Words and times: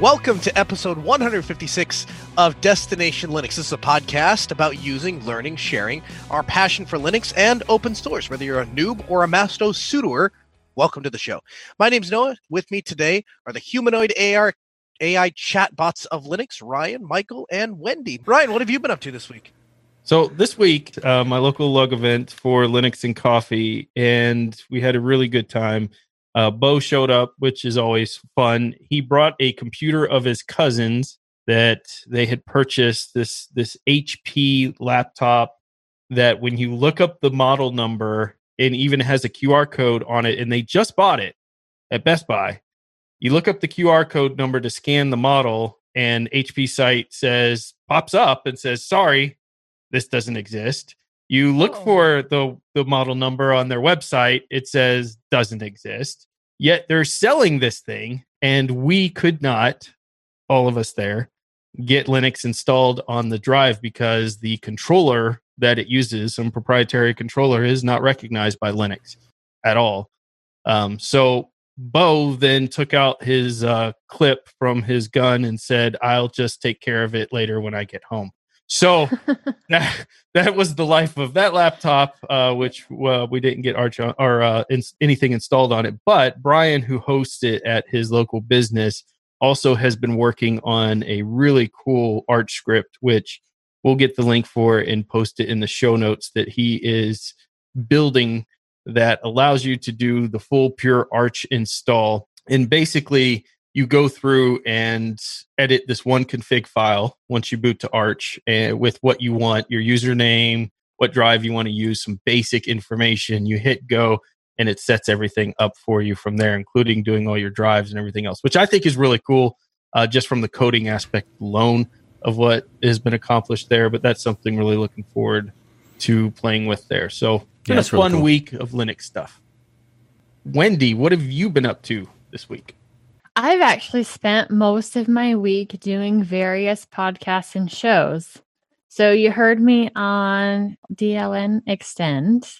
Welcome 0.00 0.38
to 0.40 0.56
episode 0.56 0.96
156 0.96 2.06
of 2.36 2.60
Destination 2.60 3.30
Linux. 3.30 3.56
This 3.56 3.58
is 3.58 3.72
a 3.72 3.76
podcast 3.76 4.52
about 4.52 4.80
using, 4.80 5.24
learning, 5.26 5.56
sharing 5.56 6.04
our 6.30 6.44
passion 6.44 6.86
for 6.86 6.98
Linux 6.98 7.32
and 7.36 7.64
open 7.68 7.96
source. 7.96 8.30
Whether 8.30 8.44
you're 8.44 8.60
a 8.60 8.66
noob 8.66 9.04
or 9.10 9.24
a 9.24 9.28
master 9.28 9.64
sudoer, 9.64 10.30
welcome 10.76 11.02
to 11.02 11.10
the 11.10 11.18
show. 11.18 11.40
My 11.80 11.88
name's 11.88 12.12
Noah. 12.12 12.36
With 12.48 12.70
me 12.70 12.80
today 12.80 13.24
are 13.44 13.52
the 13.52 13.58
humanoid 13.58 14.12
AR 14.16 14.54
AI 15.00 15.30
chatbots 15.30 16.06
of 16.12 16.26
Linux, 16.26 16.62
Ryan, 16.62 17.04
Michael, 17.04 17.48
and 17.50 17.80
Wendy. 17.80 18.20
Ryan, 18.24 18.52
what 18.52 18.60
have 18.60 18.70
you 18.70 18.78
been 18.78 18.92
up 18.92 19.00
to 19.00 19.10
this 19.10 19.28
week? 19.28 19.52
So 20.04 20.28
this 20.28 20.56
week, 20.56 21.04
uh, 21.04 21.24
my 21.24 21.38
local 21.38 21.72
lug 21.72 21.92
event 21.92 22.30
for 22.30 22.66
Linux 22.66 23.02
and 23.02 23.16
coffee, 23.16 23.90
and 23.96 24.56
we 24.70 24.80
had 24.80 24.94
a 24.94 25.00
really 25.00 25.26
good 25.26 25.48
time. 25.48 25.90
Uh, 26.38 26.52
Bo 26.52 26.78
showed 26.78 27.10
up, 27.10 27.34
which 27.38 27.64
is 27.64 27.76
always 27.76 28.20
fun. 28.36 28.72
He 28.88 29.00
brought 29.00 29.34
a 29.40 29.54
computer 29.54 30.04
of 30.04 30.22
his 30.22 30.40
cousins 30.40 31.18
that 31.48 31.80
they 32.06 32.26
had 32.26 32.46
purchased 32.46 33.12
this 33.12 33.46
this 33.48 33.76
HP 33.88 34.76
laptop 34.78 35.56
that 36.10 36.40
when 36.40 36.56
you 36.56 36.76
look 36.76 37.00
up 37.00 37.20
the 37.20 37.32
model 37.32 37.72
number, 37.72 38.36
and 38.56 38.76
even 38.76 39.00
has 39.00 39.24
a 39.24 39.28
QR 39.28 39.68
code 39.68 40.04
on 40.06 40.26
it, 40.26 40.38
and 40.38 40.52
they 40.52 40.62
just 40.62 40.94
bought 40.94 41.18
it 41.18 41.34
at 41.90 42.04
Best 42.04 42.28
Buy. 42.28 42.60
You 43.18 43.32
look 43.32 43.48
up 43.48 43.58
the 43.58 43.66
QR 43.66 44.08
code 44.08 44.38
number 44.38 44.60
to 44.60 44.70
scan 44.70 45.10
the 45.10 45.16
model, 45.16 45.80
and 45.96 46.30
HP 46.32 46.68
site 46.68 47.12
says 47.12 47.74
pops 47.88 48.14
up 48.14 48.46
and 48.46 48.56
says, 48.56 48.84
"Sorry, 48.84 49.38
this 49.90 50.06
doesn't 50.06 50.36
exist." 50.36 50.94
You 51.28 51.56
look 51.56 51.74
Oh. 51.78 51.84
for 51.84 52.22
the 52.22 52.56
the 52.76 52.84
model 52.84 53.16
number 53.16 53.52
on 53.52 53.66
their 53.66 53.80
website, 53.80 54.42
it 54.52 54.68
says 54.68 55.18
doesn't 55.32 55.62
exist. 55.62 56.26
Yet 56.58 56.86
they're 56.88 57.04
selling 57.04 57.58
this 57.58 57.80
thing, 57.80 58.24
and 58.42 58.70
we 58.70 59.10
could 59.10 59.42
not, 59.42 59.90
all 60.48 60.68
of 60.68 60.76
us 60.76 60.92
there, 60.92 61.30
get 61.84 62.06
Linux 62.06 62.44
installed 62.44 63.02
on 63.06 63.28
the 63.28 63.38
drive 63.38 63.80
because 63.80 64.38
the 64.38 64.56
controller 64.58 65.40
that 65.58 65.78
it 65.78 65.88
uses, 65.88 66.34
some 66.34 66.50
proprietary 66.50 67.14
controller, 67.14 67.64
is 67.64 67.84
not 67.84 68.02
recognized 68.02 68.58
by 68.58 68.72
Linux 68.72 69.16
at 69.64 69.76
all. 69.76 70.10
Um, 70.64 70.98
so 70.98 71.50
Bo 71.76 72.34
then 72.34 72.68
took 72.68 72.92
out 72.92 73.22
his 73.22 73.62
uh, 73.62 73.92
clip 74.08 74.48
from 74.58 74.82
his 74.82 75.08
gun 75.08 75.44
and 75.44 75.60
said, 75.60 75.96
"I'll 76.02 76.28
just 76.28 76.60
take 76.60 76.80
care 76.80 77.04
of 77.04 77.14
it 77.14 77.32
later 77.32 77.60
when 77.60 77.74
I 77.74 77.84
get 77.84 78.02
home." 78.04 78.30
So 78.68 79.08
that, 79.68 80.06
that 80.34 80.54
was 80.54 80.74
the 80.74 80.86
life 80.86 81.16
of 81.16 81.34
that 81.34 81.54
laptop, 81.54 82.16
uh, 82.30 82.54
which 82.54 82.86
uh, 82.90 83.26
we 83.28 83.40
didn't 83.40 83.62
get 83.62 83.76
Arch 83.76 83.98
on, 83.98 84.14
or 84.18 84.42
uh, 84.42 84.64
anything 85.00 85.32
installed 85.32 85.72
on 85.72 85.86
it. 85.86 85.94
But 86.06 86.40
Brian, 86.40 86.82
who 86.82 86.98
hosts 86.98 87.42
it 87.42 87.62
at 87.64 87.88
his 87.88 88.12
local 88.12 88.40
business, 88.40 89.02
also 89.40 89.74
has 89.74 89.96
been 89.96 90.16
working 90.16 90.60
on 90.64 91.02
a 91.04 91.22
really 91.22 91.70
cool 91.84 92.24
Arch 92.28 92.52
script, 92.52 92.98
which 93.00 93.40
we'll 93.82 93.94
get 93.94 94.16
the 94.16 94.22
link 94.22 94.46
for 94.46 94.78
and 94.78 95.08
post 95.08 95.40
it 95.40 95.48
in 95.48 95.60
the 95.60 95.66
show 95.66 95.96
notes 95.96 96.30
that 96.34 96.48
he 96.48 96.76
is 96.76 97.34
building 97.88 98.44
that 98.84 99.20
allows 99.22 99.64
you 99.64 99.76
to 99.76 99.92
do 99.92 100.28
the 100.28 100.38
full 100.38 100.70
pure 100.70 101.08
Arch 101.12 101.46
install. 101.50 102.28
And 102.48 102.68
basically, 102.68 103.44
you 103.74 103.86
go 103.86 104.08
through 104.08 104.60
and 104.66 105.18
edit 105.58 105.82
this 105.86 106.04
one 106.04 106.24
config 106.24 106.66
file 106.66 107.16
once 107.28 107.52
you 107.52 107.58
boot 107.58 107.80
to 107.80 107.90
Arch 107.92 108.38
and 108.46 108.80
with 108.80 108.98
what 109.02 109.20
you 109.20 109.32
want, 109.34 109.66
your 109.70 109.82
username, 109.82 110.70
what 110.96 111.12
drive 111.12 111.44
you 111.44 111.52
want 111.52 111.66
to 111.66 111.72
use, 111.72 112.02
some 112.02 112.20
basic 112.24 112.66
information. 112.66 113.46
You 113.46 113.58
hit 113.58 113.86
go 113.86 114.20
and 114.58 114.68
it 114.68 114.80
sets 114.80 115.08
everything 115.08 115.54
up 115.58 115.76
for 115.76 116.02
you 116.02 116.14
from 116.14 116.36
there, 116.36 116.56
including 116.56 117.02
doing 117.02 117.28
all 117.28 117.38
your 117.38 117.50
drives 117.50 117.90
and 117.90 117.98
everything 117.98 118.26
else, 118.26 118.42
which 118.42 118.56
I 118.56 118.66
think 118.66 118.84
is 118.84 118.96
really 118.96 119.20
cool 119.20 119.56
uh, 119.92 120.06
just 120.06 120.26
from 120.26 120.40
the 120.40 120.48
coding 120.48 120.88
aspect 120.88 121.28
alone 121.40 121.88
of 122.22 122.36
what 122.36 122.66
has 122.82 122.98
been 122.98 123.14
accomplished 123.14 123.68
there. 123.68 123.88
But 123.88 124.02
that's 124.02 124.22
something 124.22 124.56
really 124.56 124.76
looking 124.76 125.04
forward 125.04 125.52
to 126.00 126.30
playing 126.32 126.66
with 126.66 126.86
there. 126.88 127.08
So, 127.10 127.46
it's 127.60 127.68
been 127.68 127.78
a 127.78 127.82
really 127.82 128.02
fun 128.02 128.12
cool. 128.12 128.22
week 128.22 128.52
of 128.54 128.70
Linux 128.70 129.02
stuff. 129.02 129.40
Wendy, 130.44 130.94
what 130.94 131.12
have 131.12 131.22
you 131.22 131.50
been 131.50 131.66
up 131.66 131.82
to 131.82 132.08
this 132.30 132.48
week? 132.48 132.74
I've 133.40 133.60
actually 133.60 134.02
spent 134.02 134.50
most 134.50 134.96
of 134.96 135.06
my 135.06 135.36
week 135.36 135.78
doing 135.78 136.24
various 136.24 136.84
podcasts 136.86 137.54
and 137.54 137.70
shows. 137.70 138.36
So 138.88 139.12
you 139.12 139.30
heard 139.30 139.60
me 139.60 139.90
on 139.94 140.76
DLN 140.92 141.62
Extend, 141.68 142.50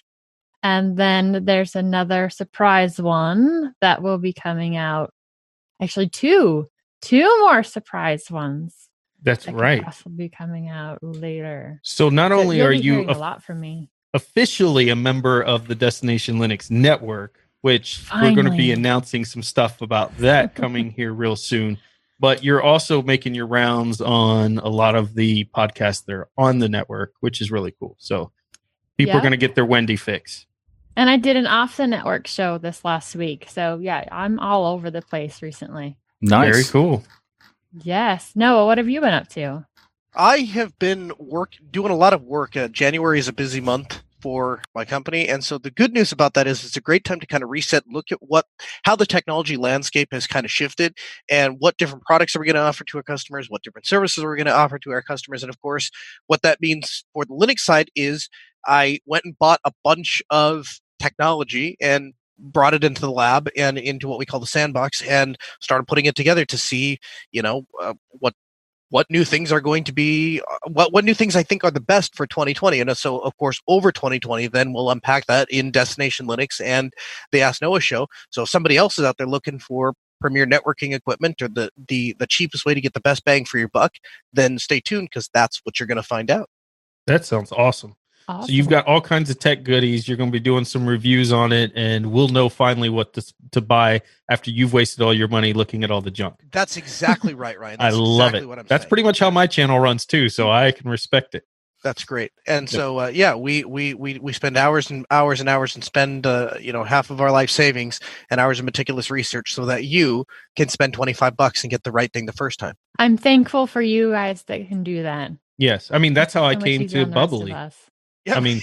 and 0.63 0.95
then 0.95 1.43
there's 1.43 1.75
another 1.75 2.29
surprise 2.29 2.97
one 2.99 3.73
that 3.81 4.01
will 4.01 4.19
be 4.19 4.31
coming 4.31 4.77
out. 4.77 5.13
Actually, 5.81 6.07
two, 6.07 6.69
two 7.01 7.27
more 7.41 7.61
surprise 7.63 8.31
ones. 8.31 8.73
That's 9.21 9.47
that 9.47 9.55
right. 9.55 9.83
Possibly 9.83 10.27
be 10.27 10.29
coming 10.29 10.69
out 10.69 10.99
later. 11.01 11.81
So 11.83 12.07
not 12.07 12.31
So 12.31 12.39
only 12.39 12.61
are 12.61 12.71
you 12.71 13.01
of- 13.09 13.17
a 13.17 13.19
lot 13.19 13.43
from 13.43 13.59
me. 13.59 13.89
officially 14.13 14.87
a 14.87 14.95
member 14.95 15.41
of 15.41 15.67
the 15.67 15.75
Destination 15.75 16.37
Linux 16.39 16.71
network, 16.71 17.37
which 17.61 18.05
we're 18.13 18.33
going 18.33 18.49
to 18.49 18.57
be 18.57 18.71
announcing 18.71 19.25
some 19.25 19.43
stuff 19.43 19.81
about 19.81 20.17
that 20.17 20.55
coming 20.55 20.91
here 20.91 21.13
real 21.13 21.35
soon. 21.35 21.77
But 22.19 22.43
you're 22.43 22.61
also 22.61 23.01
making 23.01 23.33
your 23.33 23.47
rounds 23.47 24.01
on 24.01 24.57
a 24.57 24.67
lot 24.67 24.95
of 24.95 25.15
the 25.15 25.45
podcasts 25.55 26.05
that 26.05 26.13
are 26.13 26.27
on 26.37 26.59
the 26.59 26.67
network, 26.67 27.13
which 27.21 27.39
is 27.39 27.49
really 27.51 27.73
cool. 27.79 27.95
So 27.97 28.31
people 28.97 29.15
are 29.15 29.21
going 29.21 29.31
to 29.31 29.37
get 29.37 29.55
their 29.55 29.65
Wendy 29.65 29.95
fix. 29.95 30.45
And 30.97 31.09
I 31.09 31.15
did 31.15 31.37
an 31.37 31.47
off 31.47 31.77
the 31.77 31.87
network 31.87 32.27
show 32.27 32.57
this 32.57 32.83
last 32.83 33.15
week. 33.15 33.47
So 33.49 33.79
yeah, 33.81 34.03
I'm 34.11 34.37
all 34.39 34.65
over 34.65 34.91
the 34.91 35.01
place 35.01 35.41
recently. 35.41 35.95
Nice. 36.19 36.51
Very 36.51 36.63
cool. 36.65 37.03
Yes. 37.71 38.33
Noah, 38.35 38.65
what 38.65 38.77
have 38.77 38.89
you 38.89 38.99
been 38.99 39.13
up 39.13 39.29
to? 39.29 39.65
I 40.13 40.39
have 40.39 40.77
been 40.79 41.13
work 41.17 41.53
doing 41.71 41.91
a 41.91 41.95
lot 41.95 42.13
of 42.13 42.23
work. 42.23 42.57
Uh, 42.57 42.67
January 42.67 43.19
is 43.19 43.29
a 43.29 43.33
busy 43.33 43.61
month 43.61 44.01
for 44.21 44.61
my 44.75 44.85
company, 44.85 45.27
and 45.27 45.43
so 45.43 45.57
the 45.57 45.71
good 45.71 45.93
news 45.93 46.11
about 46.11 46.33
that 46.33 46.47
is 46.47 46.63
it's 46.65 46.77
a 46.77 46.81
great 46.81 47.03
time 47.03 47.19
to 47.19 47.27
kind 47.27 47.43
of 47.43 47.49
reset, 47.49 47.83
look 47.87 48.11
at 48.11 48.19
what 48.21 48.45
how 48.83 48.95
the 48.95 49.05
technology 49.05 49.57
landscape 49.57 50.09
has 50.11 50.27
kind 50.27 50.45
of 50.45 50.51
shifted, 50.51 50.97
and 51.29 51.57
what 51.59 51.77
different 51.77 52.05
products 52.05 52.35
are 52.35 52.39
we 52.39 52.45
going 52.45 52.55
to 52.55 52.61
offer 52.61 52.83
to 52.83 52.97
our 52.97 53.03
customers, 53.03 53.47
what 53.49 53.63
different 53.63 53.87
services 53.87 54.23
are 54.23 54.29
we 54.29 54.37
going 54.37 54.45
to 54.45 54.55
offer 54.55 54.79
to 54.79 54.91
our 54.91 55.01
customers, 55.01 55.43
and 55.43 55.49
of 55.49 55.61
course, 55.61 55.91
what 56.27 56.41
that 56.41 56.61
means 56.61 57.03
for 57.13 57.25
the 57.25 57.33
Linux 57.33 57.59
side 57.59 57.89
is 57.95 58.29
I 58.67 58.99
went 59.05 59.25
and 59.25 59.37
bought 59.37 59.61
a 59.65 59.71
bunch 59.83 60.21
of 60.29 60.79
technology 60.99 61.77
and 61.81 62.13
brought 62.39 62.73
it 62.73 62.83
into 62.83 63.01
the 63.01 63.11
lab 63.11 63.49
and 63.57 63.77
into 63.77 64.07
what 64.07 64.19
we 64.19 64.25
call 64.25 64.39
the 64.39 64.47
sandbox 64.47 65.01
and 65.01 65.37
started 65.59 65.85
putting 65.87 66.05
it 66.05 66.15
together 66.15 66.45
to 66.45 66.57
see 66.57 66.97
you 67.31 67.41
know 67.41 67.65
uh, 67.81 67.93
what 68.11 68.33
what 68.89 69.09
new 69.09 69.23
things 69.23 69.51
are 69.51 69.61
going 69.61 69.83
to 69.83 69.91
be 69.91 70.41
uh, 70.51 70.69
what 70.69 70.91
what 70.93 71.05
new 71.05 71.13
things 71.13 71.35
I 71.35 71.43
think 71.43 71.63
are 71.63 71.71
the 71.71 71.79
best 71.79 72.15
for 72.15 72.27
2020 72.27 72.79
and 72.79 72.97
so 72.97 73.19
of 73.19 73.35
course 73.37 73.61
over 73.67 73.91
2020 73.91 74.47
then 74.47 74.73
we'll 74.73 74.89
unpack 74.89 75.25
that 75.27 75.49
in 75.49 75.71
Destination 75.71 76.27
Linux 76.27 76.61
and 76.63 76.93
the 77.31 77.41
Ask 77.41 77.61
Noah 77.61 77.81
show 77.81 78.07
so 78.29 78.43
if 78.43 78.49
somebody 78.49 78.77
else 78.77 78.99
is 78.99 79.05
out 79.05 79.17
there 79.17 79.27
looking 79.27 79.59
for 79.59 79.93
premier 80.19 80.45
networking 80.45 80.93
equipment 80.93 81.41
or 81.41 81.47
the 81.47 81.69
the 81.87 82.15
the 82.19 82.27
cheapest 82.27 82.65
way 82.65 82.73
to 82.73 82.81
get 82.81 82.93
the 82.93 82.99
best 82.99 83.23
bang 83.23 83.45
for 83.45 83.57
your 83.57 83.69
buck 83.69 83.93
then 84.33 84.59
stay 84.59 84.79
tuned 84.79 85.09
because 85.09 85.29
that's 85.33 85.61
what 85.63 85.79
you're 85.79 85.87
going 85.87 85.95
to 85.95 86.03
find 86.03 86.29
out 86.29 86.49
That 87.07 87.25
sounds 87.25 87.51
awesome. 87.51 87.95
Awesome. 88.29 88.47
So 88.47 88.53
you've 88.53 88.69
got 88.69 88.85
all 88.85 89.01
kinds 89.01 89.31
of 89.31 89.39
tech 89.39 89.63
goodies. 89.63 90.07
You're 90.07 90.17
going 90.17 90.29
to 90.29 90.31
be 90.31 90.39
doing 90.39 90.63
some 90.63 90.85
reviews 90.85 91.31
on 91.33 91.51
it, 91.51 91.71
and 91.75 92.11
we'll 92.11 92.27
know 92.27 92.47
finally 92.47 92.87
what 92.89 93.13
to, 93.13 93.33
to 93.53 93.59
buy 93.61 94.01
after 94.29 94.51
you've 94.51 94.71
wasted 94.71 95.01
all 95.01 95.13
your 95.15 95.27
money 95.27 95.51
looking 95.53 95.83
at 95.83 95.89
all 95.89 96.01
the 96.01 96.11
junk. 96.11 96.35
that's 96.51 96.77
exactly 96.77 97.33
right 97.33 97.59
Ryan 97.59 97.77
I 97.79 97.85
That's 97.85 97.97
love 97.97 98.27
exactly 98.29 98.45
it. 98.45 98.47
what 98.49 98.59
I'm 98.59 98.65
That's 98.67 98.83
saying. 98.83 98.89
pretty 98.89 99.03
much 99.03 99.17
how 99.17 99.31
my 99.31 99.47
channel 99.47 99.79
runs 99.79 100.05
too, 100.05 100.29
so 100.29 100.51
I 100.51 100.71
can 100.71 100.89
respect 100.89 101.33
it. 101.33 101.43
That's 101.83 102.03
great. 102.03 102.31
And 102.45 102.71
Yeah. 102.71 102.77
so, 102.77 102.99
uh, 102.99 103.07
yeah, 103.07 103.35
we, 103.35 103.63
we, 103.63 103.93
we, 103.93 104.19
we 104.19 104.33
spend 104.33 104.57
hours 104.57 104.91
and 104.91 105.05
hours 105.09 105.39
and 105.39 105.47
hours 105.47 105.73
and 105.75 105.83
spend, 105.83 106.27
uh, 106.27 106.55
you 106.59 106.73
know, 106.73 106.83
half 106.83 107.09
of 107.09 107.21
our 107.21 107.31
life 107.31 107.49
savings 107.49 107.99
and 108.29 108.39
hours 108.39 108.59
of 108.59 108.65
meticulous 108.65 109.09
research 109.09 109.53
so 109.53 109.65
that 109.65 109.85
you 109.85 110.25
can 110.57 110.67
spend 110.69 110.93
25 110.93 111.37
bucks 111.37 111.63
and 111.63 111.71
get 111.71 111.83
the 111.83 111.91
right 111.93 112.11
thing 112.11 112.25
the 112.25 112.33
first 112.33 112.59
time. 112.59 112.75
I'm 112.99 113.15
thankful 113.17 113.65
for 113.65 113.81
you 113.81 114.11
guys 114.11 114.43
that 114.43 114.67
can 114.67 114.83
do 114.83 115.03
that. 115.03 115.31
Yes, 115.57 115.89
I 115.91 115.97
mean 115.97 116.13
that's 116.13 116.33
how 116.33 116.43
I 116.43 116.53
So 116.53 116.59
much 116.59 116.65
came 116.65 116.87
to 116.87 117.01
on 117.03 117.09
the 117.11 117.15
rest 117.15 117.33
of 117.33 117.39
Bubbly. 117.39 117.51
Yeah. 118.29 118.37
I 118.37 118.39
mean, 118.39 118.61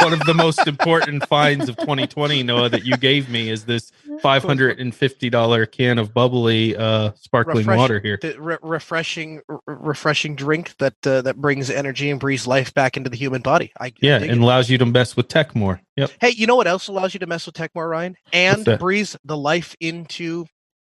one 0.00 0.12
of 0.12 0.20
the 0.26 0.34
most 0.34 0.66
important 0.66 1.26
finds 1.26 1.68
of 1.68 1.76
2020, 1.78 2.42
Noah, 2.42 2.68
that 2.68 2.84
you 2.84 2.96
gave 2.96 3.28
me 3.28 3.48
is 3.50 3.64
this 3.64 3.90
$550 4.22 5.70
can 5.70 5.98
of 5.98 6.12
bubbly 6.14 6.76
uh, 6.76 7.12
sparkling 7.16 7.58
Refresh- 7.58 7.78
water 7.78 8.00
here. 8.00 8.18
The 8.20 8.40
re- 8.40 8.58
refreshing, 8.62 9.40
refreshing 9.66 10.34
drink 10.36 10.76
that, 10.78 10.94
uh, 11.06 11.22
that 11.22 11.36
brings 11.36 11.70
energy 11.70 12.10
and 12.10 12.20
breathes 12.20 12.46
life 12.46 12.72
back 12.74 12.96
into 12.96 13.10
the 13.10 13.16
human 13.16 13.42
body. 13.42 13.72
I, 13.80 13.92
Yeah, 14.00 14.16
and 14.16 14.24
it. 14.30 14.38
allows 14.38 14.70
you 14.70 14.78
to 14.78 14.86
mess 14.86 15.16
with 15.16 15.28
tech 15.28 15.54
more. 15.54 15.80
Yep. 15.96 16.10
Hey, 16.20 16.30
you 16.30 16.46
know 16.46 16.56
what 16.56 16.66
else 16.66 16.88
allows 16.88 17.14
you 17.14 17.20
to 17.20 17.26
mess 17.26 17.46
with 17.46 17.54
tech 17.54 17.74
more, 17.74 17.88
Ryan? 17.88 18.16
And 18.32 18.64
that? 18.64 18.80
breathe 18.80 19.12
the 19.24 19.36
life 19.36 19.76
into 19.80 20.46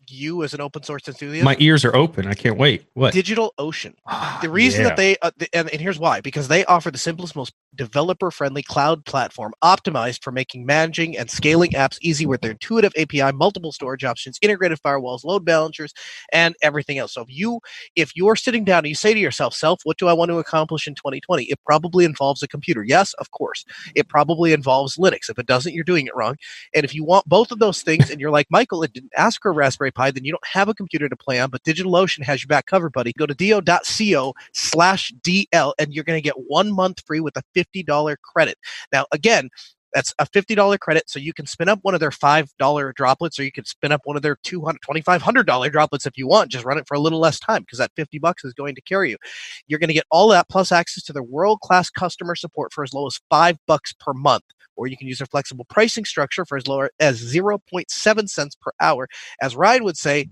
you 0.07 0.43
as 0.43 0.53
an 0.53 0.61
open 0.61 0.83
source 0.83 1.07
enthusiast, 1.07 1.43
My 1.43 1.55
ears 1.59 1.85
are 1.85 1.95
open. 1.95 2.27
I 2.27 2.33
can't 2.33 2.57
wait. 2.57 2.85
What? 2.93 3.13
Digital 3.13 3.53
Ocean. 3.57 3.95
Ah, 4.07 4.39
The 4.41 4.49
reason 4.49 4.81
yeah. 4.81 4.87
that 4.89 4.97
they 4.97 5.17
uh, 5.21 5.31
and, 5.53 5.69
and 5.69 5.81
here's 5.81 5.99
why 5.99 6.21
because 6.21 6.47
they 6.47 6.65
offer 6.65 6.91
the 6.91 6.97
simplest, 6.97 7.35
most 7.35 7.53
developer-friendly 7.75 8.63
cloud 8.63 9.05
platform 9.05 9.53
optimized 9.63 10.23
for 10.23 10.31
making 10.31 10.65
managing 10.65 11.17
and 11.17 11.29
scaling 11.29 11.71
apps 11.71 11.97
easy 12.01 12.25
with 12.25 12.41
their 12.41 12.51
intuitive 12.51 12.91
API, 12.97 13.31
multiple 13.31 13.71
storage 13.71 14.03
options, 14.03 14.37
integrated 14.41 14.79
firewalls, 14.85 15.23
load 15.23 15.45
balancers, 15.45 15.93
and 16.33 16.55
everything 16.61 16.97
else. 16.97 17.13
So 17.13 17.21
if 17.21 17.29
you 17.29 17.59
if 17.95 18.15
you're 18.15 18.35
sitting 18.35 18.63
down 18.63 18.79
and 18.79 18.87
you 18.87 18.95
say 18.95 19.13
to 19.13 19.19
yourself, 19.19 19.53
"Self, 19.53 19.81
what 19.83 19.97
do 19.97 20.07
I 20.07 20.13
want 20.13 20.29
to 20.29 20.39
accomplish 20.39 20.87
in 20.87 20.95
2020?" 20.95 21.45
It 21.45 21.59
probably 21.65 22.05
involves 22.05 22.43
a 22.43 22.47
computer. 22.47 22.83
Yes, 22.83 23.13
of 23.15 23.31
course. 23.31 23.63
It 23.95 24.09
probably 24.09 24.53
involves 24.53 24.97
Linux. 24.97 25.29
If 25.29 25.39
it 25.39 25.45
doesn't, 25.45 25.73
you're 25.73 25.83
doing 25.83 26.07
it 26.07 26.15
wrong. 26.15 26.35
And 26.73 26.83
if 26.83 26.93
you 26.95 27.03
want 27.03 27.27
both 27.27 27.51
of 27.51 27.59
those 27.59 27.81
things, 27.81 28.09
and 28.09 28.19
you're 28.19 28.31
like 28.31 28.47
Michael, 28.49 28.83
it 28.83 28.93
didn't 28.93 29.11
ask 29.15 29.41
for 29.41 29.51
a 29.51 29.53
Raspberry 29.53 29.90
Pi, 29.91 30.11
then 30.11 30.25
you 30.25 30.31
don't 30.31 30.47
have 30.47 30.69
a 30.69 30.73
computer 30.73 31.09
to 31.09 31.15
play 31.15 31.39
on. 31.39 31.49
But 31.49 31.63
DigitalOcean 31.63 32.23
has 32.23 32.41
your 32.43 32.47
back 32.47 32.65
covered, 32.65 32.91
buddy. 32.91 33.13
Go 33.17 33.25
to 33.25 33.33
do.co 33.33 34.33
slash 34.53 35.13
DL, 35.21 35.73
and 35.79 35.93
you're 35.93 36.03
going 36.03 36.17
to 36.17 36.23
get 36.23 36.35
one 36.47 36.71
month 36.71 37.01
free 37.05 37.19
with 37.19 37.37
a 37.37 37.43
$50 37.55 38.15
credit. 38.23 38.57
Now, 38.91 39.05
again, 39.11 39.49
that's 39.93 40.13
a 40.19 40.25
$50 40.25 40.79
credit, 40.79 41.09
so 41.09 41.19
you 41.19 41.33
can 41.33 41.45
spin 41.45 41.69
up 41.69 41.79
one 41.81 41.93
of 41.93 41.99
their 41.99 42.11
$5 42.11 42.93
droplets, 42.95 43.39
or 43.39 43.43
you 43.43 43.51
can 43.51 43.65
spin 43.65 43.91
up 43.91 44.01
one 44.05 44.15
of 44.15 44.21
their 44.21 44.37
$200, 44.37 44.77
$2,500 44.87 45.71
droplets 45.71 46.05
if 46.05 46.17
you 46.17 46.27
want. 46.27 46.51
Just 46.51 46.65
run 46.65 46.77
it 46.77 46.87
for 46.87 46.95
a 46.95 46.99
little 46.99 47.19
less 47.19 47.39
time 47.39 47.61
because 47.61 47.79
that 47.79 47.91
50 47.95 48.19
bucks 48.19 48.43
is 48.43 48.53
going 48.53 48.75
to 48.75 48.81
carry 48.81 49.11
you. 49.11 49.17
You're 49.67 49.79
going 49.79 49.89
to 49.89 49.93
get 49.93 50.05
all 50.11 50.27
that 50.29 50.49
plus 50.49 50.71
access 50.71 51.03
to 51.03 51.13
their 51.13 51.23
world-class 51.23 51.89
customer 51.89 52.35
support 52.35 52.73
for 52.73 52.83
as 52.83 52.93
low 52.93 53.07
as 53.07 53.19
five 53.29 53.57
bucks 53.67 53.93
per 53.93 54.13
month 54.13 54.43
or 54.77 54.87
you 54.87 54.97
can 54.97 55.07
use 55.07 55.19
their 55.19 55.27
flexible 55.27 55.65
pricing 55.65 56.05
structure 56.05 56.45
for 56.45 56.57
as 56.57 56.67
low 56.67 56.87
as 56.99 57.21
0.7 57.21 58.29
cents 58.29 58.55
per 58.55 58.71
hour. 58.79 59.07
As 59.41 59.55
Ryan 59.55 59.83
would 59.83 59.97
say, 59.97 60.29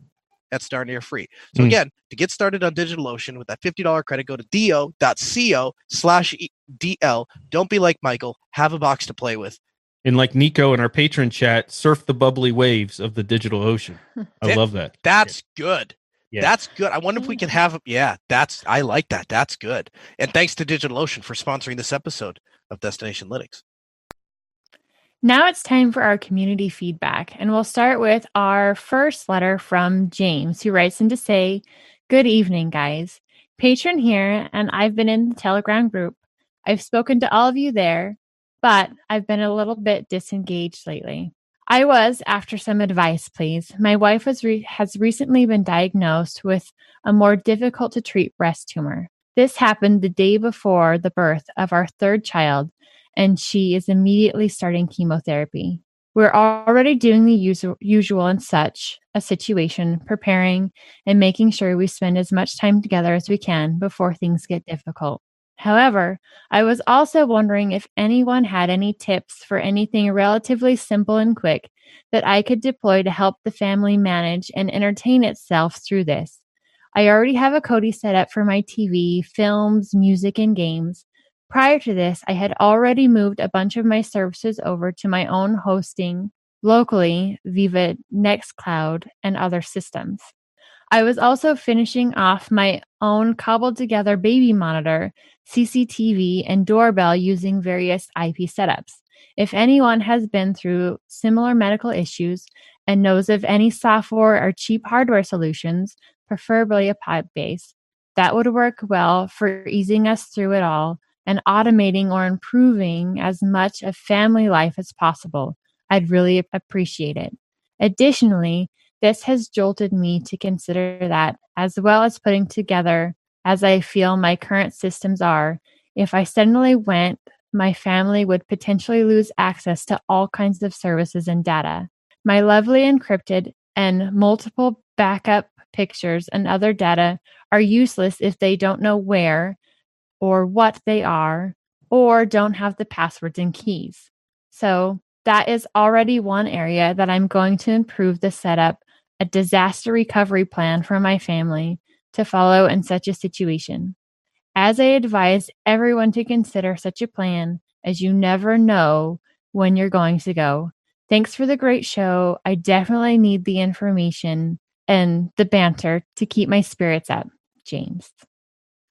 that's 0.51 0.67
darn 0.69 0.87
near 0.87 1.01
free. 1.01 1.27
So 1.55 1.63
Hmm. 1.63 1.67
again, 1.67 1.89
to 2.09 2.15
get 2.15 2.31
started 2.31 2.63
on 2.63 2.73
DigitalOcean 2.73 3.37
with 3.37 3.47
that 3.47 3.61
$50 3.61 4.03
credit, 4.03 4.25
go 4.25 4.35
to 4.35 4.45
do.co 4.51 5.73
slash 5.89 6.35
DL. 6.77 7.25
Don't 7.49 7.69
be 7.69 7.79
like 7.79 7.97
Michael. 8.01 8.37
Have 8.51 8.73
a 8.73 8.79
box 8.79 9.05
to 9.07 9.13
play 9.13 9.37
with. 9.37 9.59
And 10.05 10.15
like 10.15 10.33
Nico 10.33 10.73
in 10.73 10.79
our 10.79 10.89
patron 10.89 11.29
chat, 11.29 11.71
surf 11.71 12.05
the 12.05 12.13
bubbly 12.13 12.51
waves 12.51 12.99
of 12.99 13.15
the 13.15 13.23
digital 13.23 13.61
ocean. 13.61 13.99
I 14.41 14.55
love 14.55 14.71
that. 14.71 14.97
That's 15.03 15.43
good. 15.57 15.95
Yeah. 16.31 16.41
That's 16.41 16.67
good. 16.67 16.91
I 16.91 16.99
wonder 16.99 17.21
if 17.21 17.27
we 17.27 17.35
can 17.35 17.49
have 17.49 17.79
yeah, 17.85 18.15
that's 18.29 18.63
I 18.67 18.81
like 18.81 19.09
that. 19.09 19.27
That's 19.27 19.55
good. 19.55 19.89
And 20.19 20.31
thanks 20.31 20.53
to 20.55 20.65
DigitalOcean 20.65 21.23
for 21.23 21.33
sponsoring 21.33 21.75
this 21.75 21.91
episode 21.91 22.39
of 22.69 22.79
Destination 22.79 23.29
Linux. 23.29 23.63
Now 25.21 25.50
it's 25.50 25.63
time 25.63 25.92
for 25.92 26.01
our 26.01 26.18
community 26.18 26.69
feedback, 26.69 27.36
and 27.38 27.51
we'll 27.51 27.66
start 27.66 28.00
with 28.00 28.25
our 28.36 28.74
first 28.74 29.27
letter 29.27 29.60
from 29.60 30.10
James, 30.10 30.63
who 30.63 30.71
writes 30.71 31.01
in 31.01 31.10
to 31.10 31.18
say, 31.18 31.62
Good 32.10 32.25
evening, 32.25 32.69
guys. 32.69 33.19
Patron 33.57 33.98
here, 34.00 34.48
and 34.54 34.69
I've 34.71 34.95
been 34.95 35.10
in 35.10 35.27
the 35.27 35.36
Telegram 35.36 35.89
group. 35.89 36.16
I've 36.66 36.81
spoken 36.81 37.19
to 37.19 37.33
all 37.33 37.50
of 37.50 37.57
you 37.57 37.74
there, 37.74 38.18
but 38.62 38.92
I've 39.10 39.27
been 39.27 39.42
a 39.42 39.54
little 39.54 39.75
bit 39.75 40.07
disengaged 40.07 40.88
lately. 40.88 41.33
I 41.68 41.83
was, 41.83 42.24
after 42.25 42.57
some 42.57 42.80
advice, 42.80 43.27
please. 43.27 43.74
My 43.77 43.98
wife 43.98 44.25
was 44.25 44.45
re- 44.45 44.62
has 44.69 44.95
recently 44.95 45.45
been 45.45 45.63
diagnosed 45.63 46.45
with 46.45 46.71
a 47.04 47.12
more 47.12 47.36
difficult 47.36 47.92
to 47.92 48.01
treat 48.01 48.38
breast 48.38 48.69
tumor. 48.69 49.10
This 49.36 49.57
happened 49.57 50.01
the 50.01 50.07
day 50.07 50.38
before 50.38 50.98
the 50.98 51.12
birth 51.12 51.45
of 51.57 51.74
our 51.74 51.88
third 52.00 52.24
child, 52.24 52.71
and 53.19 53.38
she 53.38 53.75
is 53.75 53.89
immediately 53.89 54.48
starting 54.48 54.88
chemotherapy. 54.88 55.81
We're 56.16 56.31
already 56.31 56.95
doing 56.95 57.25
the 57.25 57.33
usual, 57.81 58.27
in 58.27 58.39
such 58.39 58.98
a 59.13 59.19
situation, 59.19 60.00
preparing 60.07 60.71
and 61.06 61.19
making 61.19 61.51
sure 61.51 61.75
we 61.75 61.86
spend 61.88 62.18
as 62.18 62.31
much 62.31 62.57
time 62.57 62.81
together 62.81 63.13
as 63.13 63.27
we 63.27 63.38
can 63.38 63.77
before 63.77 64.13
things 64.13 64.45
get 64.45 64.66
difficult. 64.66 65.21
However, 65.57 66.18
I 66.50 66.63
was 66.63 66.81
also 66.88 67.25
wondering 67.25 67.74
if 67.74 67.88
anyone 67.98 68.45
had 68.45 68.69
any 68.69 68.94
tips 68.94 69.44
for 69.44 69.57
anything 69.57 70.10
relatively 70.13 70.77
simple 70.77 71.18
and 71.18 71.36
quick 71.36 71.69
that 72.13 72.25
I 72.25 72.42
could 72.42 72.62
deploy 72.62 73.04
to 73.04 73.12
help 73.12 73.36
the 73.44 73.51
family 73.51 73.98
manage 73.98 74.50
and 74.56 74.74
entertain 74.74 75.25
itself 75.25 75.81
through 75.86 76.06
this. 76.06 76.39
I 76.95 77.10
already 77.10 77.33
have 77.33 77.54
a 77.54 77.60
Kodi 77.60 77.94
set 77.94 78.16
up 78.16 78.31
for 78.31 78.45
my 78.45 78.62
TV, 78.62 79.25
films, 79.25 79.94
music, 79.94 80.39
and 80.39 80.56
games. 80.56 81.06
Prior 81.49 81.79
to 81.79 81.95
this, 81.95 82.21
I 82.27 82.33
had 82.33 82.53
already 82.59 83.07
moved 83.07 83.39
a 83.39 83.49
bunch 83.49 83.75
of 83.75 83.83
my 83.83 84.01
services 84.01 84.59
over 84.63 84.91
to 84.91 85.07
my 85.07 85.25
own 85.25 85.55
hosting 85.55 86.31
locally, 86.61 87.39
Viva 87.43 87.97
Nextcloud, 88.13 89.07
and 89.23 89.35
other 89.35 89.63
systems. 89.63 90.21
I 90.91 91.01
was 91.01 91.17
also 91.17 91.55
finishing 91.55 92.13
off 92.13 92.51
my 92.51 92.81
own 93.01 93.33
cobbled 93.33 93.77
together 93.77 94.15
baby 94.15 94.53
monitor, 94.53 95.11
CCTV, 95.51 96.43
and 96.47 96.67
doorbell 96.67 97.15
using 97.15 97.61
various 97.61 98.07
IP 98.15 98.47
setups. 98.47 98.93
If 99.35 99.53
anyone 99.53 100.01
has 100.01 100.27
been 100.27 100.53
through 100.53 100.99
similar 101.07 101.55
medical 101.55 101.89
issues 101.89 102.45
and 102.85 103.01
knows 103.01 103.27
of 103.27 103.43
any 103.43 103.71
software 103.71 104.43
or 104.43 104.51
cheap 104.51 104.83
hardware 104.85 105.23
solutions, 105.23 105.95
preferably 106.27 106.89
a 106.89 106.95
pipe 106.95 107.25
base, 107.33 107.73
that 108.15 108.35
would 108.35 108.53
work 108.53 108.79
well 108.87 109.27
for 109.27 109.65
easing 109.65 110.07
us 110.07 110.25
through 110.25 110.53
it 110.53 110.61
all 110.61 110.99
and 111.29 111.43
automating 111.47 112.11
or 112.11 112.25
improving 112.25 113.19
as 113.19 113.43
much 113.43 113.83
of 113.83 113.95
family 113.95 114.49
life 114.49 114.73
as 114.79 114.91
possible. 114.91 115.55
I'd 115.91 116.09
really 116.09 116.43
appreciate 116.51 117.17
it. 117.17 117.37
Additionally, 117.79 118.71
this 119.03 119.21
has 119.23 119.47
jolted 119.47 119.93
me 119.93 120.21
to 120.21 120.37
consider 120.37 120.97
that, 121.07 121.35
as 121.55 121.79
well 121.79 122.01
as 122.01 122.17
putting 122.17 122.47
together 122.47 123.13
as 123.45 123.63
I 123.63 123.79
feel 123.79 124.17
my 124.17 124.35
current 124.35 124.73
systems 124.73 125.21
are, 125.21 125.59
if 125.95 126.15
I 126.15 126.23
suddenly 126.23 126.75
went, 126.75 127.19
my 127.53 127.73
family 127.73 128.25
would 128.25 128.47
potentially 128.47 129.03
lose 129.03 129.31
access 129.37 129.85
to 129.85 130.01
all 130.09 130.29
kinds 130.29 130.63
of 130.63 130.73
services 130.73 131.27
and 131.27 131.43
data. 131.43 131.89
My 132.25 132.39
lovely 132.39 132.81
encrypted 132.81 133.53
and 133.75 134.13
multiple 134.13 134.81
backup 134.97 135.47
pictures 135.73 136.27
and 136.29 136.47
other 136.47 136.73
data 136.73 137.19
are 137.51 137.61
useless 137.61 138.17
if 138.19 138.39
they 138.39 138.55
don't 138.55 138.81
know 138.81 138.97
where 138.97 139.58
or 140.19 140.45
what 140.45 140.80
they 140.86 141.04
are 141.04 141.56
or 141.89 142.25
don't 142.25 142.54
have 142.54 142.75
the 142.77 142.86
passwords 142.86 143.39
and 143.39 143.54
keys. 143.54 144.12
So, 144.50 145.00
that 145.25 145.50
is 145.50 145.68
already 145.75 146.19
one 146.19 146.48
area 146.48 146.94
that 146.95 147.10
I'm 147.10 147.27
going 147.27 147.57
to 147.60 147.71
improve 147.71 148.19
the 148.19 148.31
setup, 148.31 148.83
a 149.19 149.25
disaster 149.25 149.92
recovery 149.92 150.45
plan 150.45 150.81
for 150.81 151.00
my 151.00 151.19
family 151.19 151.80
to 152.13 152.25
follow 152.25 152.66
in 152.66 152.83
such 152.83 153.07
a 153.07 153.13
situation. 153.13 153.95
As 154.56 154.80
I 154.80 154.86
advise 154.86 155.50
everyone 155.66 156.12
to 156.13 156.24
consider 156.24 156.75
such 156.75 157.01
a 157.01 157.07
plan, 157.07 157.60
as 157.83 158.01
you 158.01 158.13
never 158.13 158.57
know 158.57 159.19
when 159.51 159.75
you're 159.75 159.89
going 159.89 160.19
to 160.19 160.33
go. 160.33 160.71
Thanks 161.10 161.36
for 161.36 161.45
the 161.45 161.57
great 161.57 161.85
show. 161.85 162.38
I 162.45 162.56
definitely 162.56 163.18
need 163.18 163.45
the 163.45 163.59
information 163.59 164.59
and 164.88 165.31
the 165.38 165.45
banter 165.45 166.04
to 166.18 166.26
keep 166.26 166.49
my 166.49 166.61
spirits 166.61 167.09
up. 167.09 167.28
James. 167.66 168.11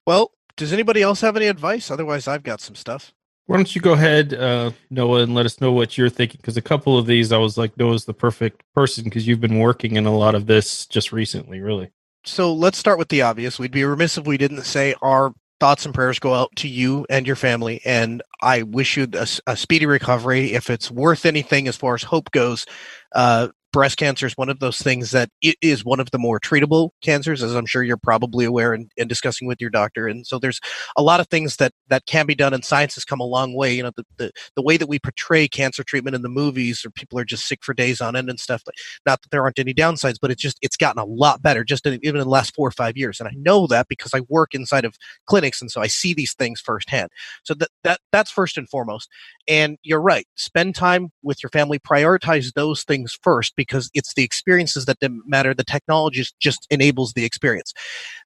Well, 0.07 0.33
does 0.59 0.73
anybody 0.73 1.01
else 1.01 1.23
have 1.23 1.37
any 1.37 1.47
advice? 1.47 1.91
Otherwise, 1.91 2.29
I've 2.29 2.43
got 2.43 2.61
some 2.61 2.75
stuff. 2.75 3.15
Why 3.47 3.57
don't 3.57 3.75
you 3.75 3.81
go 3.81 3.95
ahead, 3.95 4.35
uh, 4.35 4.73
Noah, 4.91 5.23
and 5.23 5.35
let 5.35 5.47
us 5.47 5.59
know 5.59 5.73
what 5.73 5.97
you're 5.97 6.11
thinking? 6.11 6.39
Because 6.39 6.59
a 6.59 6.63
couple 6.63 6.99
of 6.99 7.07
these, 7.07 7.33
I 7.33 7.39
was 7.39 7.57
like, 7.57 7.79
Noah's 7.79 8.05
the 8.05 8.13
perfect 8.13 8.63
person 8.75 9.05
because 9.05 9.27
you've 9.27 9.41
been 9.41 9.59
working 9.59 9.97
in 9.97 10.05
a 10.05 10.15
lot 10.15 10.35
of 10.35 10.45
this 10.45 10.85
just 10.85 11.13
recently, 11.13 11.61
really. 11.61 11.91
So 12.25 12.53
let's 12.53 12.77
start 12.77 12.99
with 12.99 13.09
the 13.09 13.23
obvious. 13.23 13.59
We'd 13.59 13.71
be 13.71 13.85
remiss 13.85 14.19
if 14.19 14.27
we 14.27 14.37
didn't 14.37 14.65
say 14.65 14.95
our 15.01 15.33
thoughts 15.61 15.87
and 15.87 15.95
prayers 15.95 16.19
go 16.19 16.35
out 16.35 16.55
to 16.57 16.69
you 16.69 17.07
and 17.09 17.27
your 17.27 17.37
family. 17.37 17.81
And 17.87 18.23
I 18.43 18.63
wish 18.65 18.99
you 18.99 19.09
a, 19.15 19.27
a 19.47 19.57
speedy 19.57 19.87
recovery. 19.87 20.53
If 20.53 20.69
it's 20.69 20.91
worth 20.91 21.25
anything 21.25 21.69
as 21.69 21.77
far 21.77 21.95
as 21.95 22.03
hope 22.03 22.31
goes, 22.33 22.67
uh, 23.15 23.49
breast 23.73 23.99
cancer 23.99 24.27
is 24.27 24.37
one 24.37 24.49
of 24.49 24.61
those 24.61 24.79
things 24.79 25.11
that 25.11 25.29
it 25.43 25.57
is 25.61 25.85
one 25.85 26.01
of 26.01 26.11
the 26.11 26.19
more 26.19 26.41
treatable 26.41 26.91
cancers, 27.03 27.43
as 27.43 27.55
I'm 27.55 27.67
sure 27.67 27.83
you're 27.83 27.97
probably 27.97 28.45
aware 28.45 28.73
and, 28.73 28.91
and 28.99 29.09
discussing 29.09 29.47
with 29.47 29.61
your 29.61 29.71
doctor. 29.71 30.09
And 30.09 30.27
so 30.27 30.39
there's 30.39 30.61
a 30.97 31.03
lot 31.03 31.21
of 31.21 31.29
things 31.29 31.57
that 31.57 31.73
that 31.89 32.07
can 32.07 32.27
be 32.27 32.35
done, 32.35 32.55
and 32.55 32.65
science 32.65 32.95
has 32.95 33.05
come 33.05 33.21
a 33.21 33.25
long 33.25 33.55
way. 33.55 33.75
You 33.75 33.83
know, 33.83 33.93
the 33.97 34.05
the, 34.17 34.33
the 34.57 34.63
way 34.63 34.77
that 34.77 34.89
we 34.89 34.99
portray 34.99 35.49
cancer 35.49 35.85
treatment 35.85 36.17
in 36.17 36.23
the 36.23 36.29
movies, 36.29 36.85
or 36.85 36.91
people 36.91 37.19
are 37.19 37.25
just 37.25 37.47
sick 37.47 37.61
for 37.63 37.75
days 37.75 38.01
on 38.01 38.17
end 38.17 38.31
and 38.31 38.41
stuff. 38.41 38.63
Not 39.07 39.23
that 39.23 39.31
there 39.31 39.43
aren't 39.43 39.59
any 39.59 39.75
downsides, 39.75 40.17
but 40.21 40.31
it's 40.31 40.43
just 40.43 40.59
it's 40.63 40.77
gotten 40.77 41.01
a 41.01 41.05
lot 41.05 41.43
better, 41.43 41.65
just 41.65 41.87
in, 41.87 42.01
even 42.03 42.21
in 42.21 42.25
the 42.25 42.31
last 42.31 42.55
four 42.55 42.69
or 42.69 42.73
five 42.73 42.97
years. 42.97 43.21
And 43.21 43.29
I 43.29 43.33
know 43.37 43.67
that 43.67 43.89
because 43.89 44.15
I 44.15 44.21
work 44.29 44.55
inside 44.55 44.85
of 44.85 44.97
clinics, 45.27 45.61
and 45.61 45.71
so 45.71 45.81
I 45.81 45.87
see 45.89 46.15
these 46.15 46.35
things 46.35 46.61
firsthand. 46.61 47.11
So 47.45 47.55
that 47.55 47.69
that 47.85 48.01
that's 48.13 48.31
first 48.31 48.57
and 48.57 48.69
foremost. 48.69 49.09
And 49.47 49.79
you're 49.83 50.01
right. 50.01 50.27
Spend 50.37 50.75
time 50.75 51.11
with 51.23 51.43
your 51.43 51.51
family. 51.51 51.79
Prioritize 51.79 52.53
those 52.55 52.85
things 52.85 53.17
first 53.23 53.57
because 53.59 53.91
it's 53.93 54.15
the 54.15 54.25
experiences 54.25 54.87
that 54.87 54.97
matter. 55.27 55.53
The 55.53 55.65
technology 55.65 56.25
just 56.41 56.67
enables 56.71 57.13
the 57.13 57.27
experience. 57.27 57.75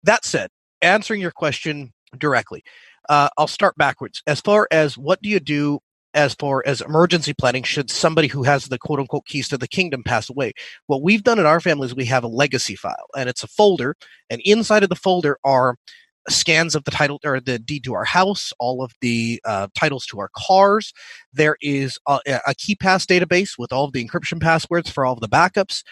That 0.04 0.24
said, 0.24 0.50
answering 0.80 1.20
your 1.20 1.32
question 1.32 1.92
directly, 2.16 2.62
uh, 3.08 3.30
I'll 3.36 3.48
start 3.48 3.76
backwards. 3.76 4.22
As 4.28 4.40
far 4.40 4.68
as 4.70 4.96
what 4.96 5.20
do 5.22 5.28
you 5.28 5.40
do 5.40 5.80
as 6.14 6.34
far 6.34 6.62
as 6.66 6.82
emergency 6.82 7.32
planning 7.32 7.62
should 7.62 7.90
somebody 7.90 8.28
who 8.28 8.42
has 8.42 8.66
the 8.66 8.78
quote 8.78 9.00
unquote 9.00 9.24
keys 9.24 9.48
to 9.48 9.56
the 9.56 9.66
kingdom 9.66 10.02
pass 10.04 10.28
away. 10.28 10.52
What 10.86 11.02
we've 11.02 11.22
done 11.24 11.38
in 11.38 11.46
our 11.46 11.58
family 11.58 11.86
is 11.86 11.94
we 11.94 12.04
have 12.04 12.22
a 12.22 12.28
legacy 12.28 12.76
file 12.76 13.06
and 13.16 13.30
it's 13.30 13.42
a 13.42 13.48
folder 13.48 13.96
and 14.28 14.42
inside 14.44 14.82
of 14.82 14.90
the 14.90 14.94
folder 14.94 15.38
are 15.42 15.76
scans 16.28 16.74
of 16.74 16.84
the 16.84 16.90
title 16.90 17.20
or 17.24 17.40
the 17.40 17.58
deed 17.58 17.84
to 17.84 17.94
our 17.94 18.04
house, 18.04 18.52
all 18.58 18.82
of 18.82 18.92
the 19.00 19.40
uh, 19.44 19.68
titles 19.74 20.06
to 20.06 20.20
our 20.20 20.30
cars. 20.36 20.92
There 21.32 21.56
is 21.60 21.98
a, 22.06 22.20
a 22.26 22.54
KeePass 22.54 23.06
database 23.06 23.58
with 23.58 23.72
all 23.72 23.84
of 23.84 23.92
the 23.92 24.06
encryption 24.06 24.40
passwords 24.40 24.90
for 24.90 25.04
all 25.04 25.14
of 25.14 25.20
the 25.20 25.28
backups 25.28 25.82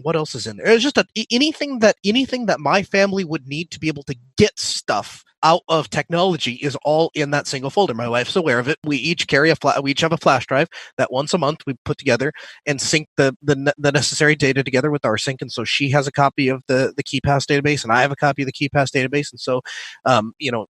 what 0.00 0.16
else 0.16 0.34
is 0.34 0.46
in 0.46 0.56
there? 0.56 0.66
It's 0.66 0.82
just 0.82 0.98
a, 0.98 1.06
anything 1.30 1.80
that 1.80 1.96
anything 2.04 2.46
that 2.46 2.60
my 2.60 2.82
family 2.82 3.24
would 3.24 3.46
need 3.46 3.70
to 3.72 3.80
be 3.80 3.88
able 3.88 4.04
to 4.04 4.16
get 4.36 4.58
stuff 4.58 5.24
out 5.42 5.62
of 5.68 5.90
technology 5.90 6.54
is 6.54 6.76
all 6.84 7.10
in 7.14 7.30
that 7.30 7.46
single 7.46 7.70
folder. 7.70 7.94
My 7.94 8.08
wife's 8.08 8.36
aware 8.36 8.58
of 8.58 8.68
it. 8.68 8.78
We 8.84 8.96
each 8.96 9.26
carry 9.26 9.50
a 9.50 9.56
flash. 9.56 9.80
We 9.82 9.90
each 9.92 10.00
have 10.00 10.12
a 10.12 10.16
flash 10.16 10.46
drive 10.46 10.68
that 10.98 11.12
once 11.12 11.34
a 11.34 11.38
month 11.38 11.60
we 11.66 11.74
put 11.84 11.98
together 11.98 12.32
and 12.66 12.80
sync 12.80 13.08
the, 13.16 13.36
the 13.42 13.72
the 13.78 13.92
necessary 13.92 14.36
data 14.36 14.62
together 14.62 14.90
with 14.90 15.04
our 15.04 15.18
sync. 15.18 15.42
And 15.42 15.52
so 15.52 15.64
she 15.64 15.90
has 15.90 16.06
a 16.06 16.12
copy 16.12 16.48
of 16.48 16.62
the 16.68 16.92
the 16.96 17.02
KeePass 17.02 17.46
database, 17.46 17.82
and 17.82 17.92
I 17.92 18.02
have 18.02 18.12
a 18.12 18.16
copy 18.16 18.42
of 18.42 18.46
the 18.46 18.52
KeePass 18.52 18.90
database. 18.90 19.32
And 19.32 19.40
so, 19.40 19.62
um, 20.04 20.32
you 20.38 20.50
know, 20.50 20.66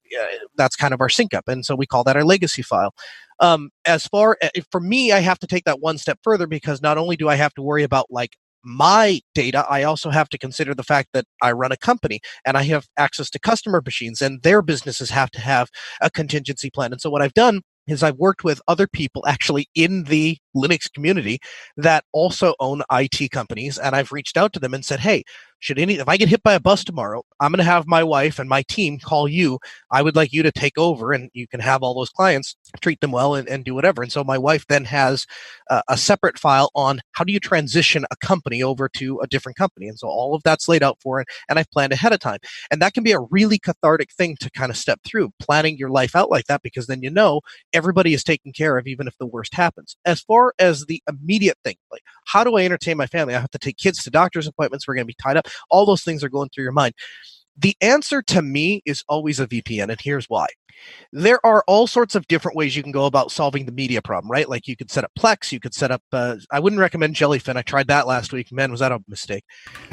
that's 0.57 0.77
kind 0.77 0.95
of 0.95 1.01
our 1.01 1.09
sync 1.09 1.35
up. 1.35 1.49
And 1.49 1.65
so 1.65 1.75
we 1.75 1.87
call 1.87 2.05
that 2.05 2.17
our 2.17 2.25
legacy 2.25 2.63
file. 2.63 2.95
Um, 3.41 3.71
as 3.87 4.07
far 4.07 4.37
uh, 4.43 4.49
for 4.71 4.81
me, 4.81 5.13
I 5.13 5.21
have 5.21 5.39
to 5.39 5.47
take 5.47 5.65
that 5.65 5.81
one 5.81 5.97
step 5.97 6.19
further 6.23 6.47
because 6.47 6.83
not 6.83 6.99
only 6.99 7.17
do 7.17 7.29
I 7.29 7.37
have 7.37 7.55
to 7.55 7.63
worry 7.63 7.83
about 7.83 8.07
like 8.11 8.37
my 8.65 9.21
data, 9.35 9.67
I 9.69 9.83
also 9.83 10.11
have 10.11 10.29
to 10.31 10.39
consider 10.39 10.75
the 10.75 10.83
fact 10.83 11.11
that 11.13 11.25
I 11.43 11.53
run 11.53 11.73
a 11.73 11.77
company 11.77 12.21
and 12.45 12.57
I 12.57 12.63
have 12.65 12.87
access 12.97 13.31
to 13.31 13.39
customer 13.39 13.83
machines 13.85 14.21
and 14.21 14.43
their 14.43 14.63
businesses 14.63 15.11
have 15.11 15.31
to 15.33 15.41
have 15.41 15.69
a 16.01 16.11
contingency 16.11 16.71
plan. 16.71 16.93
And 16.93 17.01
so 17.01 17.11
what 17.11 17.23
I've 17.23 17.35
done 17.35 17.63
is 17.87 18.03
I've 18.03 18.17
worked 18.17 18.45
with 18.45 18.61
other 18.69 18.87
people 18.87 19.25
actually 19.27 19.69
in 19.75 20.05
the 20.05 20.39
Linux 20.57 20.93
community 20.93 21.39
that 21.77 22.05
also 22.13 22.55
own 22.61 22.83
IT 22.93 23.31
companies. 23.31 23.79
And 23.79 23.95
I've 23.97 24.13
reached 24.13 24.37
out 24.37 24.53
to 24.53 24.61
them 24.61 24.75
and 24.75 24.85
said, 24.85 25.01
Hey, 25.01 25.25
should 25.61 25.79
any, 25.79 25.95
if 25.95 26.09
I 26.09 26.17
get 26.17 26.29
hit 26.29 26.43
by 26.43 26.55
a 26.55 26.61
bus 26.61 26.85
tomorrow, 26.85 27.23
I'm 27.39 27.53
going 27.53 27.59
to 27.59 27.65
have 27.65 27.87
my 27.87 28.03
wife 28.03 28.39
and 28.39 28.49
my 28.49 28.63
team 28.63 28.99
call 28.99 29.29
you. 29.29 29.59
I 29.91 30.03
would 30.03 30.17
like 30.17 30.33
you 30.33 30.43
to 30.43 30.51
take 30.51 30.79
over 30.79 31.13
and 31.13 31.31
you 31.35 31.47
can 31.47 31.61
have 31.61 31.83
all 31.83 31.95
those 31.95 32.09
clients, 32.09 32.57
treat 32.81 33.01
them 33.01 33.13
well 33.13 33.35
and, 33.35 33.49
and 33.49 33.65
do 33.65 33.75
whatever. 33.75 34.03
And 34.03 34.11
so 34.11 34.25
my 34.25 34.39
wife 34.39 34.67
then 34.69 34.87
has 34.87 35.27
uh, 35.71 35.83
a 35.89 35.97
separate 35.97 36.39
file 36.39 36.71
on 36.75 37.01
how 37.13 37.25
do 37.25 37.33
you 37.33 37.41
transition 37.41 38.05
a 38.11 38.17
company 38.17 38.63
over 38.63 38.89
to 38.97 39.21
a 39.21 39.27
different 39.27 39.59
company. 39.59 39.87
And 39.87 39.99
so 39.99 40.09
all 40.09 40.35
of 40.35 40.43
that's 40.43 40.69
laid 40.69 40.83
out 40.83 40.99
for 41.01 41.21
it. 41.21 41.29
And 41.49 41.59
I've 41.59 41.71
planned 41.71 41.93
ahead 41.93 42.13
of 42.13 42.21
time. 42.21 42.39
And 42.71 42.81
that 42.81 42.95
can 42.95 43.05
be 43.05 43.13
a 43.13 43.21
really 43.21 43.59
cathartic 43.59 44.13
thing 44.13 44.37
to 44.41 44.51
kind 44.51 44.71
of 44.71 44.77
step 44.77 45.01
through 45.05 45.31
planning 45.41 45.77
your 45.77 45.91
life 45.91 46.17
out 46.17 46.31
like 46.31 46.47
that, 46.47 46.63
because 46.63 46.87
then 46.87 47.03
you 47.03 47.11
know 47.11 47.43
everybody 47.73 48.15
is 48.15 48.25
taken 48.25 48.53
care 48.53 48.79
of, 48.79 48.87
even 48.87 49.07
if 49.07 49.17
the 49.19 49.27
worst 49.27 49.55
happens. 49.55 49.97
As 50.07 50.23
far 50.23 50.55
as 50.59 50.87
the 50.87 51.03
immediate 51.09 51.59
thing, 51.63 51.77
like 51.93 52.03
how 52.25 52.45
do 52.45 52.57
I 52.57 52.65
entertain 52.65 52.97
my 52.97 53.07
family? 53.07 53.35
I 53.35 53.41
have 53.41 53.51
to 53.51 53.59
take 53.59 53.77
kids 53.77 54.03
to 54.03 54.11
doctor's 54.11 54.47
appointments. 54.47 54.89
We're 54.89 54.95
going 54.95 55.07
to 55.07 55.07
be 55.07 55.17
tied 55.23 55.37
up 55.37 55.49
all 55.71 55.87
those 55.87 56.03
things 56.03 56.25
are 56.25 56.29
going 56.29 56.49
through 56.51 56.65
your 56.65 56.73
mind. 56.73 56.95
The 57.57 57.77
answer 57.81 58.23
to 58.23 58.43
me 58.43 58.83
is 58.87 59.05
always 59.09 59.39
a 59.39 59.47
VPN, 59.47 59.91
and 59.91 60.01
here's 60.01 60.27
why. 60.27 60.47
There 61.13 61.45
are 61.45 61.63
all 61.67 61.87
sorts 61.87 62.15
of 62.15 62.27
different 62.27 62.57
ways 62.57 62.75
you 62.75 62.83
can 62.83 62.93
go 62.93 63.05
about 63.05 63.31
solving 63.31 63.67
the 63.67 63.73
media 63.73 64.01
problem, 64.01 64.31
right? 64.31 64.49
Like 64.49 64.67
you 64.67 64.77
could 64.77 64.91
set 64.91 65.05
up 65.05 65.13
Plex, 65.19 65.53
you 65.53 65.61
could 65.61 65.75
set 65.75 65.91
up. 65.91 66.03
Uh, 66.11 66.37
I 66.51 66.59
wouldn't 66.59 66.81
recommend 66.81 67.17
Jellyfin. 67.17 67.57
I 67.57 67.63
tried 67.63 67.89
that 67.89 68.07
last 68.07 68.33
week. 68.33 68.51
Man, 68.51 68.71
was 68.71 68.81
that 68.81 68.93
a 68.93 69.01
mistake? 69.09 69.45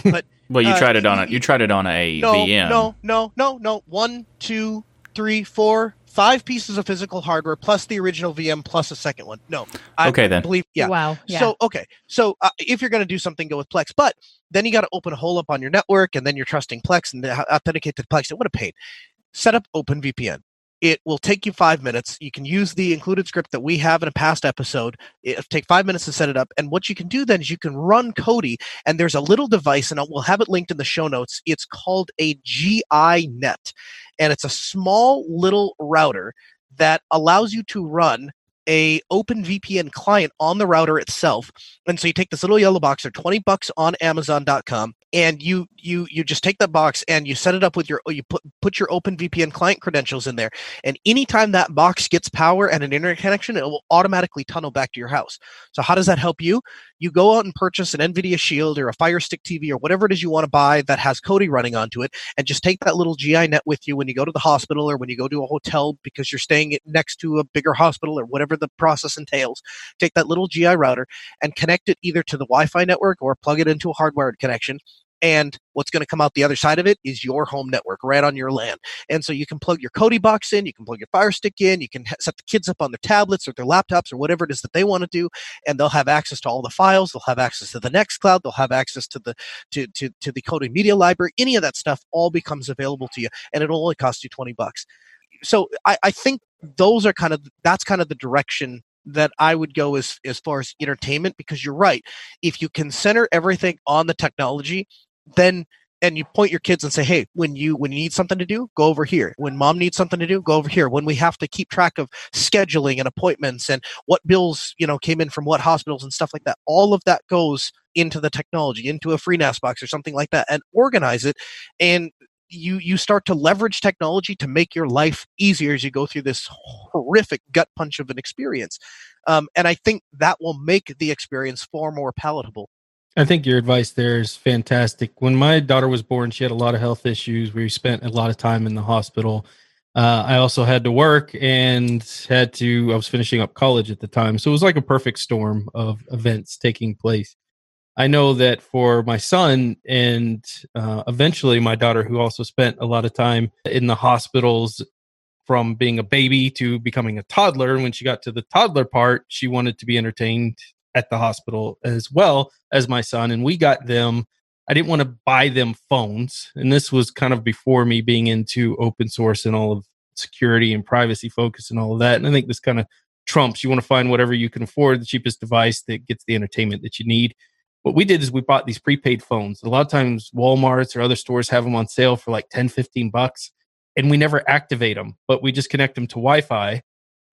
But 0.05 0.23
well, 0.49 0.63
you 0.63 0.69
uh, 0.69 0.79
tried 0.79 0.95
it 0.95 1.05
on 1.05 1.19
a 1.19 1.25
you 1.29 1.41
tried 1.41 1.61
it 1.61 1.71
on 1.71 1.87
a 1.87 2.21
no, 2.21 2.33
VM. 2.33 2.69
No, 2.69 2.95
no, 3.03 3.33
no, 3.35 3.57
no. 3.57 3.83
One, 3.87 4.25
two, 4.39 4.85
three, 5.13 5.43
four, 5.43 5.95
five 6.17 6.43
pieces 6.43 6.79
of 6.79 6.87
physical 6.87 7.21
hardware 7.21 7.55
plus 7.55 7.85
the 7.85 7.99
original 7.99 8.33
VM 8.33 8.65
plus 8.65 8.89
a 8.89 8.95
second 8.95 9.27
one. 9.27 9.39
No. 9.49 9.67
I 9.99 10.09
okay, 10.09 10.27
then. 10.27 10.41
Believe, 10.41 10.65
yeah. 10.73 10.87
Wow. 10.87 11.15
Yeah. 11.27 11.37
So, 11.37 11.55
okay. 11.61 11.85
So, 12.07 12.35
uh, 12.41 12.49
if 12.57 12.81
you're 12.81 12.89
going 12.89 13.03
to 13.03 13.07
do 13.07 13.19
something, 13.19 13.47
go 13.47 13.55
with 13.55 13.69
Plex. 13.69 13.91
But 13.95 14.15
then 14.49 14.65
you 14.65 14.71
got 14.71 14.81
to 14.81 14.89
open 14.91 15.13
a 15.13 15.15
hole 15.15 15.37
up 15.37 15.45
on 15.49 15.61
your 15.61 15.69
network 15.69 16.15
and 16.15 16.25
then 16.25 16.35
you're 16.35 16.43
trusting 16.43 16.81
Plex 16.81 17.13
and 17.13 17.23
authenticate 17.23 17.97
to 17.97 18.03
Plex. 18.07 18.31
What 18.35 18.47
a 18.47 18.49
pain. 18.49 18.71
Set 19.31 19.53
up 19.53 19.67
OpenVPN. 19.75 20.39
It 20.81 20.99
will 21.05 21.17
take 21.17 21.45
you 21.45 21.51
five 21.51 21.81
minutes. 21.81 22.17
You 22.21 22.31
can 22.31 22.45
use 22.45 22.73
the 22.73 22.93
included 22.93 23.27
script 23.27 23.51
that 23.51 23.61
we 23.61 23.77
have 23.77 24.03
in 24.03 24.07
a 24.07 24.11
past 24.11 24.45
episode. 24.45 24.95
It'll 25.23 25.43
take 25.43 25.65
five 25.65 25.85
minutes 25.85 26.05
to 26.05 26.11
set 26.11 26.29
it 26.29 26.37
up. 26.37 26.49
And 26.57 26.69
what 26.69 26.87
you 26.87 26.95
can 26.95 27.07
do 27.07 27.25
then 27.25 27.41
is 27.41 27.49
you 27.49 27.57
can 27.57 27.75
run 27.75 28.13
Kodi, 28.13 28.57
and 28.85 28.99
there's 28.99 29.15
a 29.15 29.21
little 29.21 29.47
device, 29.47 29.91
and 29.91 29.99
we'll 30.09 30.21
have 30.21 30.41
it 30.41 30.49
linked 30.49 30.71
in 30.71 30.77
the 30.77 30.83
show 30.83 31.07
notes. 31.07 31.41
It's 31.45 31.65
called 31.65 32.11
a 32.19 32.35
GL.iNet 32.35 33.73
and 34.19 34.33
it's 34.33 34.43
a 34.43 34.49
small 34.49 35.25
little 35.29 35.75
router 35.79 36.33
that 36.77 37.01
allows 37.11 37.53
you 37.53 37.63
to 37.63 37.85
run 37.85 38.31
a 38.67 39.01
open 39.09 39.43
VPN 39.43 39.91
client 39.91 40.33
on 40.39 40.57
the 40.57 40.67
router 40.67 40.97
itself. 40.99 41.51
And 41.87 41.99
so 41.99 42.07
you 42.07 42.13
take 42.13 42.29
this 42.29 42.43
little 42.43 42.59
yellow 42.59 42.79
box, 42.79 43.03
they're 43.03 43.11
20 43.11 43.39
bucks 43.39 43.71
on 43.77 43.95
amazon.com 44.01 44.93
and 45.13 45.41
you 45.41 45.67
you 45.77 46.05
you 46.11 46.23
just 46.23 46.43
take 46.43 46.57
that 46.57 46.71
box 46.71 47.03
and 47.07 47.27
you 47.27 47.33
set 47.33 47.55
it 47.55 47.63
up 47.63 47.77
with 47.77 47.89
your 47.89 48.01
you 48.07 48.23
put 48.23 48.41
put 48.61 48.77
your 48.77 48.91
open 48.91 49.15
VPN 49.15 49.53
client 49.53 49.81
credentials 49.81 50.27
in 50.27 50.35
there. 50.35 50.49
And 50.83 50.99
anytime 51.05 51.51
that 51.51 51.73
box 51.73 52.07
gets 52.07 52.27
power 52.27 52.67
and 52.69 52.83
an 52.83 52.91
internet 52.91 53.17
connection, 53.17 53.55
it 53.55 53.63
will 53.63 53.85
automatically 53.89 54.43
tunnel 54.43 54.71
back 54.71 54.91
to 54.91 54.99
your 54.99 55.07
house. 55.07 55.39
So 55.71 55.81
how 55.81 55.95
does 55.95 56.07
that 56.07 56.19
help 56.19 56.41
you? 56.41 56.61
You 56.99 57.11
go 57.11 57.37
out 57.37 57.45
and 57.45 57.53
purchase 57.53 57.93
an 57.93 58.01
Nvidia 58.01 58.39
Shield 58.39 58.77
or 58.77 58.89
a 58.89 58.93
Fire 58.93 59.19
Stick 59.19 59.43
TV 59.43 59.69
or 59.71 59.77
whatever 59.77 60.05
it 60.05 60.11
is 60.11 60.21
you 60.21 60.29
want 60.29 60.43
to 60.43 60.49
buy 60.49 60.81
that 60.83 60.99
has 60.99 61.21
Kodi 61.21 61.47
running 61.49 61.75
onto 61.75 62.01
it 62.01 62.13
and 62.37 62.45
just 62.45 62.63
take 62.63 62.79
that 62.81 62.95
little 62.95 63.15
GL.iNet 63.15 63.61
with 63.65 63.87
you 63.87 63.95
when 63.95 64.07
you 64.07 64.13
go 64.13 64.25
to 64.25 64.31
the 64.31 64.39
hospital 64.39 64.89
or 64.89 64.97
when 64.97 65.09
you 65.09 65.15
go 65.15 65.27
to 65.27 65.43
a 65.43 65.47
hotel 65.47 65.97
because 66.03 66.31
you're 66.31 66.39
staying 66.39 66.77
next 66.85 67.17
to 67.17 67.39
a 67.39 67.43
bigger 67.43 67.73
hospital 67.73 68.19
or 68.19 68.25
whatever 68.25 68.56
the 68.57 68.69
process 68.77 69.17
entails. 69.17 69.61
Take 69.99 70.13
that 70.13 70.27
little 70.27 70.49
GL 70.49 70.77
router 70.77 71.07
and 71.41 71.55
connect 71.55 71.89
it 71.89 71.97
either 72.01 72.23
to 72.23 72.37
the 72.37 72.45
Wi 72.45 72.65
Fi 72.65 72.85
network 72.85 73.21
or 73.21 73.35
plug 73.35 73.59
it 73.59 73.67
into 73.67 73.89
a 73.89 73.93
hardwired 73.93 74.39
connection 74.39 74.79
and 75.21 75.57
what's 75.73 75.89
going 75.89 76.01
to 76.01 76.07
come 76.07 76.21
out 76.21 76.33
the 76.33 76.43
other 76.43 76.55
side 76.55 76.79
of 76.79 76.85
it 76.85 76.99
is 77.03 77.23
your 77.23 77.45
home 77.45 77.69
network 77.69 77.99
right 78.03 78.23
on 78.23 78.35
your 78.35 78.51
LAN. 78.51 78.77
And 79.09 79.23
so 79.23 79.33
you 79.33 79.45
can 79.45 79.59
plug 79.59 79.81
your 79.81 79.89
Kodi 79.91 80.21
box 80.21 80.53
in, 80.53 80.65
you 80.65 80.73
can 80.73 80.85
plug 80.85 80.99
your 80.99 81.07
Fire 81.11 81.31
Stick 81.31 81.59
in, 81.59 81.81
you 81.81 81.89
can 81.89 82.05
set 82.19 82.37
the 82.37 82.43
kids 82.43 82.67
up 82.67 82.81
on 82.81 82.91
their 82.91 82.99
tablets 83.01 83.47
or 83.47 83.53
their 83.53 83.65
laptops 83.65 84.11
or 84.13 84.17
whatever 84.17 84.45
it 84.45 84.51
is 84.51 84.61
that 84.61 84.73
they 84.73 84.83
want 84.83 85.01
to 85.01 85.09
do, 85.11 85.29
and 85.65 85.79
they'll 85.79 85.89
have 85.89 86.07
access 86.07 86.39
to 86.41 86.49
all 86.49 86.61
the 86.61 86.69
files. 86.69 87.11
They'll 87.11 87.23
have 87.25 87.39
access 87.39 87.71
to 87.71 87.79
the 87.79 87.89
Nextcloud. 87.89 88.41
They'll 88.43 88.51
have 88.53 88.71
access 88.71 89.07
to 89.07 89.19
the 89.19 89.33
to 89.71 89.87
to 89.87 90.09
to 90.21 90.31
the 90.31 90.41
Kodi 90.41 90.71
Media 90.71 90.95
Library. 90.95 91.31
Any 91.37 91.55
of 91.55 91.61
that 91.63 91.75
stuff 91.75 92.03
all 92.11 92.29
becomes 92.29 92.69
available 92.69 93.07
to 93.13 93.21
you, 93.21 93.29
and 93.53 93.63
it'll 93.63 93.81
only 93.81 93.95
cost 93.95 94.23
you 94.23 94.29
twenty 94.29 94.53
bucks 94.53 94.85
so 95.43 95.69
I, 95.85 95.97
I 96.03 96.11
think 96.11 96.41
those 96.61 97.05
are 97.05 97.13
kind 97.13 97.33
of 97.33 97.41
that's 97.63 97.83
kind 97.83 98.01
of 98.01 98.09
the 98.09 98.15
direction 98.15 98.81
that 99.05 99.31
I 99.39 99.55
would 99.55 99.73
go 99.73 99.95
as 99.95 100.19
as 100.25 100.39
far 100.39 100.59
as 100.59 100.73
entertainment 100.81 101.35
because 101.37 101.63
you're 101.63 101.73
right. 101.73 102.03
If 102.41 102.61
you 102.61 102.69
can 102.69 102.91
center 102.91 103.27
everything 103.31 103.77
on 103.87 104.07
the 104.07 104.13
technology, 104.13 104.87
then 105.35 105.65
and 106.01 106.15
you 106.17 106.25
point 106.35 106.51
your 106.51 106.59
kids 106.59 106.83
and 106.83 106.93
say, 106.93 107.03
"Hey, 107.03 107.25
when 107.33 107.55
you 107.55 107.75
when 107.75 107.91
you 107.91 107.97
need 107.97 108.13
something 108.13 108.37
to 108.37 108.45
do, 108.45 108.69
go 108.75 108.85
over 108.85 109.03
here. 109.03 109.33
When 109.37 109.57
mom 109.57 109.79
needs 109.79 109.97
something 109.97 110.19
to 110.19 110.27
do, 110.27 110.41
go 110.41 110.53
over 110.53 110.69
here. 110.69 110.89
When 110.89 111.05
we 111.05 111.15
have 111.15 111.37
to 111.39 111.47
keep 111.47 111.69
track 111.69 111.97
of 111.97 112.09
scheduling 112.33 112.99
and 112.99 113.07
appointments 113.07 113.69
and 113.69 113.83
what 114.05 114.25
bills 114.27 114.75
you 114.77 114.85
know 114.87 114.99
came 114.99 115.21
in 115.21 115.29
from 115.29 115.45
what 115.45 115.61
hospitals 115.61 116.03
and 116.03 116.13
stuff 116.13 116.31
like 116.33 116.43
that, 116.43 116.57
all 116.67 116.93
of 116.93 117.01
that 117.05 117.21
goes 117.29 117.71
into 117.95 118.19
the 118.19 118.29
technology, 118.29 118.87
into 118.87 119.11
a 119.11 119.17
FreeNAS 119.17 119.59
box 119.59 119.81
or 119.81 119.87
something 119.87 120.13
like 120.13 120.29
that, 120.29 120.45
and 120.49 120.61
organize 120.71 121.25
it. 121.25 121.35
And 121.79 122.11
you 122.49 122.77
you 122.77 122.97
start 122.97 123.25
to 123.25 123.33
leverage 123.33 123.81
technology 123.81 124.35
to 124.35 124.47
make 124.47 124.75
your 124.75 124.87
life 124.87 125.25
easier 125.37 125.73
as 125.73 125.83
you 125.83 125.91
go 125.91 126.05
through 126.05 126.21
this 126.21 126.47
horrific 126.51 127.41
gut 127.51 127.69
punch 127.75 127.99
of 127.99 128.09
an 128.09 128.17
experience 128.17 128.79
um, 129.27 129.47
and 129.55 129.67
i 129.67 129.73
think 129.73 130.03
that 130.13 130.37
will 130.39 130.57
make 130.59 130.95
the 130.99 131.11
experience 131.11 131.63
far 131.63 131.91
more 131.91 132.11
palatable. 132.11 132.69
I 133.15 133.25
think 133.25 133.47
your 133.47 133.57
advice 133.57 133.89
there 133.89 134.19
is 134.19 134.35
fantastic. 134.35 135.21
When 135.23 135.35
my 135.35 135.59
daughter 135.59 135.87
was 135.87 136.03
born 136.03 136.31
she 136.31 136.43
had 136.43 136.51
a 136.51 136.55
lot 136.55 136.75
of 136.75 136.81
health 136.81 137.05
issues. 137.05 137.53
We 137.53 137.67
spent 137.67 138.03
a 138.03 138.09
lot 138.09 138.29
of 138.29 138.37
time 138.37 138.67
in 138.67 138.75
the 138.75 138.83
hospital. 138.83 139.45
Uh, 139.95 140.23
i 140.27 140.35
also 140.35 140.63
had 140.63 140.83
to 140.83 140.91
work 140.91 141.35
and 141.41 142.07
had 142.29 142.53
to 142.53 142.93
i 142.93 142.95
was 142.95 143.07
finishing 143.07 143.41
up 143.41 143.55
college 143.55 143.89
at 143.89 143.99
the 143.99 144.07
time 144.07 144.37
so 144.37 144.51
it 144.51 144.51
was 144.51 144.61
like 144.61 144.77
a 144.77 144.81
perfect 144.81 145.17
storm 145.17 145.67
of 145.73 146.03
events 146.11 146.55
taking 146.55 146.93
place 146.93 147.35
I 147.97 148.05
know 148.05 148.33
that 148.35 148.61
for 148.61 149.01
my 149.01 149.17
son 149.17 149.75
and 149.87 150.45
uh, 150.75 151.03
eventually 151.07 151.59
my 151.59 151.73
daughter, 151.75 152.03
who 152.03 152.19
also 152.19 152.43
spent 152.43 152.77
a 152.79 152.85
lot 152.85 153.05
of 153.05 153.13
time 153.13 153.51
in 153.65 153.87
the 153.87 153.95
hospitals 153.95 154.85
from 155.47 155.73
being 155.73 155.97
a 155.97 156.03
baby 156.03 156.51
to 156.51 156.77
becoming 156.77 157.17
a 157.17 157.23
toddler. 157.23 157.73
And 157.73 157.81
when 157.81 157.93
she 157.93 158.05
got 158.05 158.21
to 158.23 158.31
the 158.31 158.43
toddler 158.53 158.85
part, 158.85 159.25
she 159.29 159.47
wanted 159.47 159.79
to 159.79 159.85
be 159.87 159.97
entertained 159.97 160.59
at 160.93 161.09
the 161.09 161.17
hospital 161.17 161.79
as 161.83 162.11
well 162.11 162.51
as 162.71 162.87
my 162.87 163.01
son. 163.01 163.31
And 163.31 163.43
we 163.43 163.57
got 163.57 163.87
them, 163.87 164.25
I 164.69 164.75
didn't 164.75 164.89
want 164.89 165.01
to 165.01 165.15
buy 165.25 165.49
them 165.49 165.73
phones. 165.89 166.51
And 166.55 166.71
this 166.71 166.91
was 166.91 167.09
kind 167.09 167.33
of 167.33 167.43
before 167.43 167.83
me 167.83 168.01
being 168.01 168.27
into 168.27 168.75
open 168.77 169.07
source 169.07 169.45
and 169.45 169.55
all 169.55 169.71
of 169.71 169.85
security 170.15 170.71
and 170.71 170.85
privacy 170.85 171.29
focus 171.29 171.71
and 171.71 171.79
all 171.79 171.93
of 171.93 171.99
that. 171.99 172.17
And 172.17 172.27
I 172.27 172.31
think 172.31 172.47
this 172.47 172.59
kind 172.59 172.79
of 172.79 172.85
trumps. 173.25 173.63
You 173.63 173.69
want 173.69 173.81
to 173.81 173.87
find 173.87 174.11
whatever 174.11 174.33
you 174.33 174.49
can 174.49 174.63
afford, 174.63 175.01
the 175.01 175.05
cheapest 175.05 175.39
device 175.39 175.81
that 175.87 176.05
gets 176.05 176.23
the 176.25 176.35
entertainment 176.35 176.83
that 176.83 176.99
you 176.99 177.07
need 177.07 177.35
what 177.83 177.95
we 177.95 178.05
did 178.05 178.21
is 178.21 178.31
we 178.31 178.41
bought 178.41 178.65
these 178.65 178.79
prepaid 178.79 179.23
phones. 179.23 179.63
A 179.63 179.69
lot 179.69 179.85
of 179.85 179.91
times 179.91 180.29
Walmarts 180.35 180.95
or 180.95 181.01
other 181.01 181.15
stores 181.15 181.49
have 181.49 181.63
them 181.63 181.75
on 181.75 181.87
sale 181.87 182.15
for 182.15 182.31
like 182.31 182.49
10, 182.49 182.69
15 182.69 183.09
bucks 183.09 183.51
and 183.97 184.11
we 184.11 184.17
never 184.17 184.47
activate 184.49 184.95
them, 184.95 185.17
but 185.27 185.41
we 185.41 185.51
just 185.51 185.69
connect 185.69 185.95
them 185.95 186.07
to 186.07 186.15
Wi-Fi 186.15 186.81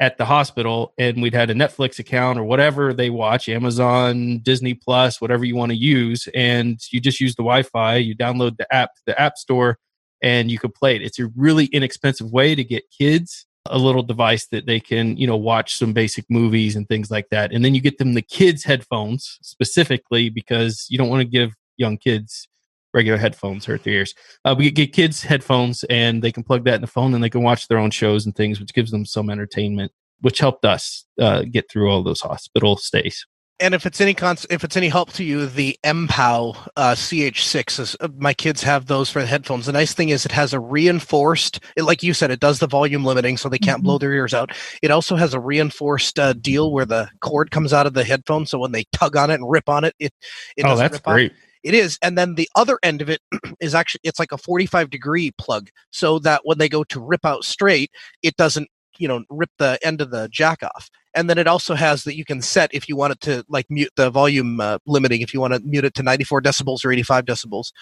at 0.00 0.16
the 0.16 0.24
hospital 0.24 0.92
and 0.98 1.22
we'd 1.22 1.34
had 1.34 1.50
a 1.50 1.54
Netflix 1.54 1.98
account 1.98 2.38
or 2.38 2.44
whatever 2.44 2.92
they 2.92 3.10
watch, 3.10 3.48
Amazon, 3.48 4.40
Disney 4.42 4.74
Plus, 4.74 5.20
whatever 5.20 5.44
you 5.44 5.54
want 5.54 5.70
to 5.70 5.76
use. 5.76 6.26
And 6.34 6.80
you 6.90 7.00
just 7.00 7.20
use 7.20 7.36
the 7.36 7.42
Wi 7.42 7.62
Fi, 7.62 7.96
you 7.96 8.16
download 8.16 8.56
the 8.56 8.72
app, 8.74 8.90
the 9.06 9.20
App 9.20 9.36
Store, 9.36 9.78
and 10.22 10.50
you 10.50 10.58
can 10.58 10.72
play 10.72 10.96
it. 10.96 11.02
It's 11.02 11.18
a 11.18 11.30
really 11.36 11.66
inexpensive 11.66 12.32
way 12.32 12.54
to 12.54 12.64
get 12.64 12.84
kids 12.96 13.46
a 13.66 13.78
little 13.78 14.02
device 14.02 14.46
that 14.48 14.66
they 14.66 14.78
can, 14.78 15.16
you 15.16 15.26
know, 15.26 15.36
watch 15.36 15.76
some 15.76 15.92
basic 15.92 16.24
movies 16.28 16.76
and 16.76 16.86
things 16.88 17.10
like 17.10 17.28
that. 17.30 17.52
And 17.52 17.64
then 17.64 17.74
you 17.74 17.80
get 17.80 17.98
them 17.98 18.14
the 18.14 18.22
kids' 18.22 18.64
headphones 18.64 19.38
specifically 19.42 20.28
because 20.28 20.86
you 20.90 20.98
don't 20.98 21.08
want 21.08 21.20
to 21.20 21.28
give 21.28 21.54
young 21.76 21.96
kids 21.96 22.46
regular 22.92 23.18
headphones 23.18 23.64
hurt 23.64 23.82
their 23.82 23.94
ears. 23.94 24.14
Uh, 24.44 24.54
we 24.56 24.70
get 24.70 24.92
kids 24.92 25.22
headphones 25.22 25.84
and 25.90 26.22
they 26.22 26.30
can 26.30 26.44
plug 26.44 26.64
that 26.64 26.76
in 26.76 26.80
the 26.80 26.86
phone 26.86 27.12
and 27.14 27.24
they 27.24 27.30
can 27.30 27.42
watch 27.42 27.66
their 27.66 27.78
own 27.78 27.90
shows 27.90 28.24
and 28.24 28.36
things, 28.36 28.60
which 28.60 28.72
gives 28.72 28.90
them 28.90 29.04
some 29.04 29.28
entertainment, 29.28 29.90
which 30.20 30.38
helped 30.38 30.64
us 30.64 31.04
uh, 31.20 31.42
get 31.50 31.68
through 31.70 31.90
all 31.90 32.02
those 32.02 32.20
hospital 32.20 32.76
stays. 32.76 33.26
And 33.60 33.72
if 33.72 33.86
it's 33.86 34.00
any 34.00 34.14
cons- 34.14 34.46
if 34.50 34.64
it's 34.64 34.76
any 34.76 34.88
help 34.88 35.12
to 35.12 35.24
you, 35.24 35.46
the 35.46 35.78
MPOW 35.84 36.56
uh, 36.76 36.94
CH6 36.94 37.78
is 37.78 37.96
uh, 38.00 38.08
my 38.16 38.34
kids 38.34 38.62
have 38.64 38.86
those 38.86 39.10
for 39.10 39.20
the 39.20 39.26
headphones. 39.26 39.66
The 39.66 39.72
nice 39.72 39.94
thing 39.94 40.08
is 40.08 40.26
it 40.26 40.32
has 40.32 40.52
a 40.52 40.58
reinforced, 40.58 41.60
it, 41.76 41.84
like 41.84 42.02
you 42.02 42.14
said, 42.14 42.32
it 42.32 42.40
does 42.40 42.58
the 42.58 42.66
volume 42.66 43.04
limiting 43.04 43.36
so 43.36 43.48
they 43.48 43.58
can't 43.58 43.78
mm-hmm. 43.78 43.84
blow 43.84 43.98
their 43.98 44.12
ears 44.12 44.34
out. 44.34 44.50
It 44.82 44.90
also 44.90 45.14
has 45.14 45.34
a 45.34 45.40
reinforced 45.40 46.18
uh, 46.18 46.32
deal 46.32 46.72
where 46.72 46.84
the 46.84 47.08
cord 47.20 47.52
comes 47.52 47.72
out 47.72 47.86
of 47.86 47.94
the 47.94 48.04
headphone, 48.04 48.46
so 48.46 48.58
when 48.58 48.72
they 48.72 48.84
tug 48.92 49.16
on 49.16 49.30
it 49.30 49.34
and 49.34 49.48
rip 49.48 49.68
on 49.68 49.84
it, 49.84 49.94
it 50.00 50.12
it 50.56 50.66
oh 50.66 50.76
that's 50.76 50.98
great. 50.98 51.30
Off. 51.30 51.38
It 51.64 51.72
is. 51.72 51.98
And 52.02 52.16
then 52.16 52.34
the 52.34 52.48
other 52.54 52.78
end 52.82 53.00
of 53.00 53.08
it 53.08 53.20
is 53.60 53.74
actually, 53.74 54.02
it's 54.04 54.18
like 54.18 54.32
a 54.32 54.38
45 54.38 54.90
degree 54.90 55.32
plug 55.38 55.70
so 55.90 56.18
that 56.20 56.42
when 56.44 56.58
they 56.58 56.68
go 56.68 56.84
to 56.84 57.00
rip 57.00 57.24
out 57.24 57.42
straight, 57.42 57.90
it 58.22 58.36
doesn't, 58.36 58.68
you 58.98 59.08
know, 59.08 59.24
rip 59.30 59.50
the 59.58 59.78
end 59.82 60.00
of 60.00 60.10
the 60.10 60.28
jack 60.28 60.62
off. 60.62 60.90
And 61.14 61.30
then 61.30 61.38
it 61.38 61.46
also 61.46 61.74
has 61.74 62.04
that 62.04 62.16
you 62.16 62.24
can 62.24 62.42
set 62.42 62.74
if 62.74 62.88
you 62.88 62.96
want 62.96 63.12
it 63.12 63.20
to 63.22 63.44
like 63.48 63.66
mute 63.70 63.90
the 63.96 64.10
volume 64.10 64.60
uh, 64.60 64.78
limiting, 64.86 65.20
if 65.20 65.32
you 65.32 65.40
want 65.40 65.54
to 65.54 65.60
mute 65.60 65.84
it 65.84 65.94
to 65.94 66.02
94 66.02 66.42
decibels 66.42 66.84
or 66.84 66.92
85 66.92 67.24
decibels. 67.24 67.72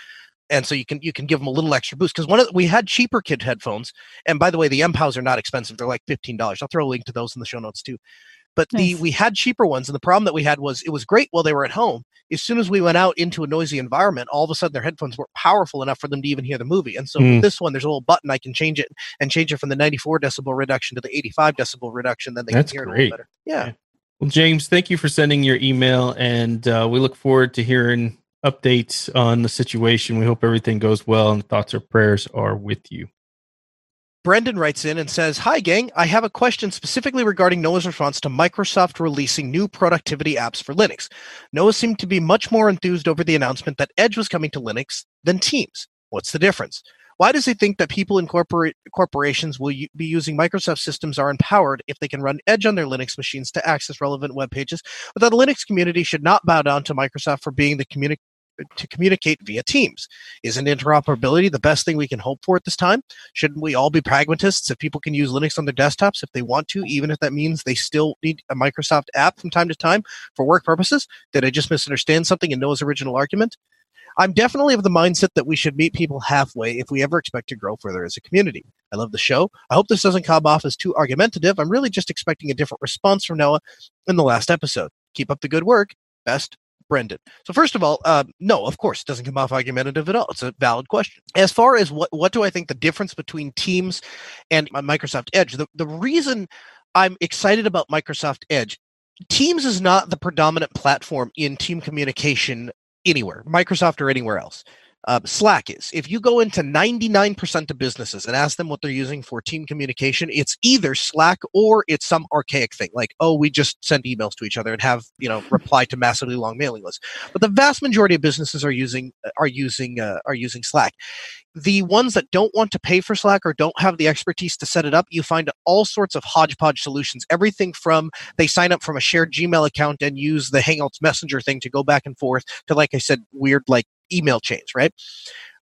And 0.50 0.66
so 0.66 0.74
you 0.74 0.84
can 0.84 0.98
you 1.00 1.12
can 1.12 1.24
give 1.26 1.38
them 1.38 1.46
a 1.46 1.52
little 1.52 1.72
extra 1.72 1.96
boost 1.96 2.14
because 2.14 2.26
one 2.26 2.38
of 2.38 2.46
the, 2.46 2.52
we 2.52 2.66
had 2.66 2.86
cheaper 2.86 3.22
kid 3.22 3.42
headphones. 3.42 3.92
And 4.26 4.38
by 4.38 4.50
the 4.50 4.58
way 4.58 4.68
the 4.68 4.80
MPOWs 4.80 5.16
are 5.16 5.22
not 5.22 5.38
expensive 5.38 5.78
they're 5.78 5.86
like 5.86 6.04
$15 6.06 6.40
i'll 6.60 6.68
throw 6.68 6.84
a 6.84 6.88
link 6.88 7.04
to 7.04 7.12
those 7.12 7.34
in 7.34 7.40
the 7.40 7.46
show 7.46 7.58
notes 7.58 7.82
too 7.82 7.96
but 8.56 8.72
nice. 8.72 8.80
the 8.80 8.94
we 8.96 9.10
had 9.10 9.34
cheaper 9.34 9.66
ones, 9.66 9.88
and 9.88 9.94
the 9.94 10.00
problem 10.00 10.24
that 10.24 10.34
we 10.34 10.42
had 10.42 10.58
was 10.58 10.82
it 10.82 10.90
was 10.90 11.04
great 11.04 11.28
while 11.30 11.42
they 11.42 11.52
were 11.52 11.64
at 11.64 11.70
home. 11.70 12.04
As 12.32 12.42
soon 12.42 12.58
as 12.58 12.70
we 12.70 12.80
went 12.80 12.96
out 12.96 13.16
into 13.18 13.44
a 13.44 13.46
noisy 13.46 13.78
environment, 13.78 14.28
all 14.32 14.44
of 14.44 14.50
a 14.50 14.54
sudden 14.54 14.72
their 14.72 14.82
headphones 14.82 15.18
weren't 15.18 15.34
powerful 15.36 15.82
enough 15.82 15.98
for 15.98 16.08
them 16.08 16.22
to 16.22 16.28
even 16.28 16.44
hear 16.44 16.56
the 16.56 16.64
movie. 16.64 16.96
And 16.96 17.06
so 17.06 17.20
mm. 17.20 17.34
with 17.34 17.42
this 17.42 17.60
one, 17.60 17.72
there's 17.74 17.84
a 17.84 17.88
little 17.88 18.00
button 18.00 18.30
I 18.30 18.38
can 18.38 18.54
change 18.54 18.80
it 18.80 18.88
and 19.20 19.30
change 19.30 19.52
it 19.52 19.58
from 19.58 19.68
the 19.68 19.76
94 19.76 20.20
decibel 20.20 20.56
reduction 20.56 20.94
to 20.94 21.02
the 21.02 21.14
85 21.14 21.56
decibel 21.56 21.92
reduction. 21.92 22.32
Then 22.32 22.46
they 22.46 22.54
That's 22.54 22.72
can 22.72 22.78
hear 22.78 22.86
great. 22.86 22.94
it 22.94 23.00
a 23.00 23.04
little 23.04 23.16
better. 23.18 23.28
Yeah. 23.44 23.66
yeah. 23.66 23.72
Well, 24.18 24.30
James, 24.30 24.68
thank 24.68 24.88
you 24.88 24.96
for 24.96 25.08
sending 25.08 25.42
your 25.42 25.56
email, 25.56 26.14
and 26.16 26.66
uh, 26.68 26.88
we 26.88 27.00
look 27.00 27.16
forward 27.16 27.54
to 27.54 27.62
hearing 27.64 28.18
updates 28.46 29.14
on 29.16 29.42
the 29.42 29.48
situation. 29.48 30.16
We 30.16 30.26
hope 30.26 30.44
everything 30.44 30.78
goes 30.78 31.06
well, 31.06 31.32
and 31.32 31.46
thoughts 31.46 31.74
or 31.74 31.80
prayers 31.80 32.28
are 32.28 32.56
with 32.56 32.90
you. 32.90 33.08
Brendan 34.24 34.56
writes 34.56 34.84
in 34.84 34.98
and 34.98 35.10
says, 35.10 35.38
Hi, 35.38 35.58
gang. 35.58 35.90
I 35.96 36.06
have 36.06 36.22
a 36.22 36.30
question 36.30 36.70
specifically 36.70 37.24
regarding 37.24 37.60
Noah's 37.60 37.86
response 37.86 38.20
to 38.20 38.28
Microsoft 38.28 39.00
releasing 39.00 39.50
new 39.50 39.66
productivity 39.66 40.36
apps 40.36 40.62
for 40.62 40.74
Linux. 40.74 41.08
Noah 41.52 41.72
seemed 41.72 41.98
to 41.98 42.06
be 42.06 42.20
much 42.20 42.52
more 42.52 42.68
enthused 42.68 43.08
over 43.08 43.24
the 43.24 43.34
announcement 43.34 43.78
that 43.78 43.90
Edge 43.98 44.16
was 44.16 44.28
coming 44.28 44.50
to 44.50 44.60
Linux 44.60 45.04
than 45.24 45.40
Teams. 45.40 45.88
What's 46.10 46.30
the 46.30 46.38
difference? 46.38 46.84
Why 47.16 47.32
does 47.32 47.44
he 47.44 47.54
think 47.54 47.78
that 47.78 47.88
people 47.88 48.18
in 48.18 48.28
corporate 48.28 48.76
corporations 48.94 49.58
will 49.58 49.74
be 49.96 50.06
using 50.06 50.38
Microsoft 50.38 50.78
systems 50.78 51.18
are 51.18 51.30
empowered 51.30 51.82
if 51.88 51.98
they 51.98 52.08
can 52.08 52.22
run 52.22 52.38
Edge 52.46 52.64
on 52.64 52.76
their 52.76 52.86
Linux 52.86 53.16
machines 53.16 53.50
to 53.52 53.68
access 53.68 54.00
relevant 54.00 54.36
web 54.36 54.52
pages, 54.52 54.82
but 55.14 55.20
that 55.20 55.30
the 55.30 55.36
Linux 55.36 55.66
community 55.66 56.04
should 56.04 56.22
not 56.22 56.46
bow 56.46 56.62
down 56.62 56.84
to 56.84 56.94
Microsoft 56.94 57.42
for 57.42 57.50
being 57.50 57.76
the 57.76 57.84
communi- 57.84 58.18
to 58.76 58.88
communicate 58.88 59.40
via 59.42 59.62
Teams. 59.62 60.08
Isn't 60.42 60.66
interoperability 60.66 61.50
the 61.50 61.58
best 61.58 61.84
thing 61.84 61.96
we 61.96 62.08
can 62.08 62.18
hope 62.18 62.40
for 62.44 62.56
at 62.56 62.64
this 62.64 62.76
time? 62.76 63.02
Shouldn't 63.34 63.62
we 63.62 63.74
all 63.74 63.90
be 63.90 64.00
pragmatists 64.00 64.70
if 64.70 64.78
people 64.78 65.00
can 65.00 65.14
use 65.14 65.30
Linux 65.30 65.58
on 65.58 65.64
their 65.64 65.74
desktops 65.74 66.22
if 66.22 66.30
they 66.32 66.42
want 66.42 66.68
to, 66.68 66.84
even 66.84 67.10
if 67.10 67.18
that 67.20 67.32
means 67.32 67.62
they 67.62 67.74
still 67.74 68.16
need 68.22 68.42
a 68.50 68.54
Microsoft 68.54 69.06
app 69.14 69.38
from 69.38 69.50
time 69.50 69.68
to 69.68 69.74
time 69.74 70.02
for 70.34 70.44
work 70.44 70.64
purposes? 70.64 71.06
Did 71.32 71.44
I 71.44 71.50
just 71.50 71.70
misunderstand 71.70 72.26
something 72.26 72.50
in 72.50 72.60
Noah's 72.60 72.82
original 72.82 73.16
argument? 73.16 73.56
I'm 74.18 74.32
definitely 74.32 74.74
of 74.74 74.82
the 74.82 74.90
mindset 74.90 75.30
that 75.34 75.46
we 75.46 75.56
should 75.56 75.76
meet 75.76 75.94
people 75.94 76.20
halfway 76.20 76.78
if 76.78 76.90
we 76.90 77.02
ever 77.02 77.18
expect 77.18 77.48
to 77.48 77.56
grow 77.56 77.76
further 77.76 78.04
as 78.04 78.16
a 78.16 78.20
community. 78.20 78.64
I 78.92 78.96
love 78.96 79.12
the 79.12 79.18
show. 79.18 79.50
I 79.70 79.74
hope 79.74 79.88
this 79.88 80.02
doesn't 80.02 80.24
come 80.24 80.44
off 80.44 80.64
as 80.64 80.76
too 80.76 80.94
argumentative. 80.94 81.58
I'm 81.58 81.70
really 81.70 81.90
just 81.90 82.10
expecting 82.10 82.50
a 82.50 82.54
different 82.54 82.82
response 82.82 83.24
from 83.24 83.38
Noah 83.38 83.60
in 84.06 84.16
the 84.16 84.22
last 84.22 84.50
episode. 84.50 84.90
Keep 85.14 85.30
up 85.30 85.40
the 85.40 85.48
good 85.48 85.64
work. 85.64 85.94
Best, 86.26 86.56
Brendan. 86.92 87.16
So 87.46 87.54
first 87.54 87.74
of 87.74 87.82
all, 87.82 88.00
uh, 88.04 88.24
no, 88.38 88.66
of 88.66 88.76
course, 88.76 89.00
it 89.00 89.06
doesn't 89.06 89.24
come 89.24 89.38
off 89.38 89.50
argumentative 89.50 90.10
at 90.10 90.14
all. 90.14 90.26
It's 90.28 90.42
a 90.42 90.54
valid 90.58 90.90
question. 90.90 91.22
As 91.34 91.50
far 91.50 91.74
as 91.76 91.90
what 91.90 92.10
what 92.12 92.32
do 92.32 92.42
I 92.42 92.50
think 92.50 92.68
the 92.68 92.74
difference 92.74 93.14
between 93.14 93.52
Teams 93.52 94.02
and 94.50 94.68
Microsoft 94.72 95.30
Edge? 95.32 95.54
The 95.54 95.66
the 95.74 95.86
reason 95.86 96.48
I'm 96.94 97.16
excited 97.22 97.66
about 97.66 97.88
Microsoft 97.88 98.42
Edge, 98.50 98.78
Teams 99.30 99.64
is 99.64 99.80
not 99.80 100.10
the 100.10 100.18
predominant 100.18 100.74
platform 100.74 101.30
in 101.34 101.56
team 101.56 101.80
communication 101.80 102.70
anywhere, 103.06 103.42
Microsoft 103.46 104.02
or 104.02 104.10
anywhere 104.10 104.38
else 104.38 104.62
uh, 105.08 105.20
Slack 105.24 105.68
is. 105.70 105.90
If 105.92 106.10
you 106.10 106.20
go 106.20 106.40
into 106.40 106.62
99% 106.62 107.70
of 107.70 107.78
businesses 107.78 108.26
and 108.26 108.36
ask 108.36 108.56
them 108.56 108.68
what 108.68 108.80
they're 108.82 108.90
using 108.90 109.22
for 109.22 109.40
team 109.42 109.66
communication, 109.66 110.28
it's 110.32 110.56
either 110.62 110.94
Slack 110.94 111.38
or 111.52 111.84
it's 111.88 112.06
some 112.06 112.26
archaic 112.32 112.74
thing 112.74 112.90
like, 112.94 113.14
oh, 113.20 113.34
we 113.34 113.50
just 113.50 113.84
send 113.84 114.04
emails 114.04 114.34
to 114.36 114.44
each 114.44 114.56
other 114.56 114.72
and 114.72 114.82
have, 114.82 115.04
you 115.18 115.28
know, 115.28 115.42
reply 115.50 115.84
to 115.86 115.96
massively 115.96 116.36
long 116.36 116.56
mailing 116.56 116.84
lists. 116.84 117.00
But 117.32 117.42
the 117.42 117.48
vast 117.48 117.82
majority 117.82 118.14
of 118.14 118.20
businesses 118.20 118.64
are 118.64 118.70
using 118.70 119.12
are 119.38 119.46
using 119.46 120.00
uh, 120.00 120.20
are 120.26 120.34
using 120.34 120.62
Slack. 120.62 120.94
The 121.54 121.82
ones 121.82 122.14
that 122.14 122.30
don't 122.30 122.54
want 122.54 122.70
to 122.70 122.80
pay 122.80 123.00
for 123.00 123.14
Slack 123.14 123.42
or 123.44 123.52
don't 123.52 123.78
have 123.78 123.98
the 123.98 124.08
expertise 124.08 124.56
to 124.56 124.66
set 124.66 124.86
it 124.86 124.94
up, 124.94 125.06
you 125.10 125.22
find 125.22 125.50
all 125.66 125.84
sorts 125.84 126.14
of 126.14 126.24
hodgepodge 126.24 126.80
solutions. 126.80 127.26
Everything 127.28 127.72
from 127.72 128.10
they 128.38 128.46
sign 128.46 128.72
up 128.72 128.82
from 128.82 128.96
a 128.96 129.00
shared 129.00 129.32
Gmail 129.32 129.66
account 129.66 130.00
and 130.00 130.18
use 130.18 130.50
the 130.50 130.60
Hangouts 130.60 131.02
Messenger 131.02 131.40
thing 131.40 131.60
to 131.60 131.68
go 131.68 131.82
back 131.82 132.02
and 132.06 132.18
forth 132.18 132.44
to, 132.68 132.74
like 132.74 132.94
I 132.94 132.98
said, 132.98 133.20
weird 133.32 133.64
like 133.68 133.86
email 134.12 134.40
chains, 134.40 134.74
right? 134.74 134.92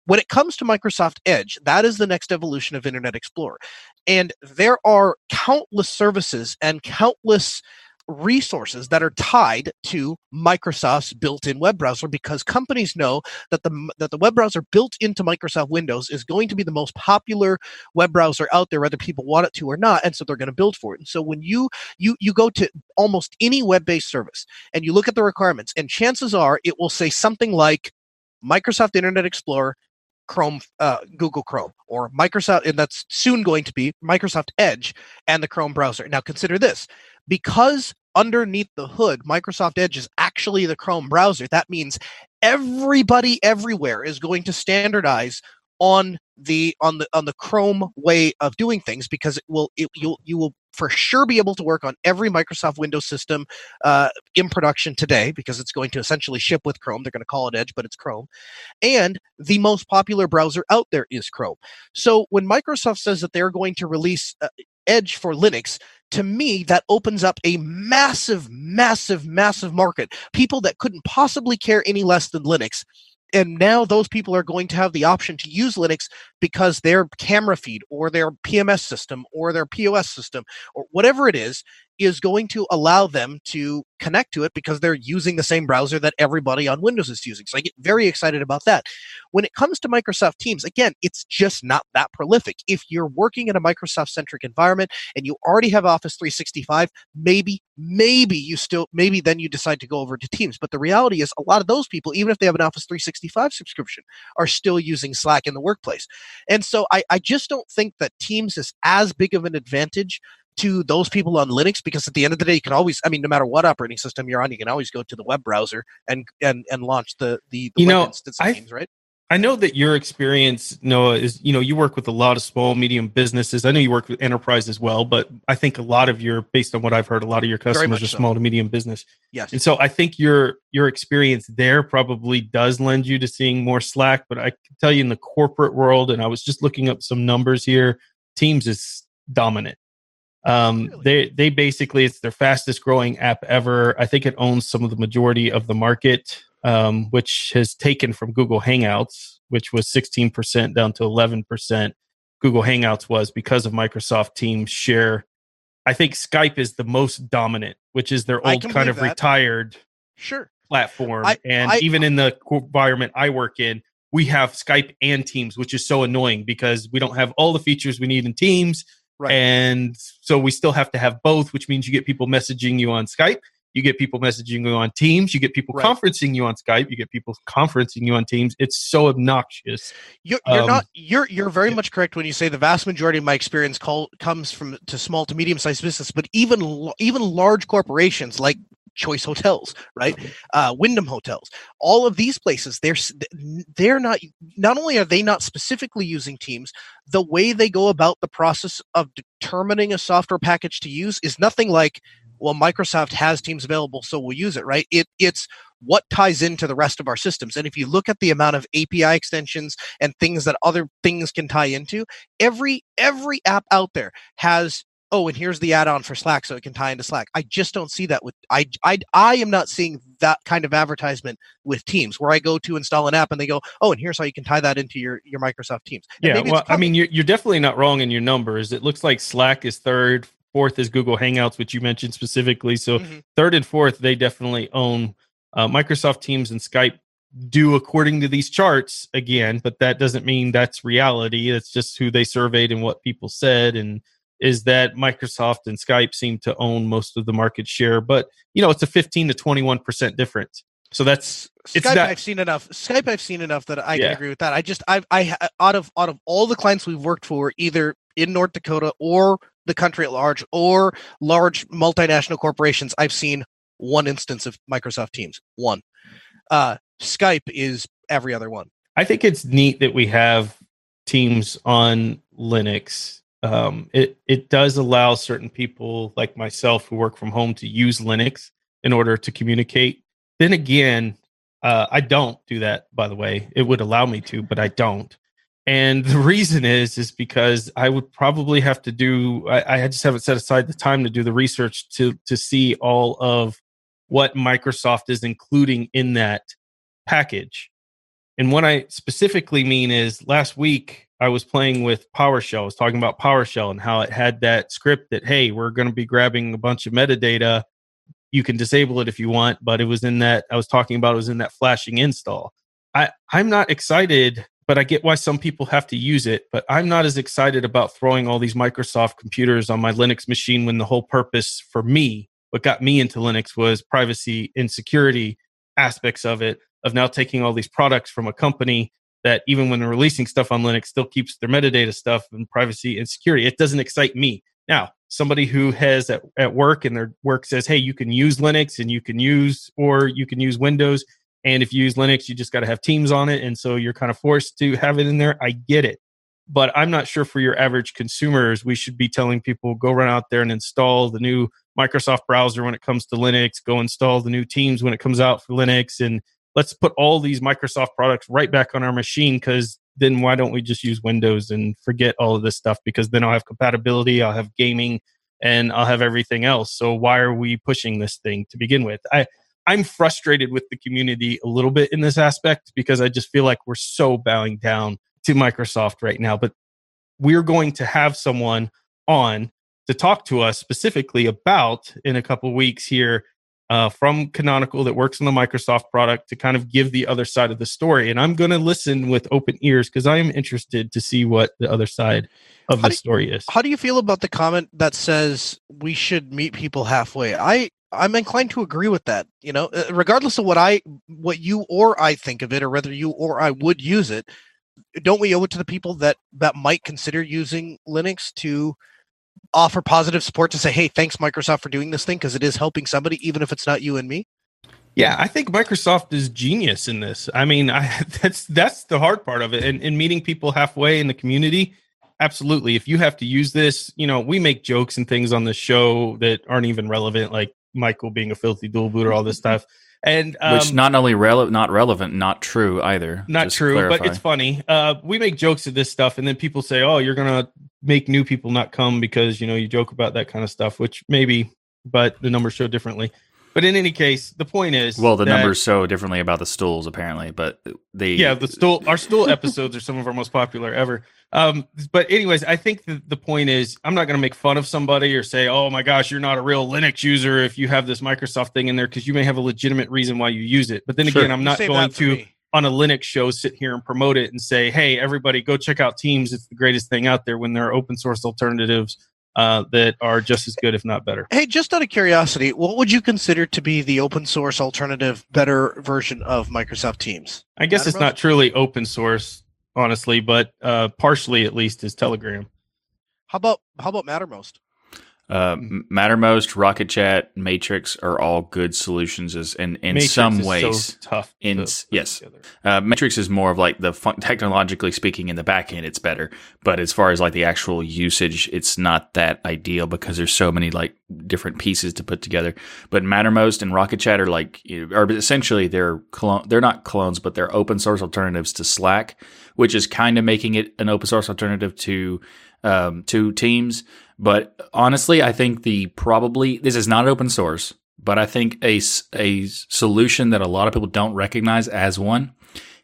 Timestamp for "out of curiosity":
471.73-472.53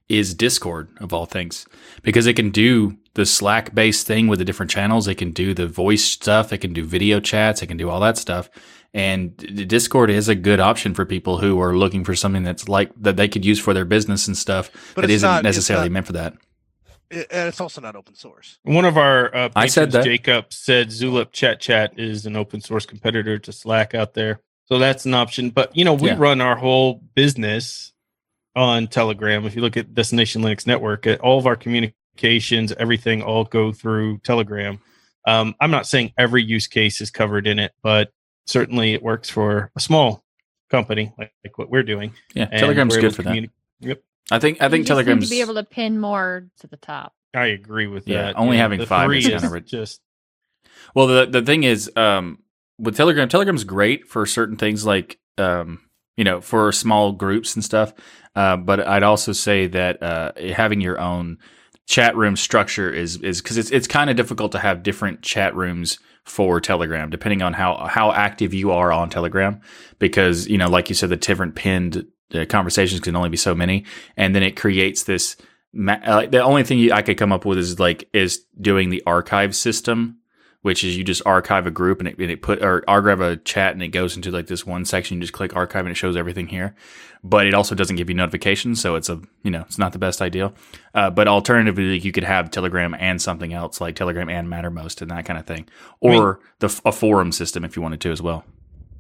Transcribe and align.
is 0.10 0.34
Discord 0.34 0.89
of 1.00 1.13
all 1.13 1.26
things 1.26 1.65
because 2.02 2.28
it 2.28 2.34
can 2.34 2.50
do 2.50 2.98
the 3.13 3.26
Slack 3.26 3.74
based 3.74 4.08
thing 4.08 4.28
with 4.28 4.39
the 4.39 4.46
different 4.46 4.72
channels. 4.72 5.08
It 5.08 5.15
can 5.15 5.32
do 5.32 5.54
the 5.54 5.67
voice 5.67 6.04
stuff. 6.04 6.52
It 6.52 6.60
can 6.60 6.74
do 6.74 6.84
video 6.84 7.20
chats. 7.20 7.62
It 7.62 7.67
can 7.67 7.78
do 7.78 7.89
all 7.89 8.00
that 8.02 8.17
stuff. 8.17 8.50
And 8.94 9.38
Discord 9.70 10.10
is 10.10 10.28
a 10.28 10.36
good 10.36 10.60
option 10.60 10.94
for 10.94 11.06
people 11.06 11.38
who 11.38 11.62
are 11.62 11.78
looking 11.78 12.04
for 12.04 12.13
something 12.13 12.44
that's 12.44 12.67
like 12.67 12.91
that 12.98 13.15
they 13.15 13.30
could 13.30 13.46
use 13.46 13.60
for 13.60 13.74
their 13.74 13.86
business 13.86 14.28
and 14.28 14.38
stuff 14.38 14.70
but 14.96 15.02
that 15.02 15.10
isn't 15.10 15.30
not, 15.30 15.44
necessarily 15.44 15.88
not, 15.88 15.94
meant 15.94 16.08
for 16.08 16.13
that 16.13 16.34
and 17.12 17.50
it's 17.50 17.62
also 17.62 17.82
not 17.82 17.95
open 17.95 18.15
source. 18.15 18.58
One 18.63 18.86
of 18.86 18.97
our 18.97 19.36
uh, 19.36 19.50
I 19.56 19.67
said 19.67 19.91
that 19.91 20.04
Jacob 20.04 20.54
said 20.54 20.89
Zulip 20.89 21.32
Chat 21.32 21.60
Chat 21.60 22.00
is 22.00 22.26
an 22.26 22.36
open 22.36 22.62
source 22.62 22.86
competitor 22.86 23.38
to 23.39 23.52
Slack 23.52 23.93
out 23.93 24.13
there, 24.13 24.41
so 24.65 24.80
that's 24.80 25.06
an 25.06 25.13
option. 25.13 25.50
But 25.50 25.76
you 25.76 25.86
know, 25.86 25.93
we 25.93 26.10
yeah. 26.10 26.15
run 26.17 26.41
our 26.41 26.56
whole 26.56 27.02
business 27.15 27.91
on 28.56 28.88
Telegram. 28.88 29.45
If 29.45 29.56
you 29.56 29.62
look 29.62 29.78
at 29.78 29.93
Destination 29.93 30.41
Linux 30.41 30.65
Network, 30.65 31.06
all 31.21 31.38
of 31.38 31.45
our 31.45 31.56
communications, 31.56 32.71
everything, 32.74 33.21
all 33.21 33.43
go 33.43 33.71
through 33.71 34.19
Telegram. 34.19 34.80
Um, 35.28 35.56
I'm 35.60 35.71
not 35.71 35.86
saying 35.86 36.13
every 36.17 36.43
use 36.43 36.67
case 36.67 37.00
is 37.00 37.12
covered 37.12 37.45
in 37.45 37.60
it, 37.60 37.74
but 37.84 38.12
certainly 38.45 38.93
it 38.93 39.04
works 39.04 39.30
for 39.30 39.71
a 39.76 39.80
small 39.80 40.24
company 40.69 41.13
like, 41.17 41.32
like 41.43 41.58
what 41.58 41.69
we're 41.69 41.84
doing. 41.84 42.13
Yeah, 42.34 42.45
Telegram's 42.45 42.97
good 42.97 43.15
for 43.15 43.24
that. 43.24 43.50
Yep. 43.82 44.02
I 44.32 44.39
think 44.39 44.62
I 44.62 44.70
think 44.70 44.88
Telegram's 44.88 45.30
to 45.30 45.36
be 45.36 45.41
able 45.41 45.56
to 45.56 45.63
pin 45.63 46.00
more 46.00 46.48
to 46.60 46.67
the 46.67 46.78
top. 46.78 47.13
I 47.36 47.48
agree 47.48 47.88
with 47.88 48.08
yeah, 48.08 48.24
that. 48.24 48.38
Only 48.38 48.58
yeah, 48.58 48.63
having 48.63 48.86
five 48.86 49.12
is 49.13 49.28
kind 49.28 49.56
of 49.56 49.65
just. 49.65 50.02
Well, 50.96 51.08
the 51.08 51.26
the 51.26 51.41
thing 51.41 51.63
is, 51.63 51.91
um, 51.96 52.39
with 52.80 52.96
Telegram, 52.96 53.30
Telegram's 53.30 53.63
great 53.63 54.08
for 54.08 54.26
certain 54.26 54.58
things 54.58 54.86
like, 54.86 55.20
um, 55.38 55.82
you 56.17 56.24
know, 56.24 56.41
for 56.41 56.72
small 56.72 57.12
groups 57.12 57.56
and 57.56 57.63
stuff. 57.63 57.94
Uh, 58.36 58.58
but 58.58 58.86
I'd 58.88 59.04
also 59.04 59.34
say 59.34 59.67
that 59.67 60.02
uh, 60.02 60.32
having 60.54 60.82
your 60.82 61.00
own 61.00 61.38
chat 61.88 62.15
room 62.15 62.36
structure 62.38 62.89
is 62.89 63.17
is 63.17 63.41
because 63.41 63.58
it's 63.58 63.70
it's 63.70 63.88
kind 63.88 64.10
of 64.10 64.15
difficult 64.15 64.54
to 64.54 64.60
have 64.60 64.84
different 64.84 65.22
chat 65.22 65.56
rooms 65.56 66.00
for 66.26 66.62
Telegram, 66.62 67.10
depending 67.10 67.41
on 67.41 67.54
how 67.54 67.86
how 67.88 68.12
active 68.12 68.54
you 68.54 68.72
are 68.72 68.91
on 68.91 69.10
Telegram. 69.10 69.60
Because 70.00 70.48
you 70.48 70.58
know, 70.58 70.70
like 70.70 70.89
you 70.89 70.96
said, 70.96 71.10
the 71.10 71.17
different 71.17 71.56
pinned 71.56 72.06
the 72.32 72.46
conversations 72.46 73.02
can 73.02 73.15
only 73.15 73.30
be 73.30 73.38
so 73.38 73.54
many, 73.54 73.86
and 74.17 74.34
then 74.36 74.44
it 74.44 74.56
creates 74.56 75.04
this. 75.04 75.38
Uh, 75.78 76.26
the 76.26 76.41
only 76.44 76.63
thing 76.63 76.91
I 76.91 77.02
could 77.02 77.17
come 77.17 77.32
up 77.32 77.46
with 77.46 77.58
is 77.58 77.80
like 77.80 78.10
is 78.13 78.46
doing 78.60 78.89
the 78.89 79.04
archive 79.06 79.56
system, 79.56 80.17
which 80.62 80.84
is 80.84 80.98
you 80.98 81.04
just 81.04 81.22
archive 81.26 81.65
a 81.65 81.72
group 81.72 82.00
and 82.00 82.08
it, 82.10 82.17
and 82.17 82.32
it 82.32 82.41
put 82.41 82.62
or 82.63 82.84
archive 82.88 83.22
a 83.22 83.38
chat 83.38 83.74
and 83.74 83.82
it 83.82 83.89
goes 83.89 84.15
into 84.15 84.32
like 84.32 84.48
this 84.48 84.65
one 84.65 84.84
section. 84.86 85.17
You 85.17 85.22
just 85.22 85.34
click 85.34 85.56
archive 85.56 85.86
and 85.86 85.91
it 85.91 85.96
shows 85.96 86.17
everything 86.17 86.48
here, 86.48 86.76
but 87.24 87.48
it 87.48 87.54
also 87.54 87.76
doesn't 87.76 87.96
give 87.96 88.10
you 88.10 88.15
notifications, 88.15 88.82
so 88.82 88.96
it's 88.96 89.10
a 89.10 89.22
you 89.44 89.52
know 89.52 89.62
it's 89.62 89.78
not 89.78 89.94
the 89.94 90.00
best 90.00 90.22
idea. 90.22 90.52
Uh, 90.94 91.10
but 91.10 91.28
alternatively, 91.28 92.00
you 92.00 92.12
could 92.12 92.26
have 92.26 92.52
Telegram 92.52 92.94
and 92.94 93.22
something 93.22 93.54
else 93.54 93.80
like 93.80 93.96
Telegram 93.96 94.30
and 94.30 94.48
Mattermost 94.48 95.02
and 95.02 95.12
that 95.12 95.26
kind 95.26 95.39
of 95.39 95.46
thing, 95.46 95.67
or 96.00 96.12
I 96.12 96.17
mean, 96.17 96.36
the 96.60 96.82
a 96.86 96.91
forum 96.91 97.32
system 97.32 97.63
if 97.63 97.76
you 97.76 97.82
wanted 97.82 98.02
to 98.02 98.12
as 98.12 98.22
well 98.22 98.44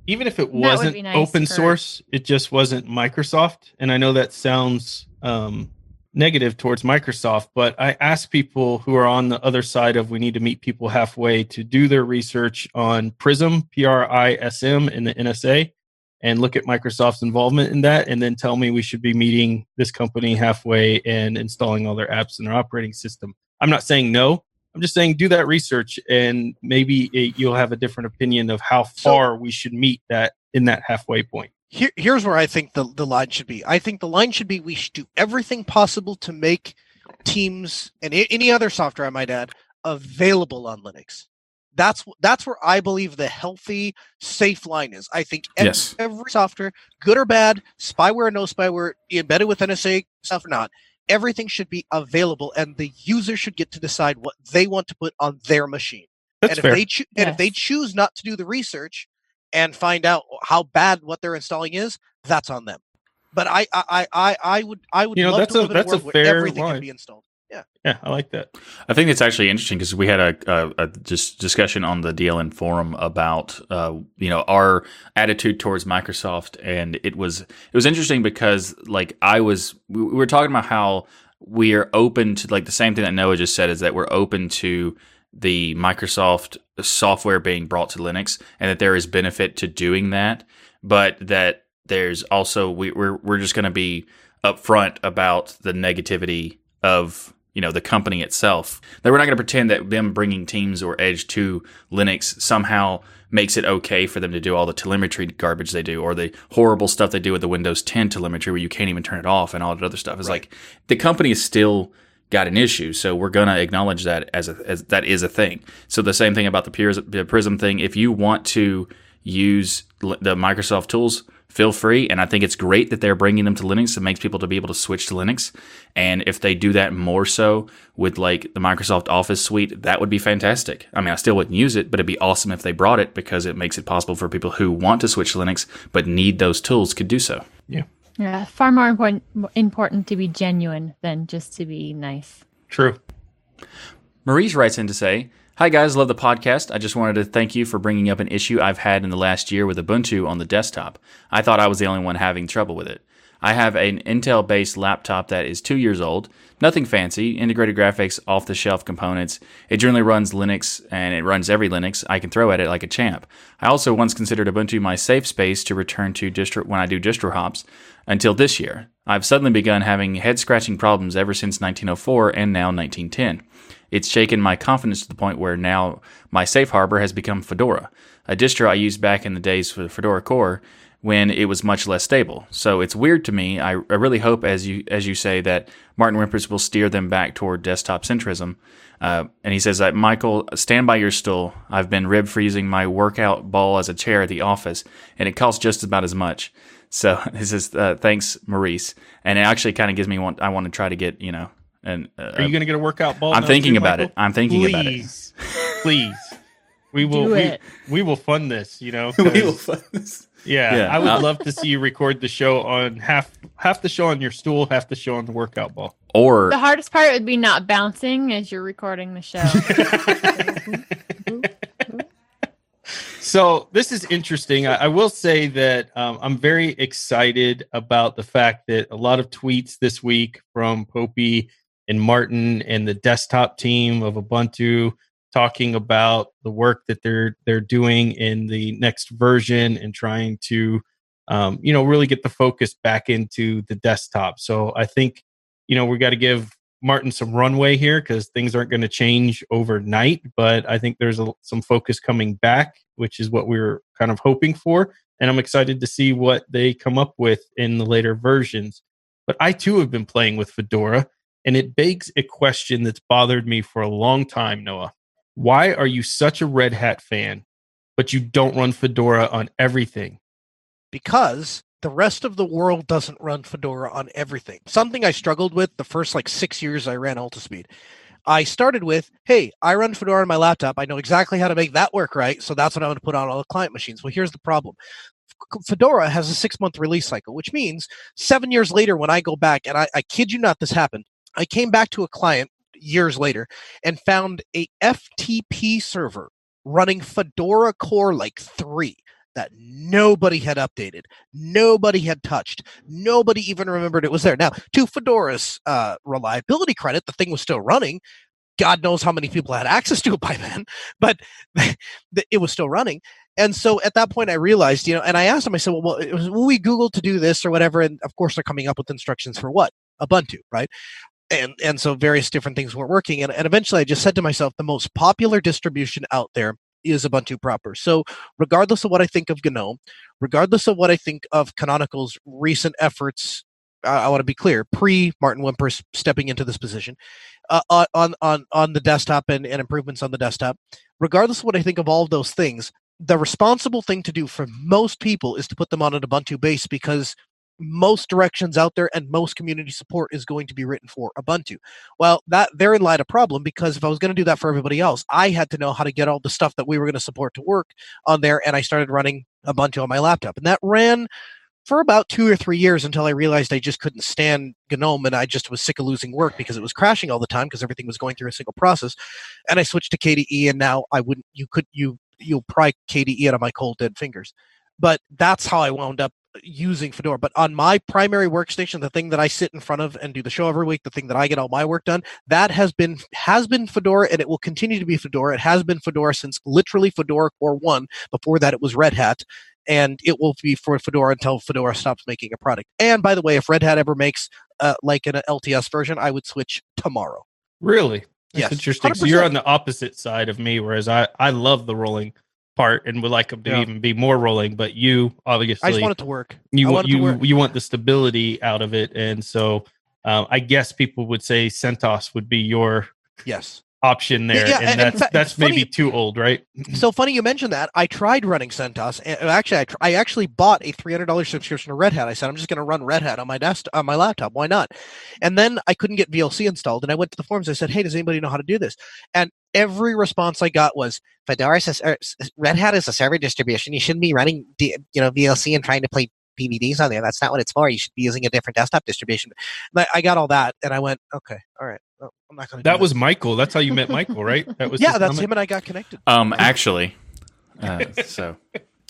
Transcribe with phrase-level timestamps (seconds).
[0.07, 1.53] even if it wasn't nice open for...
[1.53, 3.73] source, it just wasn't Microsoft.
[3.79, 5.71] And I know that sounds um,
[6.13, 10.19] negative towards Microsoft, but I ask people who are on the other side of we
[10.19, 14.63] need to meet people halfway to do their research on Prism, P R I S
[14.63, 15.71] M, in the NSA,
[16.21, 19.65] and look at Microsoft's involvement in that, and then tell me we should be meeting
[19.77, 23.33] this company halfway and installing all their apps in their operating system.
[23.59, 24.43] I'm not saying no.
[24.73, 28.61] I'm just saying, do that research, and maybe it, you'll have a different opinion of
[28.61, 31.51] how far so, we should meet that in that halfway point.
[31.67, 33.65] Here, here's where I think the, the line should be.
[33.65, 36.75] I think the line should be we should do everything possible to make
[37.23, 39.51] Teams and any other software, I might add,
[39.83, 41.25] available on Linux.
[41.75, 45.07] That's that's where I believe the healthy, safe line is.
[45.13, 45.95] I think every, yes.
[45.99, 50.71] every software, good or bad, spyware, or no spyware, embedded with NSA stuff or not,
[51.11, 54.95] everything should be available and the user should get to decide what they want to
[54.95, 56.05] put on their machine.
[56.41, 56.73] That's and if fair.
[56.75, 59.07] they cho- and if they choose not to do the research
[59.53, 62.79] and find out how bad what they're installing is, that's on them.
[63.33, 65.61] But I I I I, I would I would You know, love that's to a-
[65.61, 66.73] live in a that's a world where fair everything line.
[66.75, 67.23] can be installed.
[67.83, 68.55] Yeah, I like that.
[68.87, 72.13] I think it's actually interesting because we had a, a, a just discussion on the
[72.13, 74.85] DLN forum about uh, you know our
[75.15, 80.13] attitude towards Microsoft, and it was it was interesting because like I was we we
[80.13, 81.07] were talking about how
[81.39, 84.11] we are open to like the same thing that Noah just said is that we're
[84.11, 84.95] open to
[85.33, 90.43] the Microsoft software being brought to Linux, and that there is benefit to doing that,
[90.83, 94.05] but that there's also we, we're we're just going to be
[94.43, 98.81] upfront about the negativity of you know the company itself.
[99.01, 103.01] That we're not going to pretend that them bringing Teams or Edge to Linux somehow
[103.29, 106.33] makes it okay for them to do all the telemetry garbage they do, or the
[106.51, 109.25] horrible stuff they do with the Windows 10 telemetry where you can't even turn it
[109.25, 110.19] off and all that other stuff.
[110.19, 110.41] It's Right.
[110.41, 110.55] like
[110.87, 111.91] the company has still
[112.29, 115.29] got an issue, so we're going to acknowledge that as a as that is a
[115.29, 115.61] thing.
[115.87, 117.79] So the same thing about the Prism thing.
[117.79, 118.87] If you want to
[119.23, 122.07] use the Microsoft tools, feel free.
[122.07, 123.97] And I think it's great that they're bringing them to Linux.
[123.97, 125.53] It makes people to be able to switch to Linux.
[125.95, 130.09] And if they do that more so with like the Microsoft Office suite, that would
[130.09, 130.87] be fantastic.
[130.93, 133.13] I mean, I still wouldn't use it, but it'd be awesome if they brought it
[133.13, 136.39] because it makes it possible for people who want to switch to Linux but need
[136.39, 137.43] those tools could do so.
[137.67, 137.83] Yeah,
[138.17, 139.23] Yeah, far more important
[139.55, 142.45] important to be genuine than just to be nice.
[142.69, 142.95] True.
[144.25, 145.29] Maurice writes in to say,
[145.61, 146.73] Hi guys, love the podcast.
[146.73, 149.15] I just wanted to thank you for bringing up an issue I've had in the
[149.15, 150.97] last year with Ubuntu on the desktop.
[151.29, 153.05] I thought I was the only one having trouble with it.
[153.43, 156.29] I have an Intel based laptop that is two years old,
[156.61, 159.39] nothing fancy, integrated graphics, off the shelf components.
[159.69, 162.81] It generally runs Linux and it runs every Linux I can throw at it like
[162.81, 163.27] a champ.
[163.59, 166.99] I also once considered Ubuntu my safe space to return to distro when I do
[166.99, 167.65] distro hops
[168.07, 168.89] until this year.
[169.05, 173.43] I've suddenly begun having head scratching problems ever since 1904 and now 1910.
[173.91, 176.01] It's shaken my confidence to the point where now
[176.31, 177.89] my safe harbor has become Fedora,
[178.27, 180.61] a distro I used back in the days for Fedora Core
[181.01, 182.47] when it was much less stable.
[182.51, 183.59] So it's weird to me.
[183.59, 187.09] I, I really hope, as you as you say, that Martin Wimpress will steer them
[187.09, 188.55] back toward desktop centrism.
[189.01, 191.55] Uh, and he says that Michael, stand by your stool.
[191.69, 194.83] I've been rib freezing my workout ball as a chair at the office,
[195.17, 196.53] and it costs just about as much.
[196.91, 198.93] So he says, uh, thanks, Maurice.
[199.23, 200.37] And it actually kind of gives me one.
[200.39, 201.49] I want to try to get you know.
[201.83, 203.33] And uh, Are you going to get a workout ball?
[203.33, 204.11] I'm thinking too, about Michael?
[204.11, 204.13] it.
[204.17, 204.93] I'm thinking about it.
[204.93, 205.33] Please,
[205.81, 206.15] please.
[206.93, 207.25] We will.
[207.25, 207.61] Do we, it.
[207.89, 208.81] we will fund this.
[208.81, 209.11] You know.
[209.17, 210.27] We will 'cause- fund this.
[210.43, 213.83] Yeah, Yeah, I would uh, love to see you record the show on half half
[213.83, 215.95] the show on your stool, half the show on the workout ball.
[216.15, 219.43] Or The hardest part would be not bouncing as you're recording the show.
[223.19, 224.67] so this is interesting.
[224.67, 229.19] I, I will say that um, I'm very excited about the fact that a lot
[229.19, 231.49] of tweets this week from Popey
[231.91, 234.93] and Martin and the desktop team of Ubuntu
[235.33, 240.79] talking about the work that they're they're doing in the next version and trying to
[241.27, 244.39] um, you know really get the focus back into the desktop.
[244.39, 245.21] So I think
[245.67, 246.49] you know we got to give
[246.81, 250.21] Martin some runway here because things aren't going to change overnight.
[250.37, 254.11] But I think there's a, some focus coming back, which is what we were kind
[254.11, 254.95] of hoping for.
[255.19, 258.81] And I'm excited to see what they come up with in the later versions.
[259.27, 261.07] But I too have been playing with Fedora,
[261.45, 264.93] and it begs a question that's bothered me for a long time, Noah.
[265.35, 267.45] Why are you such a Red Hat fan,
[267.97, 270.19] but you don't run Fedora on everything?
[270.91, 274.59] because the rest of the world doesn't run Fedora on everything.
[274.67, 277.65] Something I struggled with the first like six years I ran Altispeed.
[278.27, 280.75] I started with, hey, I run Fedora on my laptop.
[280.77, 282.41] I know exactly how to make that work right.
[282.43, 284.03] So that's what I'm going to put on all the client machines.
[284.03, 284.75] Well, here's the problem.
[285.65, 289.35] Fedora has a six month release cycle, which means seven years later, when I go
[289.35, 291.05] back, and I, I kid you not, this happened.
[291.35, 293.47] I came back to a client years later
[293.83, 296.31] and found a FTP server
[296.65, 298.97] running Fedora Core like three
[299.35, 304.35] that nobody had updated, nobody had touched, nobody even remembered it was there.
[304.35, 308.01] Now, to Fedora's uh, reliability credit, the thing was still running.
[308.59, 310.65] God knows how many people had access to it by then,
[310.99, 311.19] but
[312.29, 313.01] it was still running.
[313.37, 315.71] And so at that point, I realized, you know, and I asked him, I said,
[315.71, 317.79] well, well we Google to do this or whatever?
[317.79, 319.71] And of course, they're coming up with instructions for what?
[320.01, 320.69] Ubuntu, right?
[321.31, 323.23] And, and so various different things weren't working.
[323.23, 327.05] And, and eventually I just said to myself, the most popular distribution out there is
[327.05, 327.73] Ubuntu proper.
[327.73, 328.03] So
[328.37, 329.77] regardless of what I think of GNOME,
[330.19, 333.43] regardless of what I think of Canonical's recent efforts,
[333.83, 336.95] I, I want to be clear, pre Martin Wimpress stepping into this position,
[337.49, 340.57] uh, on on on the desktop and, and improvements on the desktop,
[340.99, 344.27] regardless of what I think of all of those things, the responsible thing to do
[344.27, 347.15] for most people is to put them on an Ubuntu base because
[347.61, 351.57] most directions out there and most community support is going to be written for Ubuntu.
[351.99, 354.49] Well, that therein lied a problem because if I was going to do that for
[354.49, 356.85] everybody else, I had to know how to get all the stuff that we were
[356.85, 357.71] going to support to work
[358.05, 361.07] on there, and I started running Ubuntu on my laptop, and that ran
[361.65, 365.15] for about two or three years until I realized I just couldn't stand GNOME and
[365.15, 367.61] I just was sick of losing work because it was crashing all the time because
[367.61, 368.95] everything was going through a single process.
[369.47, 373.27] And I switched to KDE and now I wouldn't you could you you'll pry KDE
[373.27, 374.33] out of my cold dead fingers.
[374.79, 376.11] But that's how I wound up
[376.43, 377.17] using Fedora.
[377.17, 380.21] But on my primary workstation, the thing that I sit in front of and do
[380.21, 382.71] the show every week, the thing that I get all my work done, that has
[382.71, 385.35] been has been Fedora and it will continue to be Fedora.
[385.35, 387.87] It has been Fedora since literally Fedora Core 1.
[388.11, 389.23] Before that it was Red Hat
[389.67, 392.69] and it will be for Fedora until Fedora stops making a product.
[392.79, 394.29] And by the way, if Red Hat ever makes
[394.59, 397.25] uh, like an LTS version, I would switch tomorrow.
[397.59, 397.99] Really?
[398.33, 398.93] That's Yes, interesting.
[398.95, 402.13] So you're on the opposite side of me, whereas I, I love the rolling
[402.61, 403.61] part and would like them to Yeah.
[403.61, 406.35] even be more rolling, but you obviously I just want it to work.
[406.51, 407.23] you want want it to you work.
[407.23, 409.65] you want the stability out of it, and so
[410.05, 412.87] um, I guess people would say CentOS would be your
[413.25, 413.63] Yes.
[413.83, 416.43] Option there, yeah, and, and that's fact, that's it's funny- maybe too old, right?
[416.73, 417.69] So funny you mentioned that.
[417.75, 419.01] I tried running CentOS.
[419.05, 422.07] And actually, I, tr- I actually bought a three hundred dollars subscription to Red Hat.
[422.07, 424.33] I said I'm just going to run Red Hat on my desk on my laptop.
[424.33, 424.71] Why not?
[425.21, 427.49] And then I couldn't get VLC installed, and I went to the forums.
[427.49, 428.75] I said, Hey, does anybody know how to do this?
[429.13, 431.97] And every response I got was Fedora says er,
[432.37, 433.73] Red Hat is a server distribution.
[433.73, 436.09] You shouldn't be running D, you know VLC and trying to play
[436.39, 437.01] DVDs on there.
[437.01, 437.69] That's not what it's for.
[437.69, 439.31] You should be using a different desktop distribution.
[439.73, 441.81] But I got all that, and I went, okay, all right.
[441.99, 442.63] Well, I'm not going to.
[442.63, 443.35] That was Michael.
[443.35, 444.45] That's how you met Michael, right?
[444.57, 444.97] That was yeah.
[444.97, 445.23] That's comment?
[445.23, 445.99] him, and I got connected.
[446.07, 446.95] Um, actually,
[447.61, 448.37] uh, so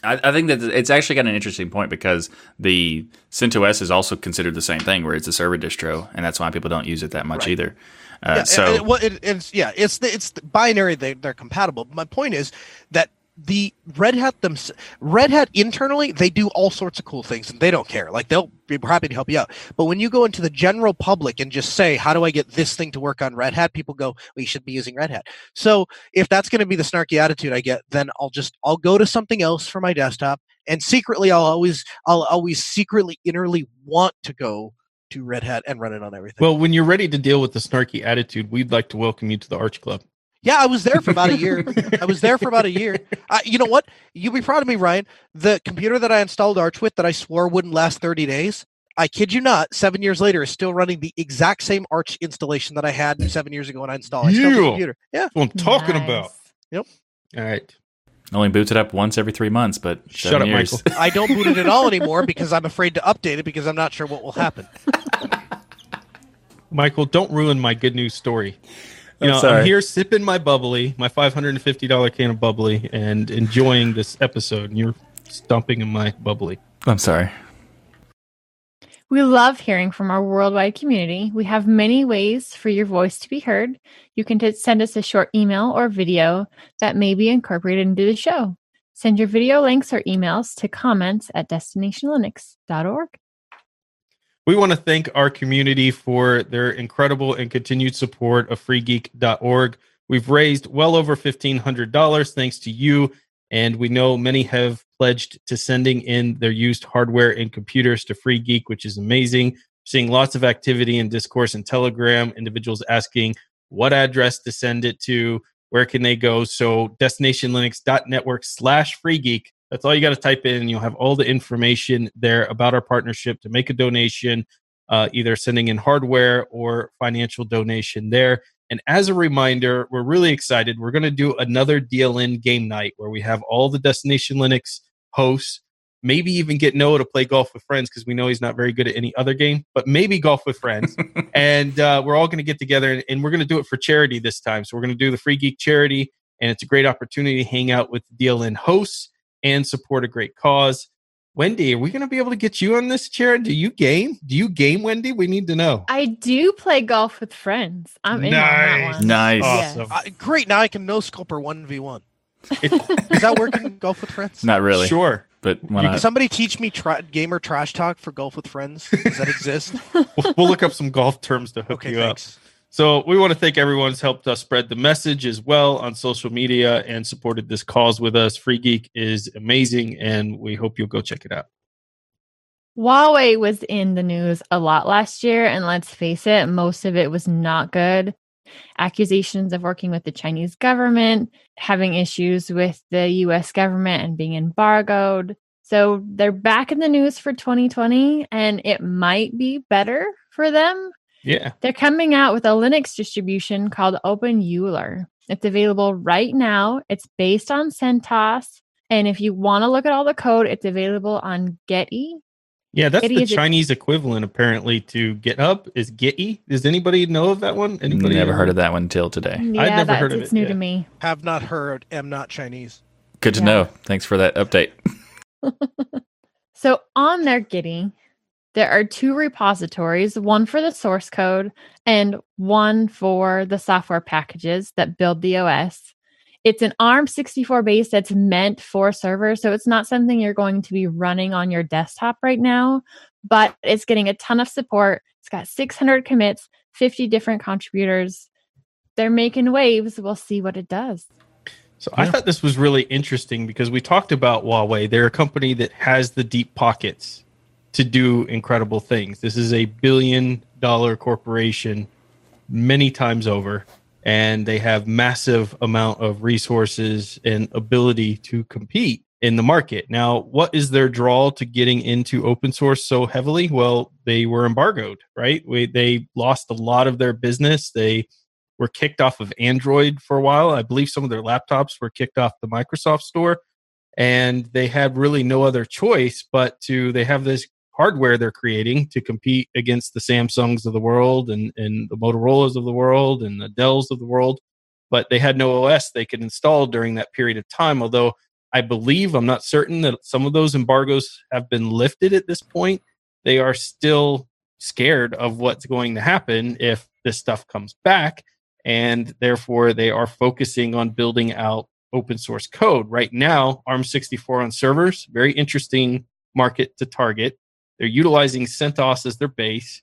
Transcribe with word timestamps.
I, 0.03 0.19
I 0.23 0.31
think 0.31 0.47
that 0.47 0.63
it's 0.63 0.89
actually 0.89 1.15
got 1.15 1.27
an 1.27 1.35
interesting 1.35 1.69
point 1.69 1.89
because 1.89 2.29
the 2.57 3.05
CentOS 3.31 3.81
is 3.81 3.91
also 3.91 4.15
considered 4.15 4.55
the 4.55 4.61
same 4.61 4.79
thing, 4.79 5.03
where 5.03 5.13
it's 5.13 5.27
a 5.27 5.33
server 5.33 5.57
distro, 5.57 6.07
and 6.13 6.25
that's 6.25 6.39
why 6.39 6.49
people 6.49 6.69
don't 6.69 6.87
use 6.87 7.03
it 7.03 7.11
that 7.11 7.25
much 7.25 7.45
Right. 7.45 7.51
either. 7.51 7.75
Uh, 8.23 8.33
yeah, 8.37 8.43
so 8.43 8.65
and 8.65 8.75
it, 8.75 8.85
well, 8.85 8.99
it, 9.01 9.19
it's 9.23 9.53
yeah, 9.53 9.71
it's 9.75 9.97
the, 9.97 10.07
it's 10.07 10.31
the 10.31 10.41
binary. 10.43 10.95
They 10.95 11.13
they're 11.13 11.33
compatible. 11.33 11.87
My 11.91 12.05
point 12.05 12.33
is 12.33 12.51
that 12.91 13.09
the 13.45 13.73
Red 13.97 14.15
Hat 14.15 14.39
them 14.41 14.55
Red 14.99 15.31
Hat 15.31 15.49
internally 15.53 16.11
they 16.11 16.29
do 16.29 16.47
all 16.49 16.69
sorts 16.69 16.99
of 16.99 17.05
cool 17.05 17.23
things 17.23 17.49
and 17.49 17.59
they 17.59 17.71
don't 17.71 17.87
care. 17.87 18.11
Like 18.11 18.27
they'll 18.27 18.51
be 18.67 18.77
happy 18.83 19.07
to 19.07 19.13
help 19.13 19.29
you 19.29 19.39
out. 19.39 19.51
But 19.75 19.85
when 19.85 19.99
you 19.99 20.09
go 20.09 20.25
into 20.25 20.41
the 20.41 20.49
general 20.49 20.93
public 20.93 21.39
and 21.39 21.51
just 21.51 21.73
say, 21.73 21.95
"How 21.97 22.13
do 22.13 22.23
I 22.23 22.31
get 22.31 22.49
this 22.51 22.75
thing 22.75 22.91
to 22.91 22.99
work 22.99 23.21
on 23.21 23.35
Red 23.35 23.53
Hat?" 23.53 23.73
People 23.73 23.93
go, 23.93 24.15
"We 24.35 24.45
should 24.45 24.65
be 24.65 24.71
using 24.71 24.95
Red 24.95 25.09
Hat." 25.09 25.27
So 25.55 25.85
if 26.13 26.29
that's 26.29 26.49
going 26.49 26.59
to 26.59 26.65
be 26.65 26.75
the 26.75 26.83
snarky 26.83 27.17
attitude 27.17 27.53
I 27.53 27.61
get, 27.61 27.81
then 27.89 28.09
I'll 28.19 28.29
just 28.29 28.57
I'll 28.63 28.77
go 28.77 28.97
to 28.97 29.05
something 29.05 29.41
else 29.41 29.67
for 29.67 29.81
my 29.81 29.93
desktop. 29.93 30.41
And 30.67 30.81
secretly, 30.81 31.31
I'll 31.31 31.41
always 31.41 31.83
I'll 32.05 32.23
always 32.23 32.63
secretly 32.63 33.19
innerly 33.27 33.67
want 33.85 34.13
to 34.23 34.33
go 34.33 34.73
to 35.11 35.23
Red 35.23 35.43
Hat 35.43 35.63
and 35.67 35.79
run 35.79 35.93
it 35.93 36.03
on 36.03 36.15
everything. 36.15 36.37
Well, 36.39 36.57
when 36.57 36.73
you're 36.73 36.85
ready 36.85 37.07
to 37.07 37.17
deal 37.17 37.41
with 37.41 37.53
the 37.53 37.59
snarky 37.59 38.03
attitude, 38.03 38.51
we'd 38.51 38.71
like 38.71 38.89
to 38.89 38.97
welcome 38.97 39.29
you 39.29 39.37
to 39.37 39.49
the 39.49 39.57
Arch 39.57 39.81
Club. 39.81 40.03
Yeah, 40.43 40.55
I 40.59 40.65
was 40.65 40.83
there 40.83 40.99
for 41.01 41.11
about 41.11 41.29
a 41.29 41.37
year. 41.37 41.63
I 42.01 42.05
was 42.05 42.21
there 42.21 42.37
for 42.39 42.47
about 42.49 42.65
a 42.65 42.71
year. 42.71 42.97
I, 43.29 43.41
you 43.45 43.59
know 43.59 43.65
what? 43.65 43.85
You'll 44.13 44.33
be 44.33 44.41
proud 44.41 44.61
of 44.63 44.67
me, 44.67 44.75
Ryan. 44.75 45.05
The 45.35 45.61
computer 45.63 45.99
that 45.99 46.11
I 46.11 46.21
installed 46.21 46.57
Arch 46.57 46.81
with 46.81 46.95
that 46.95 47.05
I 47.05 47.11
swore 47.11 47.47
wouldn't 47.47 47.73
last 47.73 47.99
30 47.99 48.25
days, 48.25 48.65
I 48.97 49.07
kid 49.07 49.31
you 49.33 49.39
not, 49.41 49.73
seven 49.73 50.01
years 50.01 50.19
later 50.19 50.41
is 50.41 50.49
still 50.49 50.73
running 50.73 50.99
the 50.99 51.13
exact 51.15 51.61
same 51.63 51.85
Arch 51.91 52.17
installation 52.21 52.75
that 52.75 52.85
I 52.85 52.89
had 52.91 53.21
seven 53.31 53.53
years 53.53 53.69
ago 53.69 53.81
when 53.81 53.89
I 53.91 53.95
installed. 53.95 54.27
I 54.27 54.33
still 54.33 54.49
the 54.49 54.55
Yeah. 54.61 54.67
computer. 54.69 54.97
Yeah. 55.13 55.19
That's 55.21 55.35
what 55.35 55.43
I'm 55.43 55.49
talking 55.51 55.95
Nice. 55.95 56.03
about. 56.05 56.31
Yep. 56.71 56.85
All 57.37 57.43
right. 57.43 57.75
only 58.33 58.49
boots 58.49 58.71
it 58.71 58.77
up 58.77 58.93
once 58.93 59.17
every 59.17 59.33
three 59.33 59.49
months, 59.49 59.77
but 59.77 59.99
Shut 60.09 60.41
up, 60.41 60.47
years. 60.47 60.71
Michael. 60.85 61.01
I 61.01 61.09
don't 61.11 61.27
boot 61.27 61.47
it 61.47 61.57
at 61.57 61.67
all 61.67 61.85
anymore 61.87 62.25
because 62.25 62.51
I'm 62.53 62.65
afraid 62.65 62.95
to 62.95 63.01
update 63.01 63.37
it 63.37 63.43
because 63.45 63.67
I'm 63.67 63.75
not 63.75 63.93
sure 63.93 64.07
what 64.07 64.23
will 64.23 64.31
happen. 64.31 64.67
Michael, 66.71 67.05
don't 67.05 67.29
ruin 67.31 67.59
my 67.59 67.73
good 67.73 67.95
news 67.95 68.13
story. 68.13 68.57
You 69.21 69.29
I'm 69.29 69.41
know, 69.41 69.49
I'm 69.49 69.65
here 69.65 69.81
sipping 69.81 70.23
my 70.23 70.39
bubbly, 70.39 70.95
my 70.97 71.07
$550 71.07 72.13
can 72.13 72.31
of 72.31 72.39
bubbly, 72.39 72.89
and 72.91 73.29
enjoying 73.29 73.93
this 73.93 74.17
episode, 74.19 74.71
and 74.71 74.79
you're 74.79 74.95
stomping 75.29 75.81
in 75.81 75.89
my 75.89 76.11
bubbly. 76.19 76.57
I'm 76.87 76.97
sorry. 76.97 77.29
We 79.11 79.21
love 79.21 79.59
hearing 79.59 79.91
from 79.91 80.09
our 80.09 80.23
worldwide 80.23 80.73
community. 80.73 81.31
We 81.35 81.43
have 81.43 81.67
many 81.67 82.03
ways 82.03 82.55
for 82.55 82.69
your 82.69 82.87
voice 82.87 83.19
to 83.19 83.29
be 83.29 83.41
heard. 83.41 83.77
You 84.15 84.23
can 84.23 84.39
t- 84.39 84.53
send 84.53 84.81
us 84.81 84.95
a 84.95 85.03
short 85.03 85.29
email 85.35 85.71
or 85.75 85.87
video 85.87 86.47
that 86.79 86.95
may 86.95 87.13
be 87.13 87.29
incorporated 87.29 87.85
into 87.85 88.05
the 88.05 88.15
show. 88.15 88.55
Send 88.93 89.19
your 89.19 89.27
video 89.27 89.61
links 89.61 89.93
or 89.93 90.01
emails 90.03 90.55
to 90.55 90.67
comments 90.67 91.29
at 91.35 91.49
destinationlinux.org. 91.49 93.09
We 94.51 94.57
want 94.57 94.73
to 94.73 94.77
thank 94.77 95.07
our 95.15 95.29
community 95.29 95.91
for 95.91 96.43
their 96.43 96.71
incredible 96.71 97.35
and 97.35 97.49
continued 97.49 97.95
support 97.95 98.51
of 98.51 98.59
freegeek.org. 98.59 99.77
We've 100.09 100.29
raised 100.29 100.67
well 100.67 100.97
over 100.97 101.15
$1,500 101.15 102.33
thanks 102.33 102.59
to 102.59 102.69
you. 102.69 103.13
And 103.49 103.77
we 103.77 103.87
know 103.87 104.17
many 104.17 104.43
have 104.43 104.83
pledged 104.97 105.39
to 105.47 105.55
sending 105.55 106.01
in 106.01 106.37
their 106.39 106.51
used 106.51 106.83
hardware 106.83 107.31
and 107.31 107.49
computers 107.49 108.03
to 108.03 108.13
Free 108.13 108.39
Geek, 108.39 108.67
which 108.67 108.83
is 108.83 108.97
amazing. 108.97 109.55
Seeing 109.85 110.11
lots 110.11 110.35
of 110.35 110.43
activity 110.43 110.99
in 110.99 111.07
discourse 111.07 111.55
and 111.55 111.65
Telegram, 111.65 112.33
individuals 112.35 112.83
asking 112.89 113.35
what 113.69 113.93
address 113.93 114.39
to 114.39 114.51
send 114.51 114.83
it 114.83 114.99
to, 115.03 115.41
where 115.69 115.85
can 115.85 116.01
they 116.01 116.17
go. 116.17 116.43
So 116.43 116.89
destinationlinux.network 116.99 118.43
slash 118.43 118.95
free 118.95 119.17
geek. 119.17 119.53
That's 119.71 119.85
all 119.85 119.95
you 119.95 120.01
got 120.01 120.09
to 120.09 120.17
type 120.17 120.45
in, 120.45 120.67
you'll 120.67 120.81
have 120.81 120.95
all 120.95 121.15
the 121.15 121.25
information 121.25 122.09
there 122.13 122.43
about 122.45 122.73
our 122.73 122.81
partnership 122.81 123.39
to 123.41 123.49
make 123.49 123.69
a 123.69 123.73
donation, 123.73 124.45
uh, 124.89 125.07
either 125.13 125.37
sending 125.37 125.69
in 125.69 125.77
hardware 125.77 126.45
or 126.51 126.91
financial 126.99 127.45
donation 127.45 128.09
there. 128.09 128.43
And 128.69 128.81
as 128.85 129.07
a 129.07 129.13
reminder, 129.13 129.87
we're 129.89 130.03
really 130.03 130.31
excited. 130.31 130.77
We're 130.77 130.91
going 130.91 131.03
to 131.03 131.11
do 131.11 131.35
another 131.35 131.79
DLN 131.79 132.41
game 132.41 132.67
night 132.67 132.93
where 132.97 133.09
we 133.09 133.21
have 133.21 133.41
all 133.43 133.69
the 133.69 133.79
Destination 133.79 134.37
Linux 134.37 134.81
hosts, 135.11 135.61
maybe 136.03 136.33
even 136.33 136.57
get 136.57 136.75
Noah 136.75 136.97
to 136.97 137.05
play 137.05 137.23
golf 137.23 137.53
with 137.53 137.63
friends 137.63 137.89
because 137.89 138.05
we 138.05 138.13
know 138.13 138.27
he's 138.27 138.41
not 138.41 138.57
very 138.57 138.73
good 138.73 138.89
at 138.89 138.95
any 138.95 139.15
other 139.15 139.33
game, 139.33 139.65
but 139.73 139.87
maybe 139.87 140.19
golf 140.19 140.41
with 140.45 140.57
friends. 140.57 140.97
and 141.33 141.79
uh, 141.79 142.01
we're 142.05 142.15
all 142.17 142.27
going 142.27 142.39
to 142.39 142.43
get 142.43 142.59
together 142.59 142.91
and, 142.91 143.03
and 143.07 143.23
we're 143.23 143.29
going 143.29 143.39
to 143.39 143.45
do 143.45 143.59
it 143.59 143.67
for 143.67 143.77
charity 143.77 144.19
this 144.19 144.41
time. 144.41 144.65
So 144.65 144.75
we're 144.75 144.83
going 144.83 144.97
to 144.97 145.05
do 145.05 145.11
the 145.11 145.17
Free 145.17 145.37
Geek 145.37 145.59
charity, 145.59 146.11
and 146.41 146.51
it's 146.51 146.63
a 146.63 146.67
great 146.67 146.85
opportunity 146.85 147.43
to 147.43 147.49
hang 147.49 147.71
out 147.71 147.89
with 147.89 148.03
DLN 148.19 148.57
hosts 148.57 149.10
and 149.43 149.65
support 149.65 150.03
a 150.03 150.07
great 150.07 150.35
cause. 150.35 150.87
Wendy, 151.33 151.73
are 151.73 151.77
we 151.77 151.91
going 151.91 152.01
to 152.01 152.07
be 152.07 152.17
able 152.17 152.31
to 152.31 152.35
get 152.35 152.59
you 152.59 152.75
on 152.75 152.89
this 152.89 153.07
chair? 153.07 153.37
Do 153.37 153.53
you 153.53 153.69
game? 153.71 154.19
Do 154.25 154.35
you 154.35 154.49
game, 154.49 154.83
Wendy? 154.83 155.13
We 155.13 155.27
need 155.27 155.47
to 155.47 155.55
know. 155.55 155.85
I 155.87 156.05
do 156.07 156.51
play 156.51 156.81
golf 156.81 157.21
with 157.21 157.33
friends. 157.33 157.93
I'm 158.03 158.19
in 158.23 158.33
on 158.33 158.39
that 158.41 158.79
Nice. 158.81 158.95
one. 158.95 159.07
Nice. 159.07 159.43
Yes. 159.43 159.77
Awesome. 159.77 159.91
Uh, 159.91 160.01
great. 160.17 160.47
Now 160.49 160.59
I 160.59 160.67
can 160.67 160.85
no 160.85 160.99
sculper 160.99 161.41
1v1. 161.41 162.01
Is 162.63 163.21
that 163.21 163.37
working 163.39 163.77
Golf 163.77 164.01
with 164.01 164.09
Friends? 164.11 164.43
Not 164.43 164.61
really, 164.61 164.87
Sure. 164.87 165.25
but 165.41 165.63
why 165.63 165.83
Can 165.83 165.91
not? 165.91 166.01
somebody 166.01 166.27
teach 166.27 166.59
me 166.59 166.69
tra- 166.71 167.03
gamer 167.03 167.39
trash 167.39 167.71
talk 167.73 167.97
for 167.99 168.11
Golf 168.11 168.35
with 168.35 168.47
Friends? 168.47 168.89
Does 168.89 169.17
that 169.19 169.29
exist? 169.29 169.75
We'll, 169.93 170.05
we'll 170.35 170.47
look 170.49 170.63
up 170.63 170.73
some 170.73 170.89
golf 170.89 171.21
terms 171.21 171.51
to 171.53 171.61
hook 171.61 171.85
okay, 171.85 171.91
you 171.91 172.01
up. 172.01 172.17
So 172.73 173.03
we 173.05 173.17
want 173.17 173.33
to 173.33 173.37
thank 173.37 173.57
everyone 173.57 173.91
who's 173.91 173.99
helped 173.99 174.29
us 174.29 174.39
spread 174.39 174.69
the 174.69 174.77
message 174.77 175.25
as 175.25 175.41
well 175.41 175.77
on 175.79 175.93
social 175.93 176.31
media 176.31 176.83
and 176.83 177.05
supported 177.05 177.49
this 177.49 177.63
cause 177.63 177.99
with 177.99 178.15
us. 178.15 178.37
Free 178.37 178.57
Geek 178.57 178.89
is 178.95 179.29
amazing, 179.35 179.99
and 179.99 180.39
we 180.39 180.55
hope 180.55 180.79
you'll 180.79 180.87
go 180.87 181.01
check 181.01 181.25
it 181.25 181.33
out. 181.33 181.47
Huawei 182.77 183.37
was 183.37 183.63
in 183.63 183.95
the 183.95 184.03
news 184.03 184.41
a 184.51 184.57
lot 184.57 184.87
last 184.87 185.21
year, 185.21 185.45
and 185.45 185.65
let's 185.65 185.93
face 185.93 186.25
it, 186.25 186.47
most 186.47 186.85
of 186.85 186.95
it 186.95 187.11
was 187.11 187.27
not 187.27 187.73
good. 187.73 188.15
Accusations 188.77 189.51
of 189.51 189.63
working 189.63 189.91
with 189.91 190.05
the 190.05 190.11
Chinese 190.13 190.55
government, 190.55 191.29
having 191.57 191.95
issues 191.95 192.49
with 192.49 192.81
the 192.89 193.05
US 193.25 193.51
government 193.51 194.03
and 194.03 194.17
being 194.17 194.35
embargoed. 194.35 195.35
So 195.63 196.05
they're 196.07 196.31
back 196.31 196.71
in 196.71 196.79
the 196.79 196.87
news 196.87 197.19
for 197.19 197.33
2020 197.33 198.27
and 198.31 198.61
it 198.63 198.81
might 198.81 199.37
be 199.37 199.59
better 199.69 200.05
for 200.31 200.51
them. 200.51 200.91
Yeah. 201.23 201.51
They're 201.61 201.73
coming 201.73 202.13
out 202.13 202.33
with 202.33 202.45
a 202.45 202.49
Linux 202.49 202.95
distribution 202.95 203.69
called 203.69 203.97
openEuler. 204.05 205.05
It's 205.29 205.45
available 205.45 205.93
right 205.93 206.33
now. 206.33 206.81
It's 206.89 207.07
based 207.17 207.51
on 207.51 207.69
CentOS. 207.69 208.61
And 208.89 209.07
if 209.07 209.21
you 209.21 209.33
want 209.33 209.63
to 209.63 209.69
look 209.69 209.85
at 209.85 209.91
all 209.93 210.03
the 210.03 210.13
code, 210.13 210.47
it's 210.47 210.65
available 210.65 211.19
on 211.23 211.57
Gitee. 211.69 212.13
Yeah, 212.73 212.89
that's 212.89 213.05
Gitee 213.05 213.17
the 213.17 213.23
is 213.23 213.31
a- 213.31 213.35
Chinese 213.35 213.69
equivalent 213.69 214.25
apparently 214.25 214.81
to 214.81 215.15
GitHub 215.15 215.69
is 215.75 215.91
Gitee. 215.91 216.39
Does 216.47 216.65
anybody 216.65 217.05
know 217.05 217.29
of 217.29 217.41
that 217.41 217.55
one? 217.55 217.79
Anybody 217.81 218.15
Never 218.15 218.33
heard 218.33 218.49
of 218.49 218.55
that 218.55 218.71
one 218.71 218.83
until 218.83 219.09
today. 219.09 219.37
Yeah, 219.41 219.61
I've 219.61 219.69
never 219.69 219.85
that's, 219.85 219.99
heard 219.99 220.13
of 220.13 220.21
it's 220.21 220.33
new 220.33 220.41
yeah. 220.43 220.47
to 220.47 220.53
me. 220.53 220.87
Have 220.99 221.23
not 221.23 221.43
heard. 221.43 221.85
Am 221.91 222.09
not 222.09 222.29
Chinese. 222.29 222.81
Good 223.19 223.35
to 223.35 223.39
Yeah. 223.41 223.45
know. 223.45 223.63
Thanks 223.83 224.05
for 224.05 224.17
that 224.17 224.35
update. 224.35 224.71
So 226.61 226.79
on 226.95 227.23
their 227.23 227.41
Gitee, 227.41 227.91
there 228.53 228.69
are 228.69 228.83
two 228.83 229.15
repositories, 229.15 230.19
one 230.19 230.45
for 230.45 230.61
the 230.61 230.71
source 230.71 231.09
code 231.09 231.51
and 231.85 232.17
one 232.37 232.87
for 232.87 233.45
the 233.45 233.57
software 233.57 234.01
packages 234.01 234.73
that 234.75 234.97
build 234.97 235.21
the 235.21 235.37
OS. 235.37 235.93
It's 236.43 236.61
an 236.61 236.73
ARM64 236.79 237.63
base 237.63 237.89
that's 237.89 238.11
meant 238.11 238.59
for 238.59 238.91
servers, 238.91 239.41
so 239.41 239.53
it's 239.53 239.67
not 239.67 239.87
something 239.87 240.19
you're 240.19 240.33
going 240.33 240.63
to 240.63 240.73
be 240.73 240.87
running 240.87 241.33
on 241.33 241.51
your 241.51 241.63
desktop 241.63 242.17
right 242.23 242.39
now, 242.39 242.81
but 243.23 243.55
it's 243.63 243.85
getting 243.85 244.09
a 244.09 244.15
ton 244.15 244.39
of 244.39 244.47
support. 244.47 245.03
It's 245.19 245.29
got 245.29 245.47
600 245.47 246.03
commits, 246.03 246.49
50 246.73 247.07
different 247.07 247.43
contributors. 247.43 248.27
They're 248.97 249.11
making 249.11 249.51
waves. 249.51 249.99
We'll 249.99 250.15
see 250.15 250.41
what 250.41 250.57
it 250.57 250.67
does. 250.67 251.07
So 251.77 251.91
I 251.95 252.09
thought 252.09 252.25
this 252.25 252.43
was 252.43 252.57
really 252.57 252.83
interesting 252.83 253.47
because 253.47 253.71
we 253.71 253.81
talked 253.81 254.11
about 254.11 254.43
Huawei. 254.43 254.89
They're 254.89 255.07
a 255.07 255.11
company 255.11 255.53
that 255.55 255.71
has 255.71 256.11
the 256.11 256.23
deep 256.23 256.53
pockets 256.53 257.23
to 257.73 257.83
do 257.83 258.23
incredible 258.25 258.79
things. 258.79 259.19
This 259.19 259.37
is 259.37 259.53
a 259.53 259.65
billion 259.65 260.43
dollar 260.59 260.95
corporation 260.95 261.87
many 262.49 262.91
times 262.91 263.27
over 263.27 263.65
and 264.03 264.45
they 264.45 264.57
have 264.57 264.87
massive 264.87 265.55
amount 265.61 265.99
of 266.01 266.23
resources 266.23 267.19
and 267.23 267.47
ability 267.53 268.17
to 268.17 268.43
compete 268.45 269.05
in 269.21 269.35
the 269.35 269.43
market. 269.43 269.85
Now, 269.89 270.21
what 270.21 270.53
is 270.55 270.71
their 270.71 270.89
draw 270.89 271.29
to 271.31 271.45
getting 271.45 271.81
into 271.81 272.25
open 272.25 272.51
source 272.51 272.83
so 272.85 273.05
heavily? 273.05 273.47
Well, 273.47 273.91
they 274.05 274.25
were 274.25 274.47
embargoed, 274.47 274.97
right? 275.15 275.43
We, 275.47 275.67
they 275.67 276.07
lost 276.15 276.49
a 276.49 276.55
lot 276.55 276.87
of 276.87 276.97
their 276.97 277.13
business. 277.13 277.69
They 277.71 278.07
were 278.57 278.67
kicked 278.67 278.99
off 278.99 279.19
of 279.19 279.31
Android 279.37 280.01
for 280.01 280.17
a 280.17 280.21
while. 280.21 280.49
I 280.49 280.63
believe 280.63 280.89
some 280.89 281.03
of 281.03 281.11
their 281.11 281.21
laptops 281.21 281.75
were 281.79 281.91
kicked 281.91 282.17
off 282.17 282.33
the 282.41 282.47
Microsoft 282.47 283.01
store 283.01 283.41
and 283.97 284.45
they 284.53 284.67
had 284.67 284.97
really 284.97 285.23
no 285.23 285.43
other 285.43 285.65
choice 285.65 286.25
but 286.31 286.59
to 286.61 286.91
they 286.93 287.03
have 287.03 287.23
this 287.23 287.47
hardware 287.81 288.15
they're 288.15 288.31
creating 288.31 288.85
to 288.89 289.01
compete 289.01 289.49
against 289.55 289.95
the 289.95 289.99
Samsungs 289.99 290.67
of 290.67 290.73
the 290.73 290.79
world 290.79 291.31
and, 291.31 291.51
and 291.57 291.89
the 291.89 291.97
Motorola's 291.97 292.55
of 292.55 292.63
the 292.63 292.71
world 292.71 293.23
and 293.23 293.41
the 293.41 293.49
Dells 293.49 293.89
of 293.89 293.97
the 293.97 294.05
world. 294.05 294.39
But 294.91 295.07
they 295.09 295.17
had 295.17 295.35
no 295.35 295.63
OS 295.63 295.89
they 295.89 296.05
could 296.05 296.21
install 296.21 296.67
during 296.67 296.93
that 296.95 297.11
period 297.13 297.37
of 297.37 297.49
time. 297.49 297.81
Although 297.81 298.13
I 298.53 298.61
believe, 298.61 299.15
I'm 299.15 299.25
not 299.25 299.43
certain 299.43 299.81
that 299.81 299.97
some 300.03 300.27
of 300.27 300.33
those 300.33 300.53
embargoes 300.53 301.09
have 301.31 301.49
been 301.49 301.71
lifted 301.71 302.13
at 302.13 302.27
this 302.27 302.43
point. 302.43 302.83
They 303.25 303.39
are 303.39 303.55
still 303.55 304.27
scared 304.59 305.15
of 305.15 305.39
what's 305.39 305.65
going 305.65 305.95
to 305.95 306.01
happen 306.01 306.57
if 306.59 306.87
this 307.03 307.17
stuff 307.17 307.47
comes 307.47 307.75
back. 307.83 308.23
And 308.63 309.15
therefore, 309.19 309.73
they 309.73 309.89
are 309.89 310.05
focusing 310.05 310.75
on 310.75 310.91
building 310.91 311.33
out 311.33 311.67
open 311.93 312.19
source 312.19 312.45
code. 312.45 312.91
Right 312.91 313.11
now, 313.11 313.63
ARM64 313.67 314.43
on 314.43 314.51
servers, 314.51 315.07
very 315.11 315.31
interesting 315.31 316.05
market 316.35 316.77
to 316.77 316.85
target. 316.85 317.39
They're 317.81 317.89
utilizing 317.89 318.45
CentOS 318.45 319.07
as 319.07 319.17
their 319.17 319.27
base, 319.27 319.81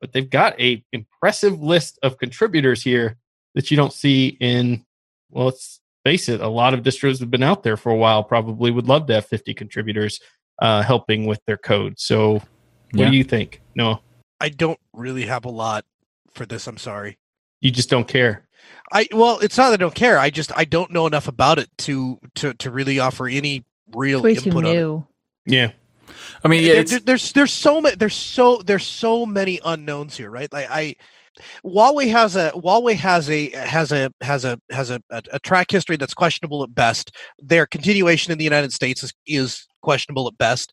but 0.00 0.12
they've 0.12 0.30
got 0.30 0.58
a 0.60 0.84
impressive 0.92 1.60
list 1.60 1.98
of 2.04 2.16
contributors 2.16 2.80
here 2.80 3.16
that 3.56 3.72
you 3.72 3.76
don't 3.76 3.92
see 3.92 4.36
in, 4.40 4.84
well, 5.30 5.46
let's 5.46 5.80
face 6.04 6.28
it, 6.28 6.40
a 6.40 6.46
lot 6.48 6.74
of 6.74 6.84
distros 6.84 7.18
have 7.18 7.28
been 7.32 7.42
out 7.42 7.64
there 7.64 7.76
for 7.76 7.90
a 7.90 7.96
while, 7.96 8.22
probably 8.22 8.70
would 8.70 8.86
love 8.86 9.06
to 9.08 9.14
have 9.14 9.26
50 9.26 9.52
contributors 9.54 10.20
uh, 10.62 10.82
helping 10.82 11.26
with 11.26 11.40
their 11.48 11.56
code. 11.56 11.98
So, 11.98 12.34
what 12.34 12.42
Yeah. 12.94 13.10
do 13.10 13.16
you 13.16 13.24
think? 13.24 13.60
No, 13.74 13.98
I 14.40 14.48
don't 14.50 14.78
really 14.92 15.26
have 15.26 15.44
a 15.44 15.50
lot 15.50 15.84
for 16.32 16.46
this. 16.46 16.68
I'm 16.68 16.78
sorry. 16.78 17.18
you 17.60 17.72
just 17.72 17.90
don't 17.90 18.06
care. 18.06 18.46
I 18.92 19.08
well, 19.12 19.40
it's 19.40 19.58
not 19.58 19.70
that 19.70 19.74
I 19.74 19.76
don't 19.78 19.94
care. 19.94 20.18
I 20.18 20.30
just 20.30 20.56
I 20.56 20.64
don't 20.64 20.92
know 20.92 21.06
enough 21.08 21.26
about 21.26 21.58
it 21.58 21.68
to 21.78 22.18
to 22.36 22.54
to 22.54 22.70
really 22.70 23.00
offer 23.00 23.26
any 23.26 23.64
real 23.94 24.22
Way 24.22 24.36
too 24.36 24.50
input 24.50 24.64
on 24.66 24.70
it. 24.70 24.74
new. 24.74 25.06
Yeah. 25.46 25.72
I 26.44 26.48
mean, 26.48 26.62
yeah, 26.64 26.74
There- 26.74 26.84
there- 26.84 27.00
there's 27.00 27.32
there's 27.32 27.52
so 27.52 27.80
many 27.80 27.96
there's 27.96 28.14
so 28.14 28.62
there's 28.64 28.86
so 28.86 29.26
many 29.26 29.60
unknowns 29.64 30.16
here, 30.16 30.30
right? 30.30 30.52
Like 30.52 30.68
I 30.70 30.94
Huawei 31.64 32.10
has 32.10 32.36
a 32.36 32.50
Huawei 32.54 32.94
has 32.96 33.30
a 33.30 33.50
has 33.50 33.92
a 33.92 34.10
has 34.20 34.44
a 34.44 34.58
has 34.70 34.90
a, 34.90 35.00
a, 35.10 35.22
a 35.32 35.38
track 35.40 35.70
history 35.70 35.96
that's 35.96 36.14
questionable 36.14 36.62
at 36.62 36.74
best. 36.74 37.14
Their 37.38 37.66
continuation 37.66 38.32
in 38.32 38.38
the 38.38 38.44
United 38.44 38.72
States 38.72 39.02
is 39.02 39.12
is 39.26 39.66
questionable 39.82 40.26
at 40.28 40.36
best. 40.38 40.72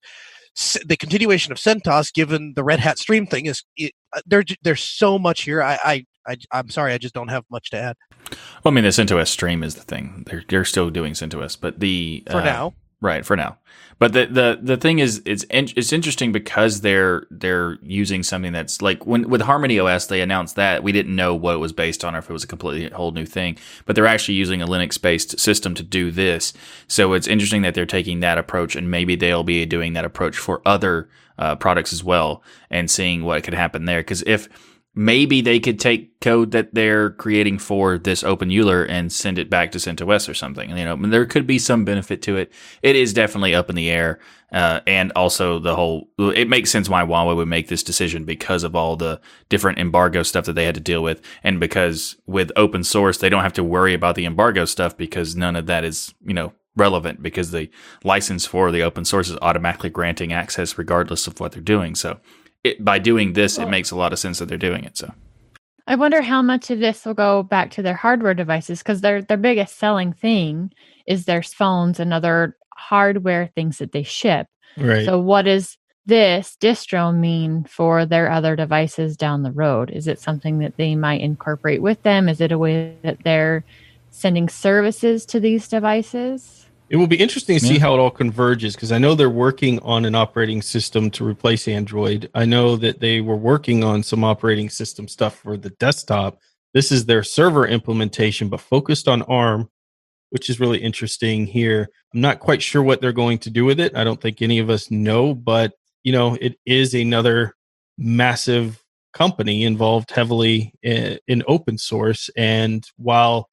S- 0.58 0.78
The 0.86 0.98
continuation 0.98 1.52
of 1.52 1.58
CentOS, 1.60 2.12
given 2.14 2.54
the 2.56 2.64
Red 2.64 2.80
Hat 2.80 2.98
Stream 2.98 3.28
thing, 3.28 3.46
is 3.46 3.64
it, 3.78 3.94
uh, 4.16 4.22
there. 4.26 4.44
There's 4.64 4.82
so 4.84 5.20
much 5.20 5.42
here. 5.44 5.62
I, 5.62 5.78
I 5.84 6.06
I 6.28 6.36
I'm 6.52 6.70
sorry, 6.70 6.94
I 6.94 6.98
just 6.98 7.14
don't 7.14 7.30
have 7.30 7.44
much 7.52 7.70
to 7.72 7.78
add 7.78 7.96
well, 8.64 8.72
I 8.72 8.72
mean, 8.72 8.84
the 8.84 8.90
CentOS 8.90 9.28
stream 9.28 9.64
is 9.64 9.76
the 9.76 9.84
thing. 9.84 10.24
They're 10.28 10.44
they're 10.50 10.66
still 10.66 10.90
doing 10.90 11.14
CentOS, 11.14 11.58
but 11.60 11.80
the 11.80 12.24
for 12.30 12.38
uh, 12.38 12.44
now. 12.44 12.74
Right 13.00 13.24
for 13.24 13.36
now, 13.36 13.60
but 14.00 14.14
the 14.14 14.26
the 14.26 14.60
the 14.62 14.78
thing 14.78 15.00
is, 15.00 15.22
it's 15.26 15.44
in, 15.46 15.70
it's 15.76 15.94
interesting 15.94 16.32
because 16.32 16.82
they're 16.82 17.28
they're 17.32 17.78
using 17.82 18.24
something 18.24 18.52
that's 18.52 18.82
like 18.82 19.06
when 19.06 19.30
with 19.30 19.42
Harmony 19.42 19.80
OS 19.80 20.08
they 20.08 20.22
announced 20.22 20.56
that 20.56 20.84
we 20.84 20.92
didn't 20.92 21.16
know 21.16 21.36
what 21.36 21.56
it 21.56 21.60
was 21.60 21.74
based 21.74 22.04
on 22.04 22.16
or 22.16 22.20
if 22.20 22.30
it 22.30 22.34
was 22.34 22.44
a 22.44 22.48
completely 22.48 22.90
whole 22.90 23.12
new 23.12 23.26
thing, 23.26 23.58
but 23.86 23.96
they're 23.96 24.08
actually 24.08 24.36
using 24.36 24.62
a 24.62 24.68
Linux 24.68 25.02
based 25.02 25.40
system 25.40 25.74
to 25.76 25.84
do 25.84 26.12
this. 26.12 26.54
So 26.88 27.14
it's 27.14 27.28
interesting 27.28 27.64
that 27.64 27.74
they're 27.74 27.86
taking 27.86 28.20
that 28.20 28.38
approach, 28.38 28.76
and 28.76 28.90
maybe 28.92 29.16
they'll 29.16 29.44
be 29.44 29.66
doing 29.66 29.94
that 29.94 30.06
approach 30.06 30.38
for 30.38 30.62
other 30.66 31.10
uh, 31.40 31.56
products 31.56 31.94
as 31.94 32.04
well, 32.04 32.44
and 32.70 32.90
seeing 32.90 33.24
what 33.24 33.44
could 33.44 33.54
happen 33.54 33.86
there. 33.86 34.00
Because 34.00 34.24
if 34.24 34.48
maybe 34.98 35.42
they 35.42 35.60
could 35.60 35.80
take 35.80 36.20
code 36.22 36.50
that 36.52 36.74
they're 36.74 37.12
creating 37.12 37.60
for 37.60 38.00
this 38.00 38.24
openEuler 38.24 38.90
and 38.90 39.14
send 39.14 39.38
it 39.38 39.48
back 39.48 39.72
to 39.72 39.78
CentOS 39.78 40.28
or 40.28 40.34
something. 40.34 40.76
You 40.76 40.84
know, 40.84 40.94
I 40.94 40.96
mean, 40.96 41.12
there 41.12 41.28
could 41.28 41.46
be 41.46 41.60
some 41.60 41.86
benefit 41.86 42.24
to 42.24 42.36
it. 42.36 42.52
It 42.82 42.96
is 42.96 43.14
definitely 43.14 43.54
up 43.54 43.70
in 43.70 43.76
the 43.76 43.92
air, 43.92 44.20
uh, 44.52 44.80
and 44.88 45.12
also 45.16 45.60
the 45.60 45.76
whole. 45.76 46.10
It 46.18 46.50
makes 46.50 46.72
sense 46.72 46.90
why 46.90 47.04
Huawei 47.04 47.36
would 47.36 47.48
make 47.48 47.68
this 47.68 47.84
decision 47.84 48.26
because 48.26 48.64
of 48.64 48.76
all 48.76 48.96
the 48.96 49.22
different 49.50 49.78
embargo 49.78 50.24
stuff 50.24 50.46
that 50.46 50.54
they 50.54 50.66
had 50.66 50.76
to 50.76 50.82
deal 50.82 51.04
with, 51.04 51.22
and 51.44 51.60
because 51.60 52.16
with 52.26 52.52
open 52.56 52.84
source 52.84 53.20
they 53.20 53.30
don't 53.30 53.44
have 53.44 53.54
to 53.54 53.64
worry 53.64 53.94
about 53.94 54.16
the 54.16 54.26
embargo 54.26 54.66
stuff 54.66 54.98
because 54.98 55.36
none 55.36 55.56
of 55.56 55.68
that 55.68 55.84
is 55.84 56.16
you 56.26 56.34
know 56.34 56.54
relevant 56.76 57.22
because 57.22 57.52
the 57.52 57.70
license 58.04 58.46
for 58.48 58.72
the 58.72 58.82
open 58.82 59.06
source 59.06 59.30
is 59.30 59.38
automatically 59.44 59.90
granting 59.90 60.34
access 60.34 60.78
regardless 60.78 61.28
of 61.28 61.40
what 61.40 61.52
they're 61.52 61.62
doing. 61.62 61.94
So. 61.94 62.20
It, 62.68 62.84
by 62.84 63.00
doing 63.00 63.34
this, 63.34 63.58
it 63.58 63.70
makes 63.70 63.92
a 63.92 63.96
lot 63.96 64.14
of 64.14 64.20
sense 64.20 64.40
that 64.40 64.48
they're 64.48 64.58
doing 64.58 64.84
it. 64.84 64.98
So, 64.98 65.14
I 65.88 65.96
wonder 65.96 66.22
how 66.22 66.42
much 66.42 66.70
of 66.70 66.80
this 66.80 67.06
will 67.06 67.14
go 67.14 67.44
back 67.44 67.72
to 67.72 67.82
their 67.82 67.96
hardware 67.96 68.34
devices 68.34 68.80
because 68.80 69.02
their 69.02 69.22
their 69.22 69.38
biggest 69.38 69.78
selling 69.78 70.14
thing 70.14 70.72
is 71.06 71.26
their 71.26 71.44
phones 71.44 72.00
and 72.00 72.14
other 72.14 72.58
hardware 72.76 73.50
things 73.56 73.78
that 73.78 73.92
they 73.92 74.04
ship. 74.04 74.48
Right. 74.78 75.06
So 75.06 75.20
what 75.20 75.44
does 75.44 75.78
this 76.06 76.58
distro 76.60 77.16
mean 77.16 77.66
for 77.66 78.06
their 78.06 78.32
other 78.32 78.56
devices 78.56 79.18
down 79.18 79.44
the 79.44 79.52
road? 79.52 79.92
Is 79.92 80.08
it 80.08 80.20
something 80.20 80.60
that 80.60 80.78
they 80.78 80.96
might 80.96 81.22
incorporate 81.22 81.82
with 81.82 82.02
them? 82.04 82.30
Is 82.30 82.42
it 82.42 82.52
a 82.52 82.58
way 82.58 82.98
that 83.04 83.24
they're 83.24 83.64
sending 84.10 84.50
services 84.50 85.26
to 85.28 85.40
these 85.40 85.68
devices? 85.68 86.57
It 86.90 86.96
will 86.96 87.08
be 87.08 87.18
interesting 87.18 87.60
to 87.60 87.66
see 87.66 87.74
Yeah. 87.76 87.80
how 87.82 87.96
it 87.96 88.00
all 88.00 88.12
converges 88.12 88.76
because 88.76 88.92
I 88.92 88.98
know 88.98 89.14
they're 89.14 89.30
working 89.30 89.80
on 89.80 90.06
an 90.06 90.16
operating 90.16 90.62
system 90.62 91.10
to 91.12 91.26
replace 91.26 91.68
Android. 91.68 92.30
I 92.34 92.46
know 92.46 92.78
that 92.78 93.02
they 93.02 93.20
were 93.20 93.36
working 93.36 93.84
on 93.84 94.04
some 94.04 94.24
operating 94.24 94.70
system 94.70 95.08
stuff 95.08 95.36
for 95.40 95.58
the 95.58 95.72
desktop. 95.72 96.40
This 96.74 96.92
is 96.92 97.06
their 97.06 97.24
server 97.24 97.68
implementation, 97.68 98.48
but 98.48 98.62
focused 98.62 99.08
on 99.08 99.22
ARM, 99.24 99.70
which 100.30 100.50
is 100.50 100.60
really 100.60 100.78
interesting 100.80 101.46
here. 101.46 101.90
I'm 102.14 102.22
not 102.22 102.40
quite 102.40 102.62
sure 102.62 102.82
what 102.84 103.02
they're 103.02 103.12
going 103.12 103.40
to 103.40 103.50
do 103.50 103.66
with 103.66 103.80
it. 103.80 103.96
I 103.96 104.04
don't 104.06 104.22
think 104.22 104.42
any 104.42 104.60
of 104.60 104.70
us 104.70 104.90
know, 104.90 105.34
but 105.34 105.74
you 106.04 106.14
know, 106.14 106.38
it 106.40 106.58
is 106.66 106.94
another 106.94 107.54
massive 107.98 108.82
company 109.14 109.64
involved 109.64 110.12
heavily 110.12 110.74
in, 110.84 111.20
in 111.28 111.44
open 111.48 111.78
source. 111.78 112.30
And 112.38 112.90
while 112.96 113.50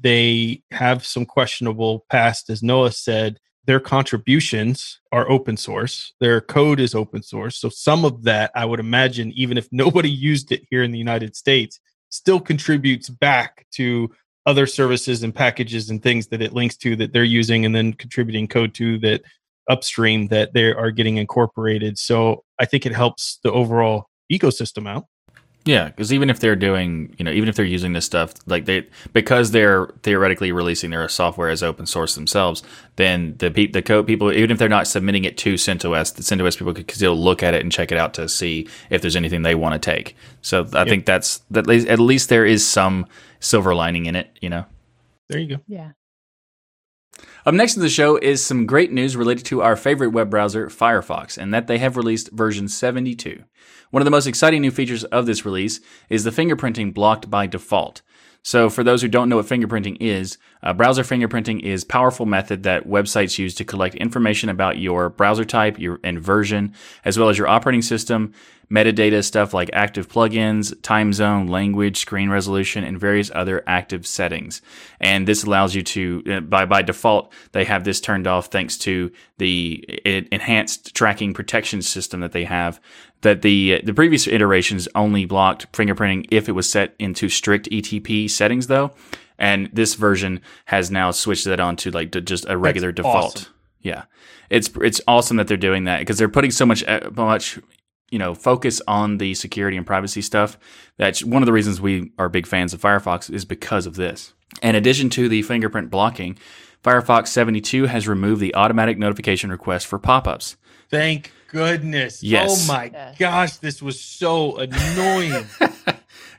they 0.00 0.62
have 0.70 1.04
some 1.04 1.26
questionable 1.26 2.04
past, 2.10 2.50
as 2.50 2.62
Noah 2.62 2.92
said. 2.92 3.38
Their 3.64 3.80
contributions 3.80 5.00
are 5.10 5.28
open 5.28 5.56
source. 5.56 6.12
Their 6.20 6.40
code 6.40 6.78
is 6.78 6.94
open 6.94 7.22
source. 7.22 7.58
So 7.58 7.68
some 7.68 8.04
of 8.04 8.22
that, 8.22 8.52
I 8.54 8.64
would 8.64 8.78
imagine, 8.78 9.32
even 9.32 9.58
if 9.58 9.68
nobody 9.72 10.10
used 10.10 10.52
it 10.52 10.62
here 10.70 10.84
in 10.84 10.92
the 10.92 10.98
United 10.98 11.34
States, 11.34 11.80
still 12.10 12.38
contributes 12.38 13.08
back 13.08 13.66
to 13.72 14.08
other 14.46 14.66
services 14.66 15.24
and 15.24 15.34
packages 15.34 15.90
and 15.90 16.00
things 16.00 16.28
that 16.28 16.40
it 16.40 16.52
links 16.52 16.76
to 16.76 16.94
that 16.96 17.12
they're 17.12 17.24
using 17.24 17.66
and 17.66 17.74
then 17.74 17.92
contributing 17.92 18.46
code 18.46 18.72
to 18.74 18.98
that 19.00 19.22
upstream 19.68 20.28
that 20.28 20.52
they 20.54 20.72
are 20.72 20.92
getting 20.92 21.16
incorporated. 21.16 21.98
So 21.98 22.44
I 22.60 22.64
think 22.64 22.86
it 22.86 22.94
helps 22.94 23.40
the 23.42 23.50
overall 23.50 24.06
ecosystem 24.30 24.88
out. 24.88 25.06
Yeah, 25.66 25.86
because 25.88 26.12
even 26.12 26.30
if 26.30 26.38
they're 26.38 26.54
doing, 26.54 27.12
you 27.18 27.24
know, 27.24 27.32
even 27.32 27.48
if 27.48 27.56
they're 27.56 27.64
using 27.64 27.92
this 27.92 28.04
stuff, 28.06 28.32
like 28.46 28.66
they, 28.66 28.86
because 29.12 29.50
they're 29.50 29.88
theoretically 30.04 30.52
releasing 30.52 30.90
their 30.90 31.08
software 31.08 31.48
as 31.48 31.60
open 31.60 31.86
source 31.86 32.14
themselves, 32.14 32.62
then 32.94 33.34
the 33.38 33.50
pe- 33.50 33.66
the 33.66 33.82
code 33.82 34.06
people, 34.06 34.30
even 34.32 34.52
if 34.52 34.58
they're 34.58 34.68
not 34.68 34.86
submitting 34.86 35.24
it 35.24 35.36
to 35.38 35.54
CentOS, 35.54 36.14
the 36.14 36.22
CentOS 36.22 36.56
people 36.56 36.72
could 36.72 36.88
still 36.92 37.16
look 37.16 37.42
at 37.42 37.52
it 37.52 37.62
and 37.62 37.72
check 37.72 37.90
it 37.90 37.98
out 37.98 38.14
to 38.14 38.28
see 38.28 38.68
if 38.90 39.02
there's 39.02 39.16
anything 39.16 39.42
they 39.42 39.56
want 39.56 39.72
to 39.74 39.78
take. 39.80 40.14
So 40.40 40.68
I 40.72 40.84
Yep. 40.84 40.88
think 40.88 41.04
that's 41.04 41.38
that. 41.50 41.68
At 41.68 41.98
least 41.98 42.28
there 42.28 42.46
is 42.46 42.64
some 42.64 43.04
silver 43.40 43.74
lining 43.74 44.06
in 44.06 44.14
it, 44.14 44.38
you 44.40 44.48
know. 44.48 44.66
There 45.28 45.40
you 45.40 45.56
go. 45.56 45.62
Yeah. 45.66 45.90
Up 47.46 47.54
next 47.54 47.76
in 47.76 47.82
the 47.82 47.88
show 47.88 48.16
is 48.16 48.44
some 48.44 48.66
great 48.66 48.90
news 48.90 49.16
related 49.16 49.44
to 49.44 49.62
our 49.62 49.76
favorite 49.76 50.08
web 50.08 50.28
browser, 50.28 50.66
Firefox, 50.66 51.38
and 51.38 51.54
that 51.54 51.68
they 51.68 51.78
have 51.78 51.96
released 51.96 52.32
version 52.32 52.66
72. 52.66 53.44
One 53.92 54.00
of 54.02 54.04
the 54.04 54.10
most 54.10 54.26
exciting 54.26 54.62
new 54.62 54.72
features 54.72 55.04
of 55.04 55.26
this 55.26 55.44
release 55.44 55.78
is 56.10 56.24
the 56.24 56.30
fingerprinting 56.30 56.92
blocked 56.92 57.30
by 57.30 57.46
default. 57.46 58.02
So, 58.46 58.70
for 58.70 58.84
those 58.84 59.02
who 59.02 59.08
don't 59.08 59.28
know 59.28 59.38
what 59.38 59.46
fingerprinting 59.46 59.96
is, 59.98 60.38
uh, 60.62 60.72
browser 60.72 61.02
fingerprinting 61.02 61.62
is 61.62 61.82
a 61.82 61.86
powerful 61.86 62.26
method 62.26 62.62
that 62.62 62.86
websites 62.86 63.38
use 63.38 63.56
to 63.56 63.64
collect 63.64 63.96
information 63.96 64.48
about 64.48 64.78
your 64.78 65.08
browser 65.10 65.44
type 65.44 65.80
your, 65.80 65.98
and 66.04 66.20
version, 66.20 66.72
as 67.04 67.18
well 67.18 67.28
as 67.28 67.36
your 67.36 67.48
operating 67.48 67.82
system, 67.82 68.32
metadata 68.70 69.24
stuff 69.24 69.52
like 69.52 69.68
active 69.72 70.08
plugins, 70.08 70.80
time 70.82 71.12
zone, 71.12 71.48
language, 71.48 71.98
screen 71.98 72.30
resolution, 72.30 72.84
and 72.84 73.00
various 73.00 73.32
other 73.34 73.64
active 73.66 74.06
settings. 74.06 74.62
And 75.00 75.26
this 75.26 75.42
allows 75.42 75.74
you 75.74 75.82
to, 75.82 76.22
uh, 76.30 76.40
by 76.40 76.66
by 76.66 76.82
default, 76.82 77.32
they 77.50 77.64
have 77.64 77.82
this 77.82 78.00
turned 78.00 78.28
off 78.28 78.46
thanks 78.46 78.78
to 78.78 79.10
the 79.38 79.84
e- 80.06 80.28
enhanced 80.30 80.94
tracking 80.94 81.34
protection 81.34 81.82
system 81.82 82.20
that 82.20 82.30
they 82.30 82.44
have. 82.44 82.80
That 83.26 83.42
the 83.42 83.80
the 83.82 83.92
previous 83.92 84.28
iterations 84.28 84.86
only 84.94 85.24
blocked 85.24 85.72
fingerprinting 85.72 86.28
if 86.30 86.48
it 86.48 86.52
was 86.52 86.70
set 86.70 86.94
into 87.00 87.28
strict 87.28 87.68
ETP 87.70 88.30
settings, 88.30 88.68
though. 88.68 88.92
And 89.36 89.68
this 89.72 89.94
version 89.96 90.40
has 90.66 90.92
now 90.92 91.10
switched 91.10 91.44
that 91.46 91.58
on 91.58 91.74
to 91.78 91.90
like 91.90 92.12
to 92.12 92.20
just 92.20 92.46
a 92.48 92.56
regular 92.56 92.92
default. 92.92 93.34
awesome. 93.34 93.52
Yeah, 93.80 94.04
it's 94.48 94.70
it's 94.80 95.00
awesome 95.08 95.38
that 95.38 95.48
they're 95.48 95.56
doing 95.56 95.84
that 95.84 95.98
because 95.98 96.18
they're 96.18 96.28
putting 96.28 96.52
so 96.52 96.66
much 96.66 96.84
uh, 96.84 97.10
much 97.16 97.58
you 98.12 98.18
know 98.20 98.32
focus 98.32 98.80
on 98.86 99.18
the 99.18 99.34
security 99.34 99.76
and 99.76 99.84
privacy 99.84 100.22
stuff. 100.22 100.56
That's 100.96 101.24
one 101.24 101.42
of 101.42 101.46
the 101.46 101.52
reasons 101.52 101.80
we 101.80 102.12
are 102.20 102.28
big 102.28 102.46
fans 102.46 102.74
of 102.74 102.80
Firefox 102.80 103.28
is 103.28 103.44
because 103.44 103.86
of 103.86 103.96
this. 103.96 104.34
In 104.62 104.76
addition 104.76 105.10
to 105.10 105.28
the 105.28 105.42
fingerprint 105.42 105.90
blocking, 105.90 106.38
Firefox 106.84 107.26
72 107.26 107.86
has 107.86 108.06
removed 108.06 108.40
the 108.40 108.54
automatic 108.54 108.98
notification 108.98 109.50
request 109.50 109.88
for 109.88 109.98
pop-ups. 109.98 110.56
Thank 110.88 111.32
goodness. 111.48 112.22
Yes. 112.22 112.64
Oh 112.68 112.72
my 112.72 112.90
Yes. 112.92 113.18
gosh, 113.18 113.56
this 113.56 113.80
was 113.82 114.00
so 114.00 114.56
annoying. 114.56 115.46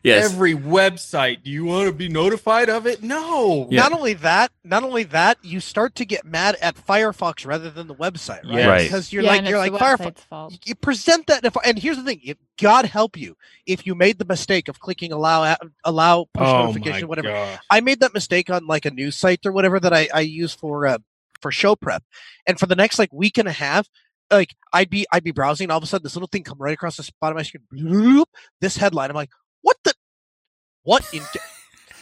Yes, 0.03 0.31
Every 0.31 0.53
website, 0.53 1.43
do 1.43 1.49
you 1.49 1.65
want 1.65 1.87
to 1.87 1.91
be 1.93 2.07
notified 2.07 2.69
of 2.69 2.85
it? 2.85 3.03
No. 3.03 3.67
Yeah. 3.69 3.81
Not 3.81 3.93
only 3.93 4.13
that, 4.13 4.51
not 4.63 4.83
only 4.83 5.03
that, 5.03 5.37
you 5.41 5.59
start 5.59 5.95
to 5.95 6.05
get 6.05 6.23
mad 6.23 6.55
at 6.61 6.75
Firefox 6.75 7.45
rather 7.45 7.69
than 7.69 7.87
the 7.87 7.95
website, 7.95 8.43
right? 8.45 8.53
Yes. 8.53 8.67
Right. 8.67 8.83
Because 8.83 9.11
you're 9.11 9.23
yeah, 9.23 9.31
like 9.31 9.47
you're 9.49 9.57
like 9.57 9.73
Firefox. 9.73 9.97
website's 9.97 10.23
fault. 10.23 10.59
You 10.65 10.75
present 10.75 11.27
that, 11.27 11.43
if, 11.43 11.57
and 11.65 11.77
here's 11.79 11.97
the 11.97 12.03
thing: 12.03 12.21
if 12.23 12.37
God 12.61 12.85
help 12.85 13.17
you 13.17 13.35
if 13.65 13.85
you 13.87 13.95
made 13.95 14.17
the 14.19 14.25
mistake 14.25 14.69
of 14.69 14.79
clicking 14.79 15.11
allow 15.11 15.43
a- 15.43 15.57
allow 15.83 16.25
push 16.33 16.47
Oh 16.47 16.67
notification, 16.67 17.07
whatever. 17.09 17.29
gosh. 17.29 17.59
I 17.69 17.81
made 17.81 17.99
that 17.99 18.13
mistake 18.13 18.49
on 18.49 18.65
like 18.67 18.85
a 18.85 18.91
news 18.91 19.15
site 19.15 19.45
or 19.45 19.51
whatever 19.51 19.79
that 19.79 19.93
I, 19.93 20.07
I 20.13 20.21
use 20.21 20.53
for 20.53 20.85
uh, 20.85 20.99
for 21.41 21.51
show 21.51 21.75
prep, 21.75 22.03
and 22.45 22.57
for 22.59 22.67
the 22.67 22.75
next 22.75 22.97
like 22.99 23.11
week 23.11 23.37
and 23.39 23.47
a 23.47 23.51
half, 23.53 23.89
like 24.31 24.55
I'd 24.73 24.89
be 24.89 25.05
I'd 25.11 25.23
be 25.23 25.31
browsing, 25.31 25.65
and 25.65 25.71
all 25.71 25.77
of 25.77 25.83
a 25.83 25.87
sudden 25.87 26.03
this 26.03 26.15
little 26.15 26.27
thing 26.27 26.43
come 26.43 26.57
right 26.59 26.73
across 26.73 26.97
the 26.97 27.09
bottom 27.21 27.37
of 27.37 27.39
my 27.39 27.43
screen. 27.43 27.63
bloop, 27.73 28.25
This 28.61 28.77
headline, 28.77 29.09
I'm 29.09 29.15
like, 29.15 29.31
what 29.61 29.77
the, 29.83 29.93
what 30.83 31.07
in? 31.13 31.23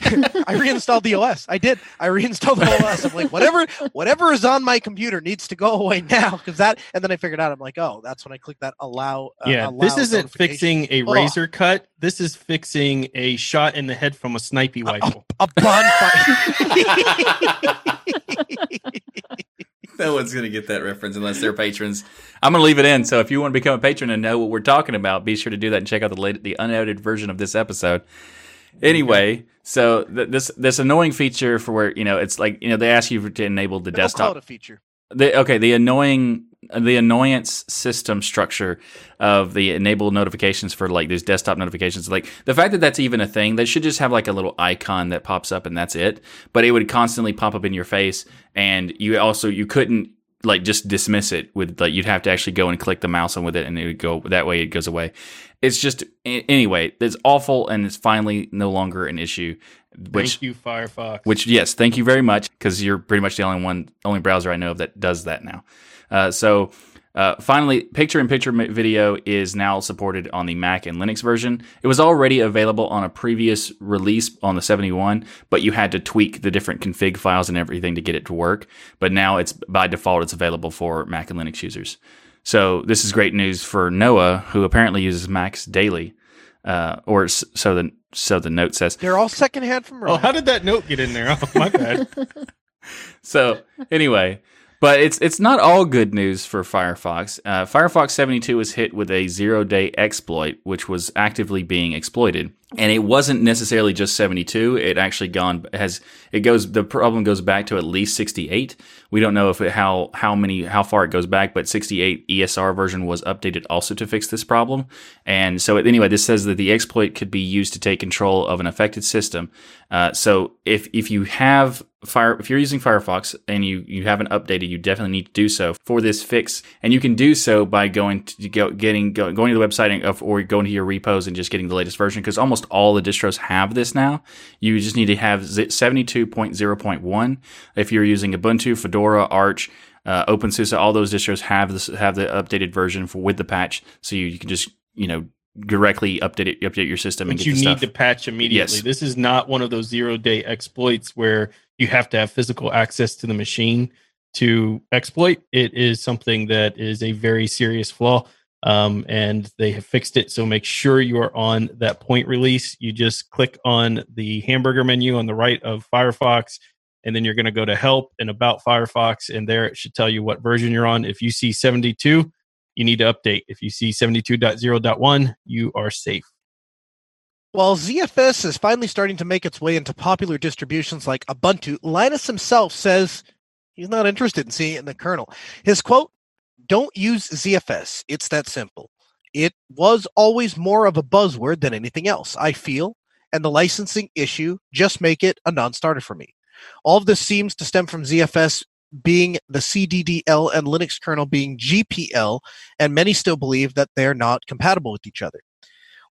I 0.47 0.55
reinstalled 0.59 1.03
the 1.03 1.15
OS. 1.15 1.45
I 1.47 1.57
did. 1.57 1.79
I 1.99 2.07
reinstalled 2.07 2.59
the 2.59 2.65
OS. 2.85 3.05
I'm 3.05 3.13
like, 3.15 3.31
whatever, 3.31 3.65
whatever 3.93 4.31
is 4.33 4.43
on 4.45 4.63
my 4.63 4.79
computer 4.79 5.21
needs 5.21 5.47
to 5.47 5.55
go 5.55 5.71
away 5.73 6.01
now 6.01 6.31
because 6.37 6.57
that. 6.57 6.79
And 6.93 7.03
then 7.03 7.11
I 7.11 7.17
figured 7.17 7.39
out, 7.39 7.51
I'm 7.51 7.59
like, 7.59 7.77
oh, 7.77 8.01
that's 8.03 8.25
when 8.25 8.33
I 8.33 8.37
click 8.37 8.59
that 8.59 8.73
allow. 8.79 9.31
Uh, 9.45 9.49
yeah, 9.49 9.67
allow 9.69 9.79
this 9.79 9.97
isn't 9.97 10.29
fixing 10.31 10.87
a 10.89 11.03
Oh. 11.03 11.13
razor 11.13 11.47
cut. 11.47 11.87
This 11.99 12.19
is 12.19 12.35
fixing 12.35 13.07
a 13.15 13.35
shot 13.37 13.75
in 13.75 13.87
the 13.87 13.93
head 13.95 14.15
from 14.15 14.35
a 14.35 14.39
snipey 14.39 14.83
rifle. 14.85 15.25
a 15.39 15.47
bonfire. 15.55 16.35
no 19.99 20.13
one's 20.13 20.33
going 20.33 20.43
to 20.43 20.49
get 20.49 20.67
that 20.67 20.83
reference 20.83 21.15
unless 21.15 21.39
they're 21.39 21.53
patrons. 21.53 22.03
I'm 22.43 22.51
going 22.51 22.61
to 22.61 22.65
leave 22.65 22.79
it 22.79 22.85
in. 22.85 23.05
So 23.05 23.19
if 23.21 23.31
you 23.31 23.39
want 23.41 23.51
to 23.53 23.59
become 23.59 23.75
a 23.79 23.81
patron 23.81 24.09
and 24.09 24.21
know 24.21 24.37
what 24.39 24.49
we're 24.49 24.59
talking 24.59 24.93
about, 24.95 25.23
be 25.25 25.35
sure 25.35 25.51
to 25.51 25.57
do 25.57 25.69
that 25.69 25.77
and 25.77 25.87
check 25.87 26.01
out 26.03 26.13
the 26.13 26.19
late, 26.19 26.43
the 26.43 26.55
unedited 26.59 26.99
version 26.99 27.29
of 27.29 27.37
this 27.37 27.55
episode. 27.55 28.01
Anyway, 28.81 29.45
so 29.67 30.03
th- 30.05 30.29
this 30.29 30.51
this 30.55 30.79
annoying 30.79 31.11
feature 31.11 31.59
for 31.59 31.71
where 31.73 31.91
you 31.97 32.03
know 32.05 32.17
it's 32.19 32.39
like 32.39 32.61
you 32.61 32.69
know 32.69 32.77
they 32.77 32.91
ask 32.91 33.11
you 33.11 33.29
to 33.29 33.43
enable 33.43 33.79
the 33.79 33.91
They'll 33.91 33.97
call 33.97 34.03
desktop 34.05 34.35
it 34.37 34.39
a 34.39 34.41
feature. 34.41 34.79
the 35.09 35.37
okay 35.39 35.57
the 35.57 35.73
annoying 35.73 36.45
the 36.79 36.95
annoyance 36.95 37.63
system 37.67 38.21
structure 38.23 38.79
of 39.19 39.53
the 39.53 39.71
enable 39.71 40.09
notifications 40.11 40.73
for 40.73 40.87
like 40.89 41.09
these 41.09 41.21
desktop 41.23 41.57
notifications 41.57 42.09
like 42.09 42.27
the 42.45 42.53
fact 42.55 42.71
that 42.71 42.79
that's 42.81 42.99
even 42.99 43.21
a 43.21 43.27
thing 43.27 43.55
they 43.55 43.65
should 43.65 43.83
just 43.83 43.99
have 43.99 44.11
like 44.11 44.27
a 44.27 44.31
little 44.31 44.55
icon 44.57 45.09
that 45.09 45.23
pops 45.23 45.51
up 45.51 45.65
and 45.65 45.77
that's 45.77 45.95
it 45.95 46.21
but 46.53 46.63
it 46.65 46.71
would 46.71 46.87
constantly 46.87 47.33
pop 47.33 47.53
up 47.53 47.65
in 47.65 47.73
your 47.73 47.83
face 47.85 48.25
and 48.55 48.93
you 48.99 49.19
also 49.19 49.47
you 49.47 49.65
couldn't 49.67 50.09
like 50.45 50.63
just 50.63 50.87
dismiss 50.87 51.31
it 51.31 51.53
with 51.55 51.79
like 51.81 51.93
you'd 51.93 52.05
have 52.05 52.21
to 52.21 52.29
actually 52.29 52.53
go 52.53 52.69
and 52.69 52.79
click 52.79 53.01
the 53.01 53.07
mouse 53.07 53.35
on 53.35 53.43
with 53.43 53.55
it 53.55 53.65
and 53.65 53.77
it 53.77 53.85
would 53.85 53.97
go 53.97 54.21
that 54.25 54.45
way 54.45 54.61
it 54.61 54.67
goes 54.67 54.87
away 54.87 55.11
it's 55.61 55.79
just 55.79 56.03
anyway 56.25 56.91
it's 56.99 57.17
awful 57.23 57.67
and 57.67 57.85
it's 57.85 57.97
finally 57.97 58.47
no 58.51 58.69
longer 58.69 59.05
an 59.05 59.17
issue 59.19 59.55
which 60.11 60.33
Thank 60.33 60.41
you, 60.41 60.53
Firefox. 60.53 61.21
which 61.23 61.47
yes, 61.47 61.73
thank 61.73 61.97
you 61.97 62.03
very 62.03 62.21
much 62.21 62.49
because 62.51 62.83
you're 62.83 62.97
pretty 62.97 63.21
much 63.21 63.37
the 63.37 63.43
only 63.43 63.63
one, 63.63 63.89
only 64.03 64.19
browser 64.19 64.51
I 64.51 64.57
know 64.57 64.71
of 64.71 64.79
that 64.79 64.99
does 64.99 65.23
that 65.23 65.43
now. 65.43 65.63
Uh, 66.11 66.31
so 66.31 66.71
uh, 67.15 67.35
finally, 67.39 67.81
picture-in-picture 67.81 68.51
video 68.51 69.17
is 69.25 69.55
now 69.55 69.79
supported 69.79 70.29
on 70.33 70.45
the 70.45 70.55
Mac 70.55 70.85
and 70.85 70.97
Linux 70.97 71.21
version. 71.23 71.63
It 71.81 71.87
was 71.87 71.99
already 71.99 72.41
available 72.41 72.87
on 72.87 73.05
a 73.05 73.09
previous 73.09 73.71
release 73.79 74.37
on 74.43 74.55
the 74.55 74.61
71, 74.61 75.25
but 75.49 75.61
you 75.61 75.71
had 75.71 75.93
to 75.93 75.99
tweak 75.99 76.41
the 76.41 76.51
different 76.51 76.81
config 76.81 77.15
files 77.15 77.47
and 77.47 77.57
everything 77.57 77.95
to 77.95 78.01
get 78.01 78.15
it 78.15 78.25
to 78.25 78.33
work. 78.33 78.67
But 78.99 79.13
now 79.13 79.37
it's 79.37 79.53
by 79.53 79.87
default 79.87 80.23
it's 80.23 80.33
available 80.33 80.71
for 80.71 81.05
Mac 81.05 81.29
and 81.29 81.39
Linux 81.39 81.63
users. 81.63 81.97
So 82.43 82.81
this 82.83 83.05
is 83.05 83.11
great 83.13 83.33
news 83.33 83.63
for 83.63 83.89
Noah, 83.89 84.39
who 84.49 84.65
apparently 84.65 85.01
uses 85.01 85.29
Macs 85.29 85.65
daily, 85.65 86.13
uh, 86.65 86.97
or 87.05 87.23
s- 87.23 87.43
so 87.55 87.73
the 87.75 87.91
so 88.13 88.39
the 88.39 88.49
note 88.49 88.75
says. 88.75 88.97
They're 88.97 89.17
all 89.17 89.29
secondhand 89.29 89.85
from 89.85 90.03
oh, 90.03 90.05
Ryan. 90.07 90.19
how 90.19 90.31
did 90.31 90.45
that 90.45 90.63
note 90.63 90.87
get 90.87 90.99
in 90.99 91.13
there? 91.13 91.29
Oh, 91.29 91.49
my 91.55 91.69
bad. 91.69 92.07
so 93.23 93.61
anyway, 93.89 94.41
but 94.85 94.99
it's 94.99 95.17
it's 95.17 95.39
not 95.39 95.59
all 95.59 95.83
good 95.83 96.13
news 96.13 96.45
for 96.45 96.61
Firefox. 96.61 97.39
Uh, 97.43 97.65
Firefox 97.65 98.11
72 98.11 98.55
was 98.55 98.73
hit 98.73 98.93
with 98.93 99.09
a 99.09 99.27
zero 99.27 99.63
day 99.63 99.91
exploit, 99.97 100.59
which 100.61 100.87
was 100.87 101.11
actively 101.15 101.63
being 101.63 101.93
exploited, 101.93 102.53
and 102.77 102.91
it 102.91 102.99
wasn't 102.99 103.41
necessarily 103.41 103.93
just 103.93 104.15
72. 104.15 104.77
It 104.77 104.99
actually 104.99 105.29
gone 105.29 105.65
has 105.73 106.01
it 106.31 106.41
goes 106.41 106.71
the 106.71 106.83
problem 106.83 107.23
goes 107.23 107.41
back 107.41 107.65
to 107.65 107.77
at 107.77 107.83
least 107.83 108.15
68. 108.15 108.75
We 109.15 109.21
don't 109.21 109.33
know 109.33 109.49
if 109.49 109.61
it, 109.61 109.71
how 109.71 110.09
how 110.13 110.35
many 110.35 110.65
how 110.65 110.83
far 110.83 111.05
it 111.05 111.09
goes 111.09 111.25
back, 111.25 111.53
but 111.53 111.69
68 111.69 112.27
ESR 112.27 112.75
version 112.75 113.05
was 113.05 113.21
updated 113.21 113.65
also 113.69 113.95
to 113.95 114.05
fix 114.05 114.27
this 114.27 114.43
problem. 114.43 114.87
And 115.25 115.61
so 115.61 115.77
anyway, 115.77 116.09
this 116.09 116.25
says 116.25 116.43
that 116.43 116.55
the 116.55 116.69
exploit 116.69 117.15
could 117.15 117.31
be 117.31 117.39
used 117.39 117.71
to 117.71 117.79
take 117.79 118.01
control 118.01 118.45
of 118.45 118.59
an 118.59 118.67
affected 118.67 119.05
system. 119.05 119.51
Uh, 119.89 120.11
so 120.11 120.57
if 120.65 120.89
if 120.91 121.09
you 121.09 121.23
have 121.23 121.81
Fire, 122.05 122.37
if 122.39 122.49
you're 122.49 122.59
using 122.59 122.79
Firefox 122.79 123.35
and 123.47 123.65
you, 123.65 123.83
you 123.87 124.03
haven't 124.03 124.29
updated, 124.29 124.69
you 124.69 124.77
definitely 124.77 125.11
need 125.11 125.27
to 125.27 125.31
do 125.31 125.49
so 125.49 125.73
for 125.85 126.01
this 126.01 126.23
fix. 126.23 126.61
And 126.81 126.93
you 126.93 126.99
can 126.99 127.15
do 127.15 127.35
so 127.35 127.65
by 127.65 127.87
going 127.87 128.23
to 128.23 128.49
go, 128.49 128.71
getting 128.71 129.13
go, 129.13 129.31
going 129.31 129.53
to 129.53 129.59
the 129.59 129.65
website 129.65 129.91
and, 129.91 130.21
or 130.21 130.43
going 130.43 130.65
to 130.65 130.71
your 130.71 130.85
repos 130.85 131.27
and 131.27 131.35
just 131.35 131.51
getting 131.51 131.67
the 131.67 131.75
latest 131.75 131.97
version 131.97 132.21
because 132.21 132.37
almost 132.37 132.65
all 132.65 132.93
the 132.93 133.01
distros 133.01 133.37
have 133.37 133.73
this 133.73 133.95
now. 133.95 134.23
You 134.59 134.79
just 134.79 134.95
need 134.95 135.07
to 135.07 135.15
have 135.15 135.41
72.0.1 135.41 137.37
if 137.75 137.91
you're 137.91 138.03
using 138.03 138.33
Ubuntu, 138.33 138.77
Fedora, 138.77 139.04
Arch. 139.13 139.69
Uh, 140.05 140.23
OpenSUSE, 140.27 140.77
all 140.77 140.93
those 140.93 141.11
distros 141.11 141.41
have 141.41 141.71
this 141.71 141.87
have 141.87 142.15
the 142.15 142.25
updated 142.27 142.71
version 142.71 143.07
for 143.07 143.23
with 143.23 143.37
the 143.37 143.43
patch, 143.43 143.83
so 144.01 144.15
you, 144.15 144.27
you 144.27 144.37
can 144.37 144.49
just 144.49 144.69
you 144.93 145.07
know 145.07 145.25
directly 145.59 146.19
update 146.19 146.47
it, 146.47 146.61
update 146.61 146.87
your 146.87 146.97
system 146.97 147.29
and 147.29 147.39
but 147.39 147.45
get 147.45 147.47
you 147.47 147.53
need 147.53 147.61
stuff. 147.61 147.79
to 147.79 147.87
patch 147.87 148.27
immediately. 148.27 148.75
Yes. 148.75 148.83
This 148.83 149.01
is 149.01 149.17
not 149.17 149.47
one 149.47 149.61
of 149.61 149.69
those 149.69 149.87
zero 149.87 150.17
day 150.17 150.43
exploits 150.43 151.15
where 151.15 151.51
you 151.77 151.87
have 151.87 152.09
to 152.09 152.17
have 152.17 152.31
physical 152.31 152.71
access 152.73 153.15
to 153.17 153.27
the 153.27 153.33
machine 153.33 153.91
to 154.33 154.81
exploit. 154.91 155.41
It 155.51 155.73
is 155.73 156.01
something 156.01 156.47
that 156.47 156.77
is 156.77 157.01
a 157.01 157.13
very 157.13 157.47
serious 157.47 157.89
flaw. 157.89 158.27
Um, 158.63 159.05
and 159.07 159.51
they 159.59 159.71
have 159.73 159.85
fixed 159.85 160.17
it. 160.17 160.31
So 160.31 160.43
make 160.43 160.65
sure 160.65 160.99
you 160.99 161.19
are 161.19 161.35
on 161.35 161.69
that 161.75 161.99
point 161.99 162.27
release. 162.27 162.75
You 162.79 162.91
just 162.91 163.29
click 163.29 163.59
on 163.63 164.03
the 164.15 164.39
hamburger 164.41 164.83
menu 164.83 165.17
on 165.17 165.27
the 165.27 165.35
right 165.35 165.61
of 165.61 165.87
Firefox 165.93 166.57
and 167.05 167.15
then 167.15 167.23
you're 167.23 167.35
going 167.35 167.45
to 167.45 167.51
go 167.51 167.65
to 167.65 167.75
help 167.75 168.11
and 168.19 168.29
about 168.29 168.61
Firefox, 168.67 169.29
and 169.33 169.47
there 169.47 169.65
it 169.65 169.77
should 169.77 169.93
tell 169.93 170.09
you 170.09 170.23
what 170.23 170.41
version 170.41 170.71
you're 170.71 170.87
on. 170.87 171.05
If 171.05 171.21
you 171.21 171.29
see 171.29 171.51
72, 171.51 172.31
you 172.75 172.83
need 172.83 172.99
to 172.99 173.13
update. 173.13 173.43
If 173.47 173.61
you 173.61 173.69
see 173.69 173.91
72.0.1, 173.91 175.35
you 175.45 175.71
are 175.75 175.91
safe. 175.91 176.25
While 177.51 177.77
ZFS 177.77 178.43
is 178.43 178.57
finally 178.57 178.87
starting 178.87 179.15
to 179.17 179.23
make 179.23 179.45
its 179.45 179.61
way 179.61 179.77
into 179.77 179.93
popular 179.93 180.37
distributions 180.37 181.07
like 181.07 181.25
Ubuntu, 181.27 181.77
Linus 181.83 182.27
himself 182.27 182.73
says 182.73 183.23
he's 183.75 183.87
not 183.87 184.05
interested 184.05 184.45
in 184.45 184.51
seeing 184.51 184.75
it 184.75 184.79
in 184.79 184.85
the 184.85 184.93
kernel. 184.93 185.31
His 185.63 185.81
quote, 185.81 186.11
don't 186.67 186.95
use 186.97 187.29
ZFS. 187.29 188.03
It's 188.09 188.27
that 188.29 188.47
simple. 188.47 188.89
It 189.33 189.53
was 189.69 190.07
always 190.15 190.57
more 190.57 190.85
of 190.85 190.97
a 190.97 191.03
buzzword 191.03 191.61
than 191.61 191.73
anything 191.73 192.07
else, 192.07 192.35
I 192.35 192.51
feel, 192.51 192.97
and 193.31 193.43
the 193.43 193.51
licensing 193.51 194.09
issue 194.15 194.57
just 194.73 194.99
make 194.99 195.23
it 195.23 195.39
a 195.45 195.51
non-starter 195.51 196.01
for 196.01 196.15
me. 196.15 196.33
All 196.83 196.97
of 196.97 197.05
this 197.05 197.19
seems 197.19 197.55
to 197.55 197.65
stem 197.65 197.87
from 197.87 198.03
ZFS 198.03 198.63
being 199.03 199.37
the 199.49 199.59
CDDL 199.59 200.53
and 200.53 200.67
Linux 200.67 201.01
kernel 201.01 201.25
being 201.25 201.57
GPL, 201.57 202.39
and 202.79 202.93
many 202.93 203.13
still 203.13 203.37
believe 203.37 203.73
that 203.73 203.89
they're 203.95 204.13
not 204.13 204.45
compatible 204.47 204.91
with 204.91 205.05
each 205.05 205.21
other. 205.21 205.41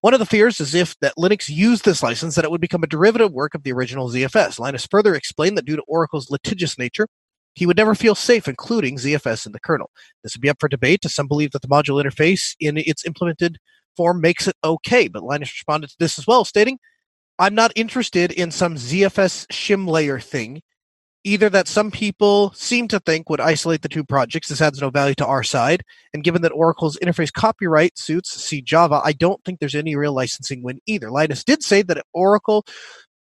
One 0.01 0.13
of 0.13 0.19
the 0.19 0.25
fears 0.25 0.59
is 0.59 0.75
if 0.75 0.95
that 0.99 1.15
Linux 1.17 1.49
used 1.49 1.83
this 1.83 2.03
license, 2.03 2.35
that 2.35 2.45
it 2.45 2.51
would 2.51 2.61
become 2.61 2.83
a 2.83 2.87
derivative 2.87 3.31
work 3.31 3.55
of 3.55 3.63
the 3.63 3.73
original 3.73 4.09
ZFS. 4.09 4.59
Linus 4.59 4.85
further 4.85 5.15
explained 5.15 5.57
that 5.57 5.65
due 5.65 5.75
to 5.75 5.81
Oracle's 5.87 6.29
litigious 6.29 6.77
nature, 6.77 7.07
he 7.55 7.65
would 7.65 7.77
never 7.77 7.95
feel 7.95 8.13
safe 8.13 8.47
including 8.47 8.97
ZFS 8.97 9.45
in 9.45 9.51
the 9.51 9.59
kernel. 9.59 9.89
This 10.21 10.35
would 10.35 10.41
be 10.41 10.49
up 10.49 10.57
for 10.59 10.69
debate, 10.69 11.05
as 11.05 11.15
some 11.15 11.27
believe 11.27 11.51
that 11.51 11.61
the 11.61 11.67
module 11.67 12.03
interface 12.03 12.55
in 12.59 12.77
its 12.77 13.05
implemented 13.05 13.57
form 13.97 14.21
makes 14.21 14.47
it 14.47 14.55
okay. 14.63 15.07
But 15.07 15.23
Linus 15.23 15.53
responded 15.53 15.89
to 15.89 15.95
this 15.97 16.19
as 16.19 16.27
well, 16.27 16.45
stating, 16.45 16.77
I'm 17.37 17.55
not 17.55 17.71
interested 17.75 18.31
in 18.31 18.51
some 18.51 18.75
ZFS 18.75 19.47
shim 19.47 19.87
layer 19.87 20.19
thing. 20.19 20.61
Either 21.23 21.49
that 21.49 21.67
some 21.67 21.89
people 21.89 22.51
seem 22.53 22.87
to 22.87 22.99
think 22.99 23.29
would 23.29 23.41
isolate 23.41 23.81
the 23.81 23.89
two 23.89 24.03
projects. 24.03 24.49
This 24.49 24.61
adds 24.61 24.79
no 24.79 24.91
value 24.91 25.15
to 25.15 25.25
our 25.25 25.41
side. 25.41 25.81
And 26.13 26.23
given 26.23 26.43
that 26.43 26.51
Oracle's 26.51 26.97
interface 26.97 27.33
copyright 27.33 27.97
suits 27.97 28.29
C 28.29 28.61
Java, 28.61 29.01
I 29.03 29.13
don't 29.13 29.43
think 29.43 29.59
there's 29.59 29.73
any 29.73 29.95
real 29.95 30.13
licensing 30.13 30.61
win 30.61 30.79
either. 30.85 31.09
Linus 31.09 31.43
did 31.43 31.63
say 31.63 31.81
that 31.81 32.05
Oracle 32.13 32.63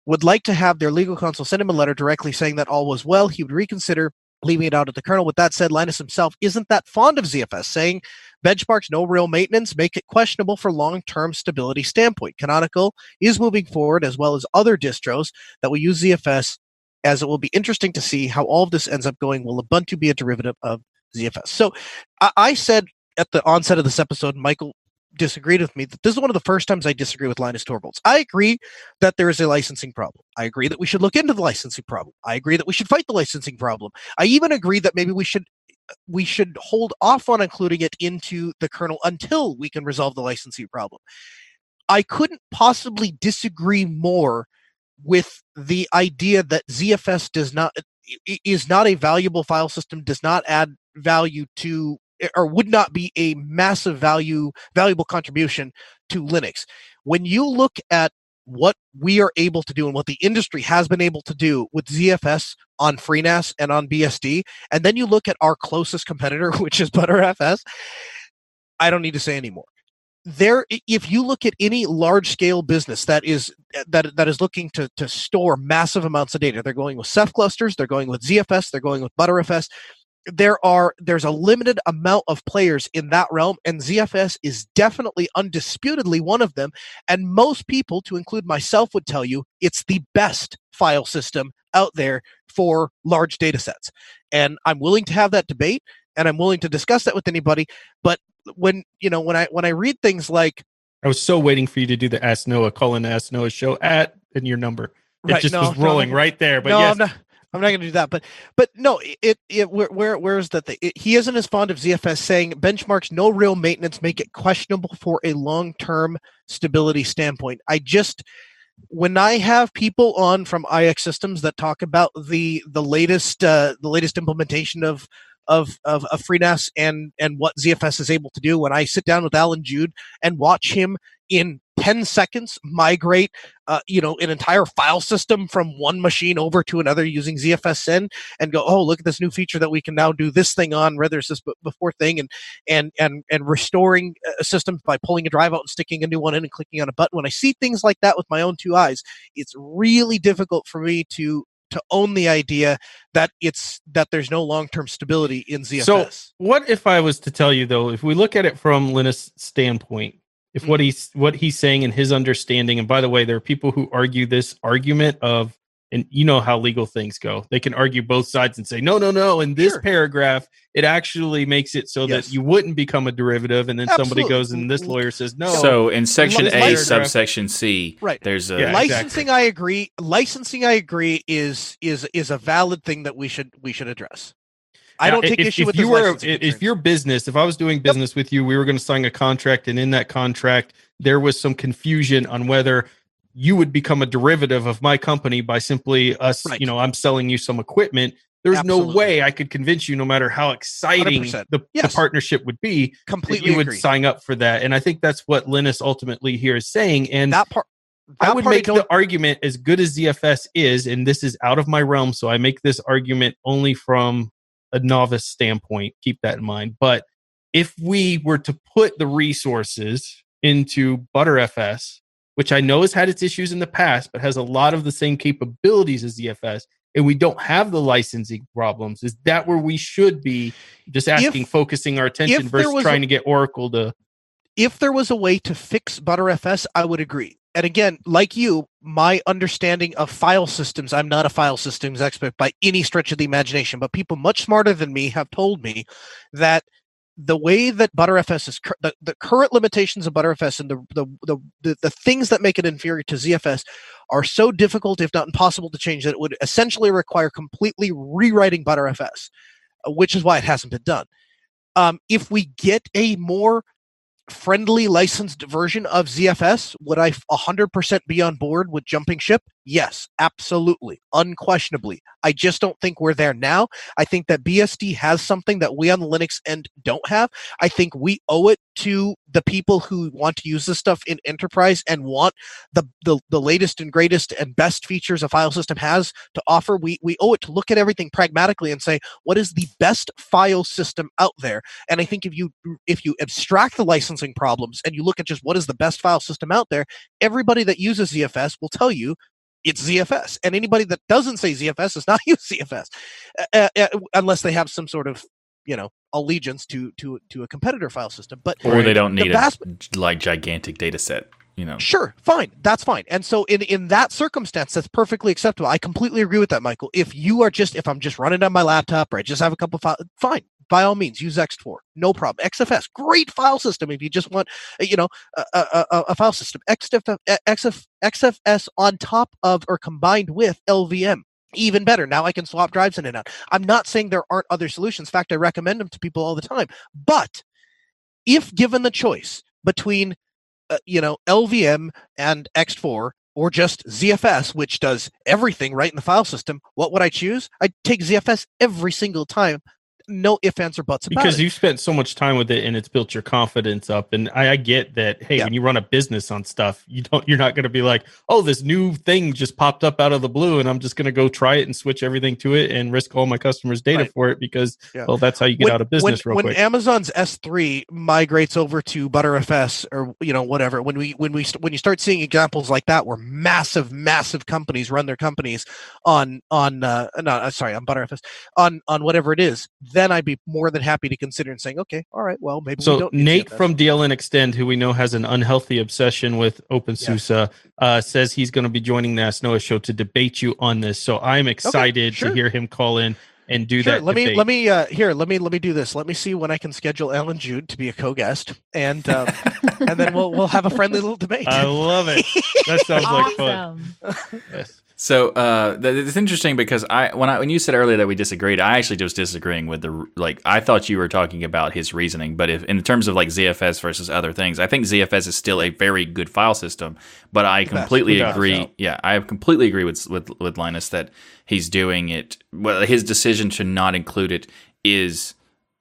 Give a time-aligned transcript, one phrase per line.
[0.07, 2.87] would like to have their legal counsel send him a letter directly saying that all
[2.87, 5.25] was well, he would reconsider leaving it out at the kernel.
[5.25, 8.03] With that said, Linus himself isn't that fond of ZFS, saying
[8.45, 12.38] benchmarks no real maintenance make it questionable for long-term stability standpoint.
[12.38, 15.30] Canonical is moving forward as well as other distros
[15.62, 16.59] that will use ZFS
[17.05, 19.45] as it will be interesting to see how all of this ends up going.
[19.45, 20.82] Will Ubuntu be a derivative of
[21.16, 21.49] ZFS?
[21.49, 21.72] So
[22.20, 22.86] I, I said
[23.18, 24.74] at the onset of this episode, Michael
[25.16, 27.64] disagreed with me that this is one of the first times I disagree with Linus
[27.64, 28.01] Torvalds.
[28.05, 28.59] I agree
[29.01, 30.24] that there is a licensing problem.
[30.38, 32.14] I agree that we should look into the licensing problem.
[32.24, 33.93] I agree that we should fight the licensing problem.
[34.18, 35.45] I even agree that maybe we should
[36.09, 40.22] we should hold off on including it into the kernel until we can resolve the
[40.22, 41.01] licensing problem.
[41.88, 44.47] I couldn't possibly disagree more
[45.03, 47.72] with the idea that ZFS does not
[48.45, 51.99] is not a valuable file system, does not add value to
[52.36, 55.72] or would not be a massive value valuable contribution
[56.11, 56.64] to Linux.
[57.05, 58.12] When you look at
[58.51, 61.69] what we are able to do and what the industry has been able to do
[61.73, 66.51] with ZFS on FreeNAS and on BSD, and then you look at our closest competitor,
[66.59, 67.61] which is ButterFS,
[68.79, 69.65] I don't need to say anymore.
[70.25, 74.39] There, if you look at any large scale business that is eh, that that is
[74.39, 78.09] looking to to store massive amounts of data, they're going with Ceph clusters, they're going
[78.09, 79.69] with ZFS, they're going with ButterFS
[80.27, 85.29] there are there's a limited amount of players in that realm and ZFS is definitely
[85.35, 86.71] undisputedly one of them
[87.09, 91.93] and most people to include myself would tell you it's the best file system out
[91.95, 93.91] there for large data sets.
[94.33, 95.83] And I'm willing to have that debate
[96.16, 97.66] and I'm willing to discuss that with anybody
[98.03, 98.18] but
[98.55, 100.64] when you know when I when I read things like
[101.03, 103.49] I was so waiting for you to do the Ask Noah call in Ask Noah
[103.49, 104.93] show at and your number.
[105.27, 107.12] It Right, just no, was rolling no, right there but no, yes
[107.53, 107.69] I'm not.
[107.69, 108.25] Going to do that, but
[108.57, 110.69] but no, it it where where, where is that?
[110.97, 115.21] He isn't as fond of ZFS saying benchmarks no real maintenance make it questionable for
[115.25, 117.61] a long term stability standpoint.
[117.69, 118.23] I just
[118.89, 123.75] when I have people on from IX Systems that talk about the the latest uh,
[123.81, 125.09] the latest implementation of
[125.51, 129.05] of, of of FreeNAS and and what ZFS is able to do, when I sit
[129.05, 129.93] down with Alan Jude
[130.23, 130.97] and watch him
[131.29, 133.31] in 10 seconds migrate
[133.67, 138.09] uh, you know an entire file system from one machine over to another using ZFSN
[138.39, 140.75] and go oh look at this new feature that we can now do this thing
[140.75, 142.29] on rather this before thing and
[142.69, 146.21] and and and restoring a system by pulling a drive out and sticking a new
[146.21, 147.17] one in and clicking on a button.
[147.17, 149.03] When I see things like that with my own two eyes
[149.35, 152.79] it's really difficult for me to to own the idea
[153.14, 155.85] that it's that there's no long-term stability in ZFS.
[155.85, 158.93] So, what if I was to tell you though, if we look at it from
[158.93, 160.16] Linus' standpoint,
[160.55, 160.87] if what mm-hmm.
[160.87, 163.89] he's what he's saying and his understanding, and by the way, there are people who
[163.93, 165.57] argue this argument of,
[165.93, 167.45] and you know how legal things go.
[167.51, 169.41] They can argue both sides and say, no, no, no.
[169.41, 169.82] In this Sure.
[169.82, 172.26] paragraph, it actually makes it so Yes.
[172.28, 175.53] that you wouldn't become a derivative, and then somebody goes and this lawyer says no.
[175.57, 178.20] So in section A, long as- subsection C, Right.
[178.22, 183.03] there's a Yeah, licensing i agree licensing i agree is is is a valid thing
[183.05, 184.34] that we should we should address
[184.99, 187.45] i don't take if, issue if with you were licensing if your business if i
[187.45, 190.09] was doing business with you we were going to sign a contract and in that
[190.09, 192.86] contract there was some confusion on whether
[193.35, 196.61] you would become a derivative of my company by simply us Right.
[196.61, 200.05] you know i'm selling you some equipment there's no way i could convince you no
[200.05, 201.45] matter how exciting 100%.
[201.51, 204.81] the, the partnership would be completely you would agree sign up for that and i
[204.81, 207.66] think that's what linus ultimately here is saying and that part
[208.18, 211.68] I would make the argument as good as ZFS is, and this is out of
[211.68, 214.33] my realm, so I make this argument only from
[214.72, 215.95] a novice standpoint.
[216.03, 216.76] Keep that in mind.
[216.81, 217.05] But
[217.53, 222.00] if we were to put the resources into ButterFS,
[222.41, 224.82] which I know has had its issues in the past, but has a lot of
[224.82, 226.62] the same capabilities as ZFS,
[226.95, 229.03] and we don't have the licensing problems.
[229.03, 230.55] Is that where we should be
[230.91, 233.93] just asking, If- focusing our attention versus trying a- to get Oracle to?
[234.57, 237.36] if there was a way to fix ButterFS, I would agree.
[237.55, 242.34] And again, like you, my understanding of file systems, I'm not a file systems expert
[242.38, 245.84] by any stretch of the imagination, but people much smarter than me have told me
[246.32, 246.64] that
[247.25, 251.07] the way that ButterFS is, the, the current limitations of ButterFS and the, the,
[251.62, 253.64] the, the, things that make it inferior to ZFS
[254.11, 258.64] are so difficult, if not impossible to change, that it would essentially require completely rewriting
[258.64, 259.31] ButterFS,
[259.87, 261.07] which is why it hasn't been done.
[261.77, 263.64] Um, if we get a more
[264.31, 269.43] friendly licensed version of ZFS, would I f- 100% be on board with jumping ship?
[269.64, 272.03] Yes, absolutely, unquestionably.
[272.22, 273.68] I just don't think we're there now.
[273.97, 277.31] I think that BSD has something that we on the Linux end don't have.
[277.61, 281.18] I think we owe it to the people who want to use this stuff in
[281.26, 282.35] enterprise and want
[282.72, 286.78] the, the, the latest and greatest and best features a file system has to offer.
[286.78, 290.11] We, we owe it to look at everything pragmatically and say, what is the best
[290.16, 291.61] file system out there?
[291.91, 292.51] And I think if you
[292.87, 296.01] if you abstract the licensing problems and you look at just what is the best
[296.01, 296.87] file system out there,
[297.20, 299.14] everybody that uses ZFS will tell you
[299.62, 302.87] it's ZFS, and anybody that doesn't say ZFS is not use ZFS,
[303.53, 305.22] uh, uh, unless they have some sort of
[305.66, 308.41] you know allegiance to to to a competitor file system.
[308.43, 311.29] But or they don't The need vast- a like gigantic data set.
[311.57, 313.05] You know, Sure, fine, that's fine.
[313.09, 315.69] And so in in that circumstance, that's perfectly acceptable.
[315.69, 316.89] I completely agree with that, Michael.
[316.95, 319.53] If you are just if I'm just running on my laptop or I just have
[319.53, 320.43] a couple files, fine.
[320.71, 322.47] By all means, use ext4, no problem.
[322.47, 323.91] XFS, great file system.
[323.91, 324.47] If you just want,
[324.81, 327.17] uh, you know, a, a, a, a file system, XF,
[327.49, 331.23] XF, XFS on top of or combined with LVM,
[331.55, 332.07] even better.
[332.07, 333.29] Now I can swap drives in and out.
[333.51, 335.09] I'm not saying there aren't other solutions.
[335.09, 336.67] In fact, I recommend them to people all the time.
[336.95, 337.43] But
[338.27, 340.15] if given the choice between
[340.69, 346.03] uh, you know LVM and ext4 or just ZFS, which does everything right in the
[346.03, 347.49] file system, what would I choose?
[347.61, 349.63] I'd take ZFS every single time.
[350.09, 351.23] No ifs, ands, or buts about it.
[351.23, 351.43] because it.
[351.45, 354.51] you've spent so much time with it and it's built your confidence up and i,
[354.53, 355.45] I get that hey Yeah.
[355.45, 358.05] when you run a business on stuff you don't you're not going to be like
[358.29, 361.07] oh this new thing just popped up out of the blue and i'm just going
[361.07, 364.01] to go try it and switch everything to it and risk all my customers data
[364.01, 364.13] Right.
[364.13, 365.05] for it because Yeah.
[365.07, 367.85] well that's how you get when, out of business when, real when quick Amazon's S3
[367.91, 372.01] migrates over to ButterFS or you know whatever, when we when we when you start
[372.01, 375.65] seeing examples like that where massive massive companies run their companies
[376.05, 378.21] on on uh, no uh, sorry on ButterFS
[378.57, 381.78] on on whatever it is, then I'd be more than happy to consider and saying
[381.78, 383.57] okay, all right, well maybe we so don't nate ZFS.
[383.57, 388.51] from dln extend who we know has an unhealthy obsession with openSUSE, uh, says he's
[388.51, 390.99] going to be joining the Ask Noah show to debate you on this.
[390.99, 392.28] So i'm excited sure.
[392.28, 393.16] to hear him call in
[393.51, 395.72] and do Sure, that let me let me uh here let me let me do
[395.72, 395.95] this.
[395.95, 399.28] Let me see when i can schedule Alan jude to be a co-guest and um,
[399.80, 401.49] and then we'll we'll have a friendly little debate.
[401.49, 402.24] I love it.
[402.66, 403.82] That sounds like fun.
[404.53, 404.80] Yes.
[405.03, 408.15] So uh, th- it's interesting because I when I when you said earlier that we
[408.15, 411.95] disagreed, I actually was disagreeing with the like I thought you were talking about his
[411.95, 415.37] reasoning, but if in terms of like ZFS versus other things, I think ZFS is
[415.37, 416.99] still a very good file system.
[417.33, 418.71] But I completely agree.
[418.77, 421.09] Yeah, I completely agree with with with Linus that
[421.47, 422.37] he's doing it.
[422.53, 424.49] Well, his decision to not include it
[424.85, 425.33] is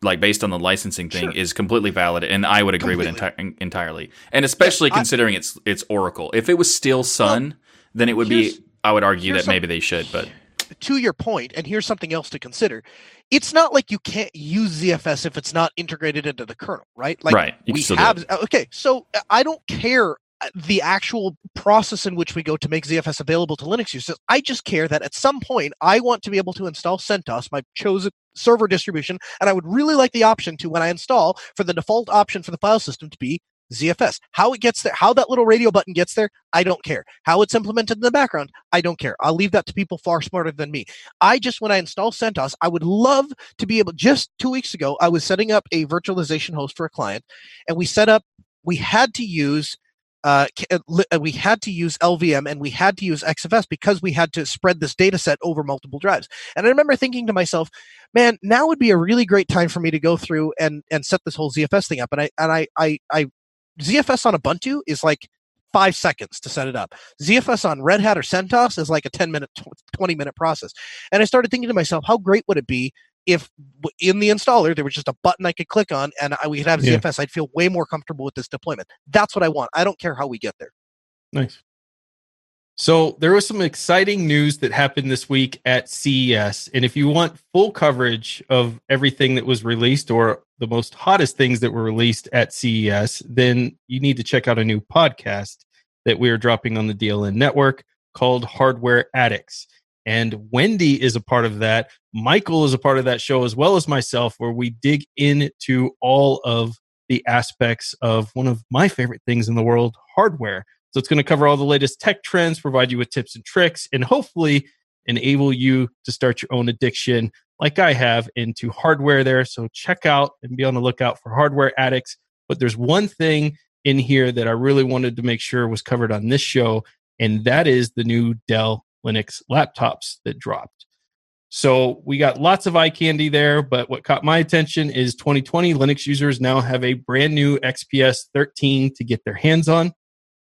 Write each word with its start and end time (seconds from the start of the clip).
like 0.02 0.22
based 0.22 0.46
on 0.46 0.50
the 0.50 0.60
licensing 0.60 1.10
thing 1.10 1.24
Sure. 1.24 1.36
is 1.36 1.52
completely 1.52 1.90
valid, 1.92 2.24
and 2.24 2.46
I 2.46 2.64
would 2.64 2.74
agree 2.74 2.96
with 2.96 3.08
enti- 3.08 3.58
entirely. 3.60 4.12
And 4.32 4.46
especially 4.46 4.94
I- 4.94 4.96
considering 4.96 5.34
it's 5.34 5.60
it's 5.66 5.84
Oracle. 5.90 6.32
If 6.34 6.48
it 6.48 6.58
was 6.58 6.74
still 6.74 7.04
Sun, 7.04 7.56
then 7.94 8.08
it 8.08 8.16
would 8.16 8.30
be. 8.30 8.60
I 8.84 8.92
would 8.92 9.04
argue 9.04 9.34
here's 9.34 9.46
that 9.46 9.52
maybe 9.52 9.68
they 9.68 9.80
should, 9.80 10.08
but 10.12 10.30
to 10.80 10.98
your 10.98 11.14
point, 11.14 11.54
and 11.56 11.66
here's 11.66 11.86
something 11.86 12.14
else 12.14 12.30
to 12.30 12.40
consider. 12.40 12.84
It's 13.32 13.54
not 13.54 13.74
like 13.74 13.92
you 13.92 14.00
can't 14.00 14.34
use 14.36 14.82
ZFS 14.82 15.26
if 15.26 15.38
it's 15.38 15.54
not 15.54 15.72
integrated 15.76 16.26
into 16.26 16.46
the 16.46 16.56
kernel, 16.56 16.86
right? 16.96 17.24
Like 17.24 17.36
right. 17.36 17.56
We 17.68 17.82
have. 17.96 18.26
Okay, 18.44 18.68
so 18.72 19.08
uh, 19.14 19.22
I 19.30 19.44
don't 19.44 19.66
care 19.68 20.18
uh, 20.42 20.50
the 20.56 20.82
actual 20.82 21.38
process 21.54 22.06
in 22.06 22.16
which 22.16 22.36
we 22.36 22.44
go 22.44 22.58
to 22.58 22.70
make 22.70 22.86
ZFS 22.86 23.20
available 23.20 23.56
to 23.58 23.66
Linux 23.66 23.94
users. 23.94 24.18
I 24.30 24.42
just 24.42 24.64
care 24.64 24.88
that 24.88 25.02
at 25.02 25.14
some 25.14 25.40
point 25.40 25.74
I 25.82 26.00
want 26.00 26.24
to 26.24 26.32
be 26.32 26.38
able 26.38 26.54
to 26.54 26.68
install 26.68 26.98
CentOS, 26.98 27.52
my 27.52 27.62
chosen 27.76 28.12
server 28.36 28.68
distribution, 28.68 29.20
and 29.42 29.50
I 29.50 29.54
would 29.54 29.66
really 29.68 29.96
like 29.96 30.12
the 30.12 30.24
option 30.24 30.58
to 30.58 30.70
when 30.70 30.82
I 30.82 30.88
install 30.90 31.38
for 31.56 31.64
the 31.64 31.74
default 31.74 32.10
option 32.10 32.44
for 32.44 32.52
the 32.52 32.58
file 32.58 32.80
system 32.80 33.10
to 33.10 33.18
be 33.18 33.42
ZFS. 33.74 34.20
How 34.32 34.54
it 34.54 34.62
gets 34.62 34.84
there, 34.84 34.94
how 34.96 35.14
that 35.14 35.30
little 35.30 35.46
radio 35.46 35.72
button 35.72 35.94
gets 35.94 36.14
there, 36.14 36.30
I 36.54 36.64
don't 36.64 36.84
care. 36.84 37.04
How 37.24 37.42
it's 37.42 37.56
implemented 37.56 37.98
in 37.98 38.02
the 38.02 38.12
background, 38.12 38.52
I 38.72 38.82
don't 38.82 39.00
care. 39.00 39.16
I'll 39.20 39.36
leave 39.36 39.52
that 39.52 39.66
to 39.68 39.74
people 39.74 39.98
far 39.98 40.22
smarter 40.22 40.52
than 40.52 40.72
me. 40.72 40.86
I 41.22 41.40
just, 41.40 41.62
when 41.62 41.72
I 41.72 41.78
install 41.78 42.12
CentOS, 42.12 42.56
I 42.62 42.68
would 42.68 42.84
love 42.84 43.28
to 43.58 43.68
be 43.68 43.80
able, 43.80 43.94
just 43.94 44.32
two 44.40 44.50
weeks 44.50 44.74
ago, 44.74 44.98
I 45.02 45.10
was 45.10 45.24
setting 45.24 45.52
up 45.52 45.68
a 45.72 45.86
virtualization 45.86 46.54
host 46.54 46.76
for 46.76 46.86
a 46.86 46.90
client, 46.90 47.24
and 47.68 47.78
we 47.78 47.86
set 47.86 48.10
up, 48.10 48.24
we 48.64 48.76
had 48.76 49.14
to 49.16 49.24
use 49.24 49.78
uh, 50.24 50.48
uh, 50.70 50.80
uh, 51.14 51.20
we 51.20 51.32
had 51.32 51.62
to 51.62 51.72
use 51.72 51.98
LVM 52.00 52.50
and 52.50 52.60
we 52.60 52.70
had 52.70 52.98
to 52.98 53.06
use 53.06 53.24
XFS 53.24 53.66
because 53.70 54.02
we 54.02 54.12
had 54.12 54.34
to 54.34 54.46
spread 54.46 54.80
this 54.80 54.94
data 54.94 55.18
set 55.18 55.40
over 55.42 55.64
multiple 55.64 56.00
drives. 56.00 56.28
And 56.56 56.66
I 56.66 56.70
remember 56.70 56.96
thinking 56.96 57.26
to 57.28 57.34
myself, 57.34 57.70
man, 58.14 58.38
now 58.44 58.68
would 58.68 58.80
be 58.80 58.90
a 58.90 58.98
really 58.98 59.26
great 59.26 59.48
time 59.48 59.70
for 59.70 59.80
me 59.80 59.92
to 59.92 60.00
go 60.00 60.18
through 60.18 60.54
and 60.60 60.84
and 60.92 61.06
set 61.06 61.22
this 61.24 61.36
whole 61.36 61.52
ZFS 61.52 61.88
thing 61.88 62.02
up. 62.02 62.10
And 62.12 62.22
I 62.22 62.30
and 62.38 62.52
I 62.52 62.68
I, 62.78 63.00
I 63.12 63.28
ZFS 63.82 64.26
on 64.26 64.34
Ubuntu 64.34 64.82
is 64.88 65.04
like 65.04 65.30
five 65.72 65.96
seconds 65.96 66.40
to 66.42 66.50
set 66.50 66.68
it 66.68 66.76
up. 66.76 66.96
ZFS 67.22 67.70
on 67.70 67.82
Red 67.82 68.02
Hat 68.02 68.18
or 68.18 68.22
CentOS 68.22 68.78
is 68.78 68.90
like 68.90 69.06
a 69.06 69.10
10 69.10 69.32
minute, 69.32 69.50
20 69.94 70.16
minute 70.16 70.36
process. 70.36 70.74
And 71.12 71.22
I 71.22 71.26
started 71.26 71.52
thinking 71.52 71.68
to 71.68 71.74
myself, 71.74 72.04
how 72.08 72.18
great 72.18 72.44
would 72.48 72.58
it 72.58 72.68
be 72.68 72.92
if 73.26 73.50
in 74.00 74.20
the 74.20 74.30
installer 74.30 74.76
there 74.76 74.84
was 74.84 74.94
just 74.94 75.08
a 75.08 75.16
button 75.22 75.46
I 75.46 75.52
could 75.52 75.68
click 75.68 75.92
on 75.92 76.12
and 76.22 76.36
I, 76.44 76.48
we 76.48 76.58
could 76.58 76.68
have 76.68 76.84
Yeah. 76.84 76.98
ZFS? 76.98 77.20
I'd 77.20 77.32
feel 77.32 77.50
way 77.54 77.70
more 77.70 77.86
comfortable 77.86 78.26
with 78.26 78.36
this 78.36 78.48
deployment. 78.48 78.88
That's 79.08 79.36
what 79.36 79.44
I 79.44 79.50
want. 79.50 79.70
I 79.74 79.84
don't 79.84 80.00
care 80.00 80.16
how 80.16 80.28
we 80.28 80.40
get 80.40 80.56
there. 80.60 80.72
Nice. 81.32 81.62
So 82.82 83.18
there 83.20 83.34
was 83.34 83.46
some 83.46 83.60
exciting 83.60 84.26
news 84.26 84.60
that 84.60 84.72
happened 84.72 85.12
this 85.12 85.28
week 85.28 85.60
at 85.66 85.90
CES. 85.90 86.70
And 86.74 86.86
if 86.86 86.96
you 86.96 87.10
want 87.10 87.38
full 87.52 87.72
coverage 87.72 88.42
of 88.50 88.80
everything 88.88 89.36
that 89.36 89.46
was 89.46 89.66
released 89.66 90.10
or 90.10 90.44
the 90.60 90.68
most 90.68 90.96
hottest 90.96 91.36
things 91.36 91.60
that 91.60 91.74
were 91.74 91.84
released 91.84 92.30
at 92.32 92.54
CES, 92.54 93.22
then 93.28 93.78
you 93.90 94.00
need 94.00 94.16
to 94.16 94.24
check 94.24 94.48
out 94.48 94.58
a 94.58 94.64
new 94.64 94.80
podcast 94.80 95.58
that 96.06 96.20
we 96.20 96.30
are 96.30 96.38
dropping 96.38 96.78
on 96.78 96.88
the 96.88 96.94
DLN 96.94 97.36
network 97.36 97.84
called 98.14 98.46
Hardware 98.46 99.08
Addicts. 99.14 99.68
And 100.06 100.48
Wendy 100.50 101.02
is 101.02 101.18
a 101.18 101.22
part 101.22 101.44
of 101.44 101.60
that. 101.60 101.90
Michael 102.14 102.64
is 102.64 102.74
a 102.74 102.80
part 102.80 102.98
of 102.98 103.04
that 103.04 103.20
show 103.20 103.44
as 103.44 103.58
well 103.58 103.76
as 103.76 103.90
myself, 103.90 104.36
where 104.38 104.54
we 104.54 104.70
dig 104.70 105.04
into 105.18 105.92
all 106.00 106.40
of 106.46 106.78
the 107.10 107.28
aspects 107.28 107.94
of 108.02 108.32
one 108.36 108.48
of 108.48 108.64
my 108.72 108.88
favorite 108.88 109.22
things 109.28 109.50
in 109.50 109.56
the 109.56 109.64
world 109.64 109.98
hardware. 110.16 110.64
So 110.92 111.00
it's 111.00 111.08
going 111.08 111.18
to 111.18 111.24
cover 111.24 111.48
all 111.48 111.58
the 111.58 111.64
latest 111.64 112.00
tech 112.00 112.24
trends, 112.24 112.60
provide 112.60 112.92
you 112.92 112.98
with 112.98 113.10
tips 113.10 113.36
and 113.36 113.46
tricks, 113.46 113.88
and 113.94 114.04
hopefully 114.04 114.68
enable 115.06 115.54
you 115.54 115.90
to 116.06 116.12
start 116.12 116.42
your 116.42 116.50
own 116.52 116.70
addiction 116.70 117.32
like 117.60 117.78
I 117.78 117.94
have 117.94 118.30
into 118.36 118.70
hardware 118.72 119.24
there. 119.24 119.46
So 119.46 119.68
check 119.74 120.06
out 120.06 120.32
and 120.42 120.56
be 120.56 120.64
on 120.64 120.74
the 120.74 120.82
lookout 120.82 121.20
for 121.22 121.34
hardware 121.34 121.78
addicts. 121.80 122.18
But 122.48 122.60
there's 122.60 122.78
one 122.78 123.08
thing 123.08 123.58
in 123.84 124.00
here 124.00 124.32
that 124.32 124.48
I 124.48 124.52
really 124.52 124.84
wanted 124.84 125.16
to 125.18 125.24
make 125.24 125.42
sure 125.42 125.68
was 125.68 125.82
covered 125.82 126.12
on 126.12 126.30
this 126.30 126.42
show, 126.42 126.84
and 127.20 127.44
that 127.44 127.68
is 127.68 127.92
the 127.92 128.04
new 128.04 128.36
Dell 128.48 128.86
Linux 129.06 129.42
laptops 129.50 130.18
that 130.26 130.40
dropped. 130.40 130.86
So 131.50 132.02
we 132.06 132.18
got 132.18 132.40
lots 132.40 132.66
of 132.68 132.76
eye 132.76 132.92
candy 132.92 133.30
there, 133.30 133.62
but 133.64 133.90
what 133.90 134.04
caught 134.04 134.24
my 134.24 134.38
attention 134.38 134.92
is 134.92 135.16
2020 135.16 135.74
Linux 135.74 136.06
users 136.06 136.40
now 136.40 136.62
have 136.62 136.84
a 136.84 136.94
brand 136.94 137.34
new 137.34 137.58
XPS 137.60 138.26
13 138.34 138.94
to 138.96 139.04
get 139.04 139.24
their 139.26 139.34
hands 139.34 139.68
on. 139.68 139.94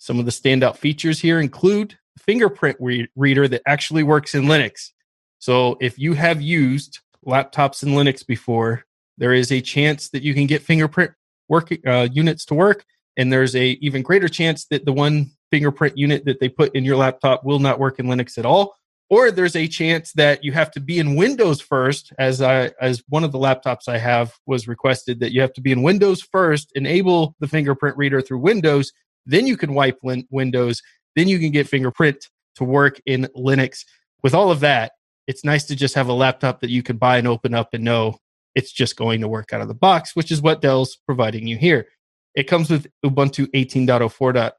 Some 0.05 0.19
of 0.19 0.27
the 0.27 0.33
standout 0.33 0.77
features 0.77 1.19
here 1.19 1.41
include 1.41 1.97
fingerprint 2.19 2.77
re- 2.79 3.09
reader 3.17 3.49
that 3.49 3.63
actually 3.67 4.03
works 4.03 4.35
in 4.35 4.43
Linux. 4.43 4.91
So 5.39 5.79
if 5.81 5.99
you 5.99 6.13
have 6.13 6.43
used 6.43 6.99
laptops 7.27 7.83
in 7.83 7.89
Linux 7.89 8.27
before, 8.27 8.85
there 9.17 9.33
is 9.33 9.51
a 9.51 9.63
chance 9.63 10.11
that 10.11 10.23
you 10.23 10.35
can 10.35 10.47
get 10.47 10.61
fingerprint 10.61 11.13
work 11.49 11.73
uh, 11.87 12.09
units 12.13 12.45
to 12.47 12.55
work, 12.55 12.85
and 13.17 13.33
there's 13.33 13.57
a 13.57 13.79
even 13.81 14.03
greater 14.03 14.29
chance 14.29 14.67
that 14.67 14.85
the 14.85 14.93
one 14.93 15.31
fingerprint 15.51 15.97
unit 15.97 16.27
that 16.27 16.39
they 16.39 16.51
put 16.51 16.75
in 16.75 16.85
your 16.85 16.97
laptop 16.97 17.43
will 17.43 17.59
not 17.59 17.79
work 17.79 17.99
in 17.99 18.05
Linux 18.05 18.37
at 18.37 18.45
all. 18.45 18.77
Or 19.09 19.31
there's 19.31 19.57
a 19.57 19.69
chance 19.69 20.13
that 20.13 20.45
you 20.45 20.53
have 20.53 20.71
to 20.73 20.81
be 20.81 20.99
in 20.99 21.17
Windows 21.17 21.63
first, 21.63 22.13
as 22.19 22.43
I 22.43 22.73
as 22.79 23.03
one 23.09 23.25
of 23.25 23.33
the 23.33 23.39
laptops 23.39 23.89
I 23.89 23.97
have 23.97 24.35
was 24.45 24.69
requested 24.69 25.21
that 25.21 25.33
you 25.33 25.41
have 25.41 25.55
to 25.55 25.63
be 25.63 25.73
in 25.73 25.83
Windows 25.83 26.21
first, 26.21 26.73
enable 26.75 27.35
the 27.41 27.49
fingerprint 27.49 27.97
reader 27.97 28.21
through 28.21 28.41
Windows, 28.41 28.93
then 29.27 29.47
you 29.47 29.57
can 29.57 29.75
wipe 29.75 29.99
Windows, 30.03 30.83
then 31.17 31.29
you 31.29 31.39
can 31.39 31.51
get 31.51 31.69
fingerprint 31.69 32.29
to 32.57 32.65
work 32.65 33.01
in 33.07 33.29
Linux. 33.37 33.85
With 34.23 34.35
all 34.35 34.51
of 34.51 34.61
that, 34.61 34.93
it's 35.27 35.45
nice 35.45 35.65
to 35.65 35.77
just 35.77 35.95
have 35.95 36.09
a 36.09 36.13
laptop 36.13 36.61
that 36.61 36.71
you 36.71 36.83
can 36.83 36.97
buy 36.97 37.19
and 37.19 37.27
open 37.27 37.55
up 37.55 37.71
and 37.73 37.85
know 37.85 38.19
it's 38.55 38.73
just 38.73 38.97
going 38.97 39.21
to 39.21 39.29
work 39.29 39.53
out 39.53 39.61
of 39.61 39.69
the 39.69 39.75
box, 39.75 40.15
which 40.15 40.31
is 40.31 40.43
what 40.43 40.61
Dell's 40.61 40.97
providing 41.07 41.47
you 41.47 41.57
here. 41.57 41.87
It 42.35 42.45
comes 42.45 42.71
with 42.71 42.87
Ubuntu 43.05 43.47
18.04.03 43.55 44.53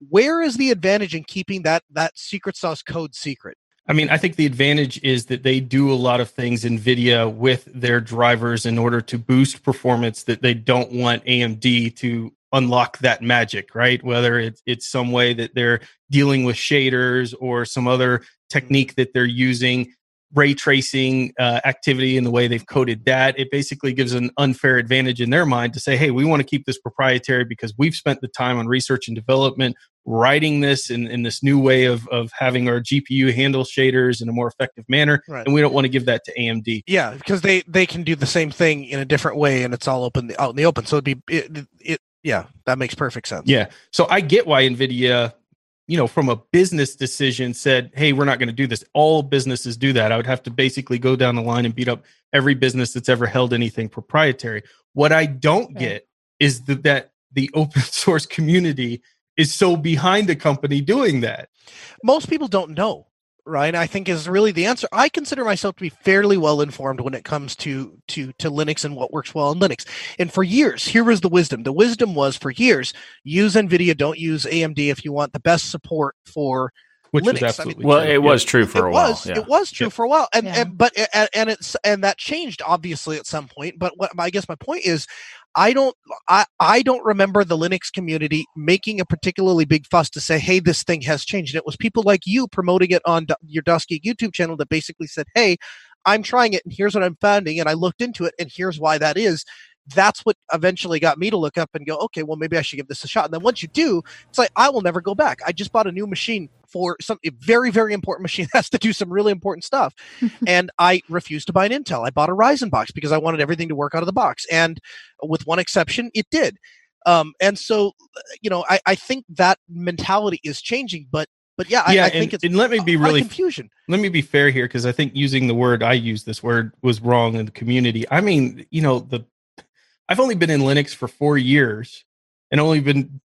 Where 0.09 0.41
is 0.41 0.57
the 0.57 0.71
advantage 0.71 1.15
in 1.15 1.23
keeping 1.23 1.63
that 1.63 1.83
that 1.91 2.17
secret 2.17 2.55
sauce 2.55 2.81
code 2.81 3.15
secret? 3.15 3.57
I 3.87 3.93
mean, 3.93 4.09
I 4.09 4.17
think 4.17 4.37
the 4.37 4.45
advantage 4.45 5.01
is 5.03 5.25
that 5.25 5.43
they 5.43 5.59
do 5.59 5.91
a 5.91 5.95
lot 5.95 6.21
of 6.21 6.29
things 6.29 6.63
NVIDIA 6.63 7.33
with 7.33 7.65
their 7.65 7.99
drivers 7.99 8.65
in 8.65 8.77
order 8.77 9.01
to 9.01 9.17
boost 9.17 9.61
performance 9.61 10.23
that 10.23 10.41
they 10.41 10.53
don't 10.53 10.91
want 10.93 11.25
AMD 11.25 11.95
to 11.97 12.31
unlock 12.53 12.99
that 12.99 13.21
magic, 13.21 13.75
right? 13.75 14.01
Whether 14.01 14.39
it's, 14.39 14.61
it's 14.65 14.87
some 14.87 15.11
way 15.11 15.33
that 15.33 15.53
they're 15.53 15.81
dealing 16.09 16.45
with 16.45 16.55
shaders 16.55 17.33
or 17.39 17.65
some 17.65 17.87
other 17.87 18.19
mm-hmm. 18.19 18.25
technique 18.49 18.95
that 18.95 19.13
they're 19.13 19.25
using, 19.25 19.93
ray 20.33 20.53
tracing 20.53 21.33
uh, 21.39 21.61
activity 21.65 22.17
and 22.17 22.25
the 22.25 22.31
way 22.31 22.47
they've 22.47 22.65
coded 22.65 23.05
that. 23.05 23.37
It 23.39 23.51
basically 23.51 23.93
gives 23.93 24.13
an 24.13 24.31
unfair 24.37 24.77
advantage 24.77 25.21
in 25.21 25.29
their 25.29 25.45
mind 25.45 25.73
to 25.73 25.79
say, 25.79 25.95
hey, 25.95 26.11
we 26.11 26.25
want 26.25 26.41
to 26.41 26.47
keep 26.47 26.65
this 26.65 26.79
proprietary 26.79 27.45
because 27.45 27.73
we've 27.77 27.95
spent 27.95 28.21
the 28.21 28.27
time 28.27 28.57
on 28.57 28.67
research 28.67 29.07
and 29.07 29.15
development 29.15 29.75
writing 30.05 30.59
this 30.59 30.89
in, 30.89 31.07
in 31.07 31.23
this 31.23 31.41
new 31.43 31.59
way 31.59 31.85
of, 31.85 32.07
of 32.09 32.31
having 32.37 32.67
our 32.67 32.79
GPU 32.79 33.33
handle 33.33 33.63
shaders 33.63 34.21
in 34.21 34.27
a 34.27 34.33
more 34.33 34.47
effective 34.47 34.85
manner. 34.89 35.23
Right. 35.27 35.45
And 35.45 35.53
we 35.53 35.61
don't 35.61 35.73
want 35.73 35.85
to 35.85 35.89
give 35.89 36.05
that 36.05 36.23
to 36.25 36.33
AMD. 36.37 36.83
Yeah, 36.87 37.13
because 37.13 37.41
they 37.41 37.61
they 37.67 37.85
can 37.85 38.03
do 38.03 38.15
the 38.15 38.25
same 38.25 38.51
thing 38.51 38.85
in 38.85 38.99
a 38.99 39.05
different 39.05 39.37
way, 39.37 39.63
and 39.63 39.73
it's 39.73 39.87
all 39.87 40.03
open 40.03 40.31
out 40.37 40.51
in 40.51 40.55
the 40.55 40.65
open. 40.65 40.85
So 40.85 40.97
it'd 40.97 41.05
be 41.05 41.21
it, 41.29 41.67
it 41.79 42.01
yeah, 42.23 42.45
that 42.65 42.77
makes 42.77 42.95
perfect 42.95 43.27
sense. 43.27 43.47
Yeah. 43.47 43.69
So 43.91 44.07
I 44.09 44.21
get 44.21 44.47
why 44.47 44.63
NVIDIA, 44.63 45.33
you 45.87 45.97
know, 45.97 46.07
from 46.07 46.29
a 46.29 46.37
business 46.51 46.95
decision 46.95 47.53
said, 47.53 47.91
hey, 47.93 48.13
we're 48.13 48.25
not 48.25 48.39
going 48.39 48.47
to 48.47 48.53
do 48.53 48.67
this. 48.67 48.83
All 48.93 49.21
businesses 49.21 49.75
do 49.75 49.93
that. 49.93 50.11
I 50.11 50.17
would 50.17 50.25
have 50.25 50.43
to 50.43 50.49
basically 50.49 50.97
go 50.97 51.15
down 51.15 51.35
the 51.35 51.41
line 51.41 51.65
and 51.65 51.75
beat 51.75 51.89
up 51.89 52.03
every 52.31 52.53
business 52.53 52.93
that's 52.93 53.09
ever 53.09 53.25
held 53.25 53.53
anything 53.53 53.89
proprietary. 53.89 54.63
What 54.93 55.11
I 55.11 55.25
don't 55.25 55.77
get 55.77 56.07
is 56.39 56.61
that, 56.63 56.83
that 56.83 57.11
the 57.33 57.49
open 57.53 57.81
source 57.81 58.25
community 58.25 59.01
is 59.35 59.53
so 59.53 59.75
behind 59.75 60.29
a 60.29 60.35
company 60.35 60.79
doing 60.79 61.21
that. 61.21 61.49
most 62.03 62.29
people 62.29 62.47
don't 62.47 62.71
know 62.71 63.07
right 63.45 63.75
i 63.75 63.85
think 63.85 64.07
is 64.07 64.29
really 64.29 64.51
the 64.51 64.65
answer 64.65 64.87
i 64.93 65.09
consider 65.09 65.43
myself 65.43 65.75
to 65.75 65.81
be 65.81 65.89
fairly 65.89 66.37
well 66.37 66.61
informed 66.61 67.01
when 67.01 67.13
it 67.13 67.25
comes 67.25 67.55
to 67.55 67.97
to 68.07 68.31
to 68.39 68.49
linux 68.49 68.85
and 68.85 68.95
what 68.95 69.11
works 69.11 69.35
well 69.35 69.51
in 69.51 69.59
linux 69.59 69.85
and 70.17 70.31
for 70.31 70.43
years 70.43 70.85
here 70.85 71.03
was 71.03 71.19
the 71.21 71.27
wisdom 71.29 71.63
the 71.63 71.73
wisdom 71.73 72.15
was 72.15 72.37
for 72.37 72.51
years 72.51 72.93
use 73.23 73.55
nvidia 73.55 73.95
don't 73.97 74.17
use 74.19 74.45
amd 74.45 74.79
if 74.79 75.03
you 75.03 75.11
want 75.11 75.33
the 75.33 75.39
best 75.41 75.69
support 75.69 76.15
for 76.25 76.71
Which 77.11 77.25
Linux, 77.25 77.59
I 77.59 77.65
mean- 77.65 77.77
Well, 77.85 77.99
it 77.99 78.17
was 78.23 78.43
true 78.43 78.65
for 78.65 78.87
it 78.87 78.89
a 78.89 78.91
while. 78.93 79.09
was 79.11 79.25
yeah. 79.27 79.37
it 79.37 79.45
was 79.47 79.69
true 79.71 79.85
Yep. 79.87 79.93
for 79.93 80.05
a 80.05 80.09
while 80.09 80.27
and, 80.33 80.45
Yeah. 80.47 80.61
and 80.61 80.77
but 80.77 80.93
and, 81.13 81.29
and 81.35 81.49
it's 81.49 81.75
and 81.83 82.03
that 82.03 82.17
changed 82.17 82.61
obviously 82.65 83.17
at 83.17 83.27
some 83.27 83.47
point 83.47 83.77
but 83.77 83.93
what 83.97 84.11
i 84.17 84.29
guess 84.29 84.47
my 84.49 84.55
point 84.55 84.85
is 84.85 85.05
i 85.55 85.73
don't 85.73 85.95
i 86.29 86.45
i 86.59 86.81
don't 86.81 87.03
remember 87.05 87.43
the 87.43 87.57
linux 87.57 87.91
community 87.93 88.45
making 88.55 88.99
a 88.99 89.05
particularly 89.05 89.65
big 89.65 89.85
fuss 89.87 90.09
to 90.09 90.19
say 90.19 90.39
hey 90.39 90.59
this 90.59 90.83
thing 90.83 91.01
has 91.01 91.25
changed. 91.25 91.53
And 91.53 91.59
it 91.59 91.65
was 91.65 91.77
people 91.77 92.03
like 92.03 92.21
you 92.25 92.47
promoting 92.47 92.91
it 92.91 93.01
on 93.05 93.27
your 93.45 93.63
DasGeek 93.63 94.01
youtube 94.03 94.33
channel 94.33 94.57
that 94.57 94.69
basically 94.69 95.07
said 95.07 95.27
hey 95.35 95.57
i'm 96.05 96.23
trying 96.23 96.53
it 96.53 96.63
and 96.65 96.73
here's 96.75 96.95
what 96.95 97.03
i'm 97.03 97.17
finding 97.21 97.59
and 97.59 97.69
i 97.69 97.73
looked 97.73 98.01
into 98.01 98.25
it 98.25 98.33
and 98.39 98.51
here's 98.53 98.79
why 98.79 98.97
that 98.97 99.17
is 99.17 99.45
that's 99.87 100.21
what 100.21 100.37
eventually 100.53 100.99
got 100.99 101.17
me 101.17 101.29
to 101.29 101.37
look 101.37 101.57
up 101.57 101.69
and 101.73 101.85
go 101.85 101.97
okay 101.97 102.23
well 102.23 102.37
maybe 102.37 102.57
i 102.57 102.61
should 102.61 102.77
give 102.77 102.87
this 102.87 103.03
a 103.03 103.07
shot. 103.07 103.25
And 103.25 103.33
then 103.33 103.41
once 103.41 103.61
you 103.61 103.67
do 103.69 104.01
it's 104.29 104.37
like 104.37 104.51
i 104.55 104.69
will 104.69 104.81
never 104.81 105.01
go 105.01 105.15
back. 105.15 105.39
I 105.45 105.51
just 105.51 105.71
bought 105.71 105.87
a 105.87 105.91
new 105.91 106.07
machine 106.07 106.49
for 106.67 106.97
some 107.01 107.19
a 107.25 107.29
very 107.39 107.69
very 107.69 107.93
important 107.93 108.23
machine 108.23 108.47
that 108.53 108.59
has 108.59 108.69
to 108.69 108.77
do 108.77 108.93
some 108.93 109.11
really 109.11 109.31
important 109.31 109.63
stuff. 109.63 109.93
And 110.47 110.71
i 110.79 111.01
refused 111.09 111.47
to 111.47 111.53
buy 111.53 111.65
an 111.65 111.71
intel. 111.71 112.05
I 112.05 112.09
bought 112.09 112.29
a 112.29 112.35
ryzen 112.35 112.69
box 112.69 112.91
because 112.91 113.11
i 113.11 113.17
wanted 113.17 113.41
everything 113.41 113.69
to 113.69 113.75
work 113.75 113.95
out 113.95 114.01
of 114.01 114.07
the 114.07 114.13
box. 114.13 114.45
And 114.51 114.79
with 115.21 115.45
one 115.45 115.59
exception 115.59 116.11
it 116.13 116.27
did. 116.31 116.57
Um, 117.05 117.33
and 117.41 117.59
so 117.59 117.93
you 118.41 118.49
know 118.49 118.65
I, 118.69 118.79
I 118.85 118.95
think 118.95 119.25
that 119.29 119.59
mentality 119.69 120.39
is 120.43 120.61
changing 120.61 121.07
but 121.11 121.27
but 121.55 121.69
yeah, 121.69 121.89
yeah, 121.91 122.03
I, 122.03 122.05
I 122.05 122.09
and, 122.09 122.19
think 122.19 122.33
it's 122.33 122.43
and 122.43 122.55
let 122.55 122.71
me 122.71 122.79
be 122.79 122.95
a 122.95 122.97
lot 122.97 123.03
of 123.03 123.07
really 123.09 123.21
confusion. 123.21 123.69
let 123.87 123.99
me 123.99 124.09
be 124.09 124.23
fair 124.23 124.49
here 124.49 124.65
because 124.65 124.85
I 124.85 124.91
think 124.91 125.15
using 125.15 125.47
the 125.47 125.53
word 125.53 125.83
I 125.83 125.93
use 125.93 126.23
this 126.23 126.41
word 126.41 126.73
was 126.81 126.99
wrong 126.99 127.35
in 127.35 127.45
the 127.45 127.51
community. 127.51 128.05
I 128.09 128.21
mean, 128.21 128.65
you 128.71 128.81
know, 128.81 128.99
the 128.99 129.23
I've 130.13 130.19
only 130.19 130.35
been 130.35 130.51
in 130.51 130.61
Linux 130.61 130.93
for 130.93 131.07
four 131.07 131.39
years 131.39 132.05
and 132.51 132.61
only 132.61 132.81
been 132.81 133.19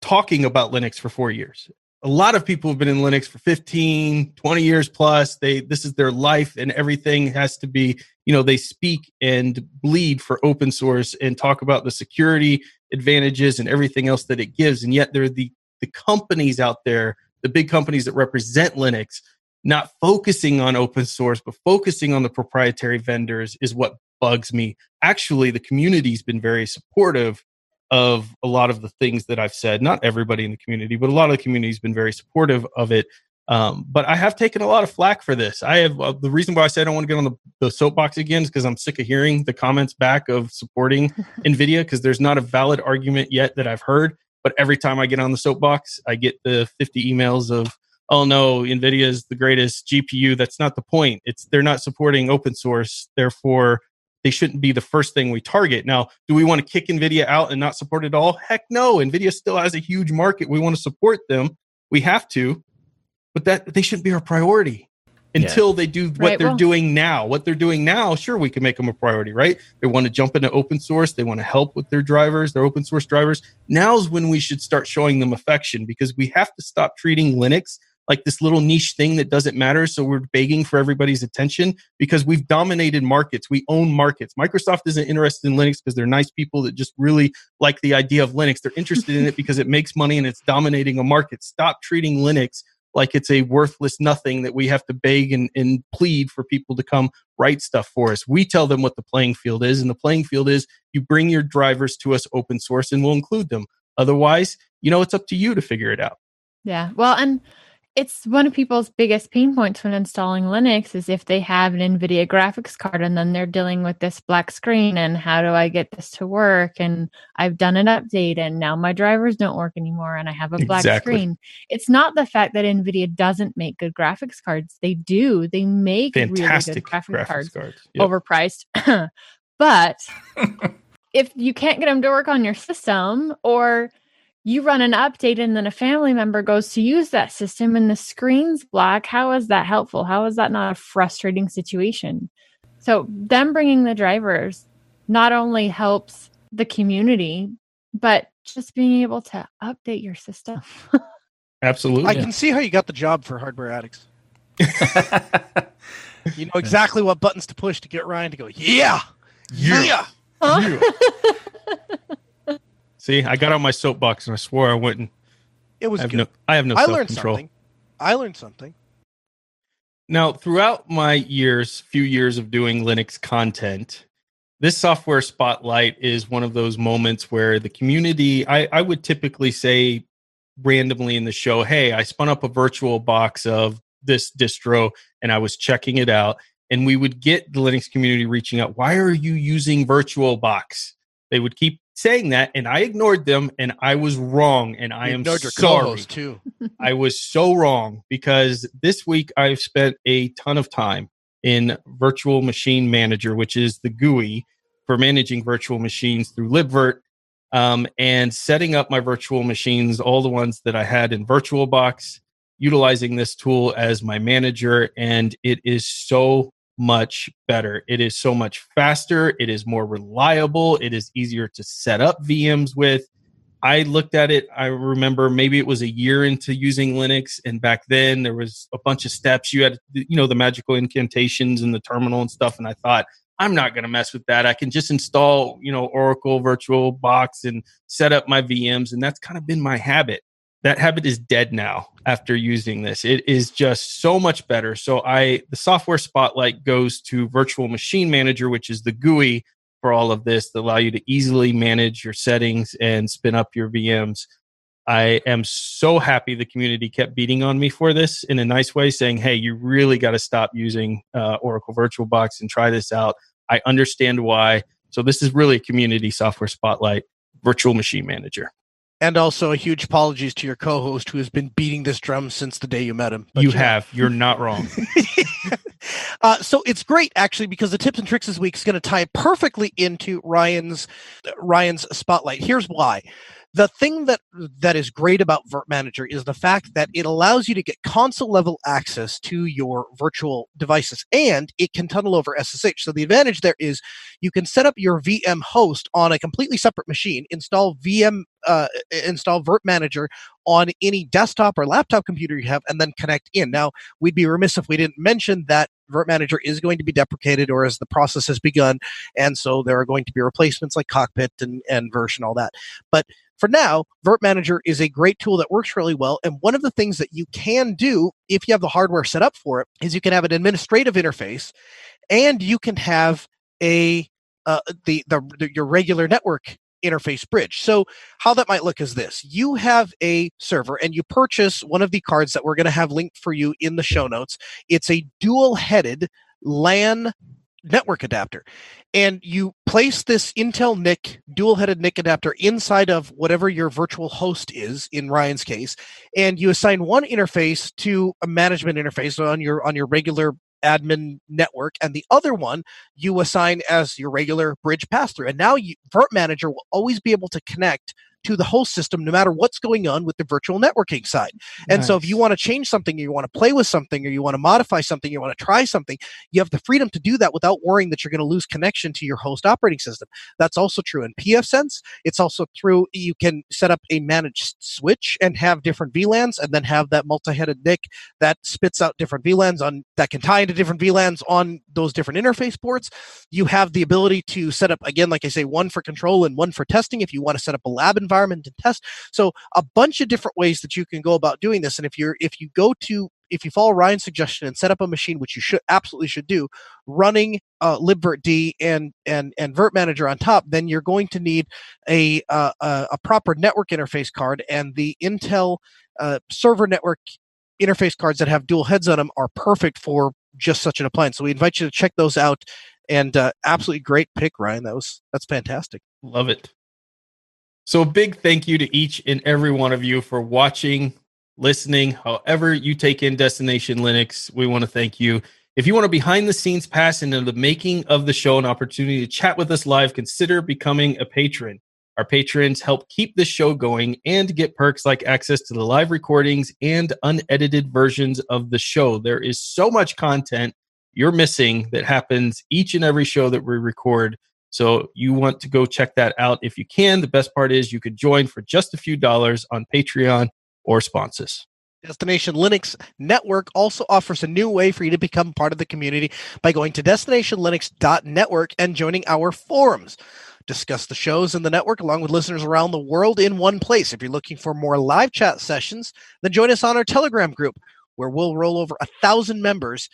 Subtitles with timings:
[0.00, 1.68] talking about Linux for four years.
[2.04, 5.34] A lot of people have been in Linux for 15, 20 years plus.
[5.38, 9.68] They this is their life and everything has to be, you know, they speak and
[9.82, 12.62] bleed for open source and talk about the security
[12.92, 14.84] advantages and everything else that it gives.
[14.84, 15.50] And yet there are the
[15.80, 19.22] the companies out there, the big companies that represent Linux
[19.64, 24.76] not focusing on open source, but focusing on the proprietary vendors is what bugs me.
[25.02, 27.44] Actually, the community's been very supportive
[27.90, 29.82] of a lot of the things that I've said.
[29.82, 32.92] Not everybody in the community, but a lot of the community's been very supportive of
[32.92, 33.06] it.
[33.48, 35.62] Um, but I have taken a lot of flack for this.
[35.62, 37.38] I have uh, the reason why I say I don't want to get on the,
[37.60, 41.08] the soapbox again is because I'm sick of hearing the comments back of supporting
[41.46, 44.16] NVIDIA because there's not a valid argument yet that I've heard.
[44.44, 47.74] But every time I get on the soapbox, I get the 50 emails of,
[48.10, 50.36] oh no, NVIDIA is the greatest GPU.
[50.36, 51.22] That's not the point.
[51.24, 53.08] It's they're not supporting open source.
[53.16, 53.80] Therefore,
[54.24, 55.86] they shouldn't be the first thing we target.
[55.86, 58.34] Now, do we want to kick NVIDIA out and not support it all?
[58.34, 58.96] Heck no.
[58.96, 60.48] NVIDIA still has a huge market.
[60.48, 61.56] We want to support them.
[61.90, 62.62] We have to,
[63.34, 64.88] but that they shouldn't be our priority
[65.34, 67.26] until they do what Right, they're well- doing now.
[67.26, 69.56] What they're doing now, sure, we can make them a priority, right?
[69.80, 71.12] They want to jump into open source.
[71.12, 73.40] They want to help with their drivers, their open source drivers.
[73.68, 77.78] Now's when we should start showing them affection because we have to stop treating Linux
[78.08, 79.86] like this little niche thing that doesn't matter.
[79.86, 83.50] So we're begging for everybody's attention because we've dominated markets.
[83.50, 84.34] We own markets.
[84.38, 88.22] Microsoft isn't interested in Linux because they're nice people that just really like the idea
[88.22, 88.60] of Linux.
[88.60, 91.42] They're interested in it because it makes money and it's dominating a market.
[91.42, 92.62] Stop treating Linux
[92.94, 96.74] like it's a worthless nothing that we have to beg and, and plead for people
[96.74, 98.26] to come write stuff for us.
[98.26, 101.28] We tell them what the playing field is, and the playing field is you bring
[101.28, 103.66] your drivers to us open source and we'll include them.
[103.98, 106.16] Otherwise, you know, it's up to you to figure it out.
[106.64, 106.90] Yeah.
[106.96, 107.40] Well, and
[107.98, 111.80] it's one of people's biggest pain points when installing Linux is if they have an
[111.80, 115.68] NVIDIA graphics card and then they're dealing with this black screen and how do I
[115.68, 116.74] get this to work?
[116.78, 120.52] And I've done an update and now my drivers don't work anymore and I have
[120.52, 121.12] a black Exactly.
[121.14, 121.38] screen.
[121.70, 124.78] It's not the fact that NVIDIA doesn't make good graphics cards.
[124.80, 125.48] They do.
[125.48, 127.88] They make Fantastic really good graphics graphics cards cards.
[127.94, 128.08] Yep.
[128.08, 129.08] overpriced.
[129.58, 129.96] but
[131.12, 133.90] if you can't get them to work on your system or
[134.48, 137.90] you run an update and then a family member goes to use that system and
[137.90, 140.04] the screen's black, how is that helpful?
[140.04, 142.30] How is that not a frustrating situation?
[142.78, 144.64] So them bringing the drivers
[145.06, 147.50] not only helps the community,
[147.92, 150.62] but just being able to update your system.
[151.62, 152.06] Absolutely.
[152.06, 154.06] I can see how you got the job for hardware addicts.
[156.36, 159.00] You know exactly what buttons to push to get Ryan to go, yeah,
[159.50, 160.06] yeah.
[160.42, 160.78] Huh?
[163.08, 165.10] See, I got on my soapbox and I swore I wouldn't.
[165.80, 166.16] It was I have good.
[166.18, 167.36] no, I have no I learned control.
[167.36, 167.48] something.
[167.98, 168.74] I learned something.
[170.10, 174.04] Now, throughout my years, few years of doing Linux content,
[174.60, 179.52] this software spotlight is one of those moments where the community, I, I would typically
[179.52, 180.04] say
[180.62, 184.90] randomly in the show, Hey, I spun up a virtual box of this distro
[185.22, 186.36] and I was checking it out.
[186.68, 190.92] And we would get the Linux community reaching out, Why are you using VirtualBox?
[191.30, 194.76] They would keep saying that, and I ignored them, and I was wrong.
[194.76, 195.98] And I You am sorry.
[196.02, 196.40] too.
[196.80, 201.10] I was so wrong because this week I've spent a ton of time
[201.42, 204.46] in Virtual Machine Manager, which is the GUI
[204.86, 207.00] for managing virtual machines through libvirt
[207.50, 212.20] um, and setting up my virtual machines, all the ones that I had in VirtualBox,
[212.58, 214.90] utilizing this tool as my manager.
[214.96, 217.84] And it is so much better.
[217.88, 219.34] It is so much faster.
[219.38, 220.76] It is more reliable.
[220.76, 223.06] It is easier to set up VMs with.
[223.62, 224.46] I looked at it.
[224.56, 228.68] I remember maybe it was a year into using Linux, and back then there was
[228.72, 229.52] a bunch of steps.
[229.52, 232.58] You had, you know, the magical incantations and the terminal and stuff.
[232.58, 233.06] And I thought,
[233.40, 234.46] I'm not going to mess with that.
[234.46, 239.02] I can just install, you know, Oracle Virtual Box and set up my VMs, and
[239.02, 240.22] that's kind of been my habit.
[240.64, 243.04] That habit is dead now after using this.
[243.04, 244.74] It is just so much better.
[244.74, 249.44] So I, the software spotlight goes to Virtual Machine Manager, which is the GUI
[249.80, 253.54] for all of this that allow you to easily manage your settings and spin up
[253.54, 254.26] your VMs.
[254.88, 258.74] I am so happy the community kept beating on me for this in a nice
[258.74, 262.90] way, saying, "Hey, you really got to stop using uh, Oracle VirtualBox and try this
[262.90, 263.14] out."
[263.50, 264.62] I understand why.
[264.90, 267.04] So this is really a community software spotlight,
[267.44, 268.50] Virtual Machine Manager.
[269.00, 272.58] And also a huge apologies to your co-host who has been beating this drum since
[272.58, 273.28] the day you met him.
[273.32, 273.56] But, you know.
[273.58, 273.88] have.
[273.92, 274.66] You're not wrong.
[276.20, 278.80] uh, so it's great actually because the tips and tricks this week is going to
[278.80, 280.88] tie perfectly into Ryan's
[281.36, 282.42] Ryan's spotlight.
[282.42, 283.02] Here's why.
[283.58, 284.20] The thing that
[284.60, 287.82] that is great about Virt Manager is the fact that it allows you to get
[287.82, 292.84] console level access to your virtual devices and it can tunnel over SSH.
[292.84, 293.82] So the advantage there is
[294.20, 298.68] you can set up your VM host on a completely separate machine, install VM uh,
[299.04, 300.08] install Virt Manager
[300.46, 303.50] on any desktop or laptop computer you have and then connect in.
[303.50, 306.92] Now, we'd be remiss if we didn't mention that Virt Manager is going to be
[306.92, 308.78] deprecated or as the process has begun.
[309.16, 312.52] And so there are going to be replacements like Cockpit and, and Version, all that.
[312.92, 313.06] But
[313.38, 316.18] for now, Virt Manager is a great tool that works really well.
[316.24, 319.22] And one of the things that you can do if you have the hardware set
[319.22, 321.52] up for it is you can have an administrative interface
[322.10, 323.28] and you can have
[323.62, 324.08] a
[324.46, 327.60] uh, the, the the your regular network interface bridge.
[327.60, 327.84] So
[328.18, 329.24] how that might look is this.
[329.24, 332.70] You have a server and you purchase one of the cards that we're going to
[332.70, 334.38] have linked for you in the show notes.
[334.68, 336.08] It's a dual-headed
[336.42, 337.12] LAN
[337.70, 338.44] network adapter.
[338.94, 344.52] And you place this Intel NIC, dual-headed NIC adapter inside of whatever your virtual host
[344.52, 345.76] is in Ryan's case,
[346.16, 350.34] and you assign one interface to a management interface on your on your regular
[350.64, 352.64] admin network and the other one
[352.96, 356.98] you assign as your regular bridge pass through and now you, Virt Manager will always
[356.98, 360.24] be able to connect to the host system no matter what's going on with the
[360.24, 361.32] virtual networking side.
[361.68, 364.06] And so if you want to change something, or you want to play with something,
[364.06, 365.98] or you want to modify something, you want to try something,
[366.32, 368.92] you have the freedom to do that without worrying that you're going to lose connection
[368.94, 370.08] to your host operating system.
[370.38, 371.80] That's also true in pfSense.
[372.04, 376.52] It's also true you can set up a managed switch and have different VLANs and
[376.52, 377.80] then have that multi-headed NIC
[378.20, 382.18] that spits out different VLANs on that can tie into different VLANs on those different
[382.18, 382.90] interface ports.
[383.30, 386.36] You have the ability to set up again, like I say, one for control and
[386.36, 388.84] one for testing if you want to set up a lab environment and test.
[389.12, 391.78] So a bunch of different ways that you can go about doing this.
[391.78, 394.80] And if you're if you go to if you follow Ryan's suggestion and set up
[394.80, 396.48] a machine, which you should absolutely should do,
[396.86, 401.20] running uh, libvirt D and and and Virt Manager on top, then you're going to
[401.20, 401.46] need
[401.88, 405.58] a uh, a, a proper network interface card, and the Intel
[406.00, 407.00] uh, server network
[407.60, 411.16] interface cards that have dual heads on them are perfect for just such an appliance.
[411.16, 412.44] So we invite you to check those out.
[412.88, 414.64] And uh, absolutely great pick, Ryan.
[414.64, 415.82] That was that's fantastic.
[416.02, 416.54] Love it.
[417.68, 420.94] So, a big thank you to each and every one of you for watching,
[421.36, 424.32] listening, however you take in Destination Linux.
[424.32, 425.20] We want to thank you.
[425.54, 428.46] If you want a behind the scenes pass into the making of the show, an
[428.46, 431.60] opportunity to chat with us live, consider becoming a patron.
[431.98, 435.90] Our patrons help keep this show going and get perks like access to the live
[435.90, 438.96] recordings and unedited versions of the show.
[438.96, 440.54] There is so much content
[440.94, 444.16] you're missing that happens each and every show that we record.
[444.50, 447.00] So you want to go check that out if you can.
[447.00, 450.28] The best part is you could join for just a few dollars on Patreon
[450.64, 451.46] or sponsors.
[451.84, 455.66] Destination Linux Network also offers a new way for you to become part of the
[455.66, 456.10] community
[456.42, 459.96] by going to destinationlinux.network and joining our forums.
[460.46, 463.92] Discuss the shows in the network along with listeners around the world in one place.
[463.92, 465.92] If you're looking for more live chat sessions,
[466.22, 467.60] then join us on our Telegram group
[467.94, 469.88] where we'll roll over a thousand members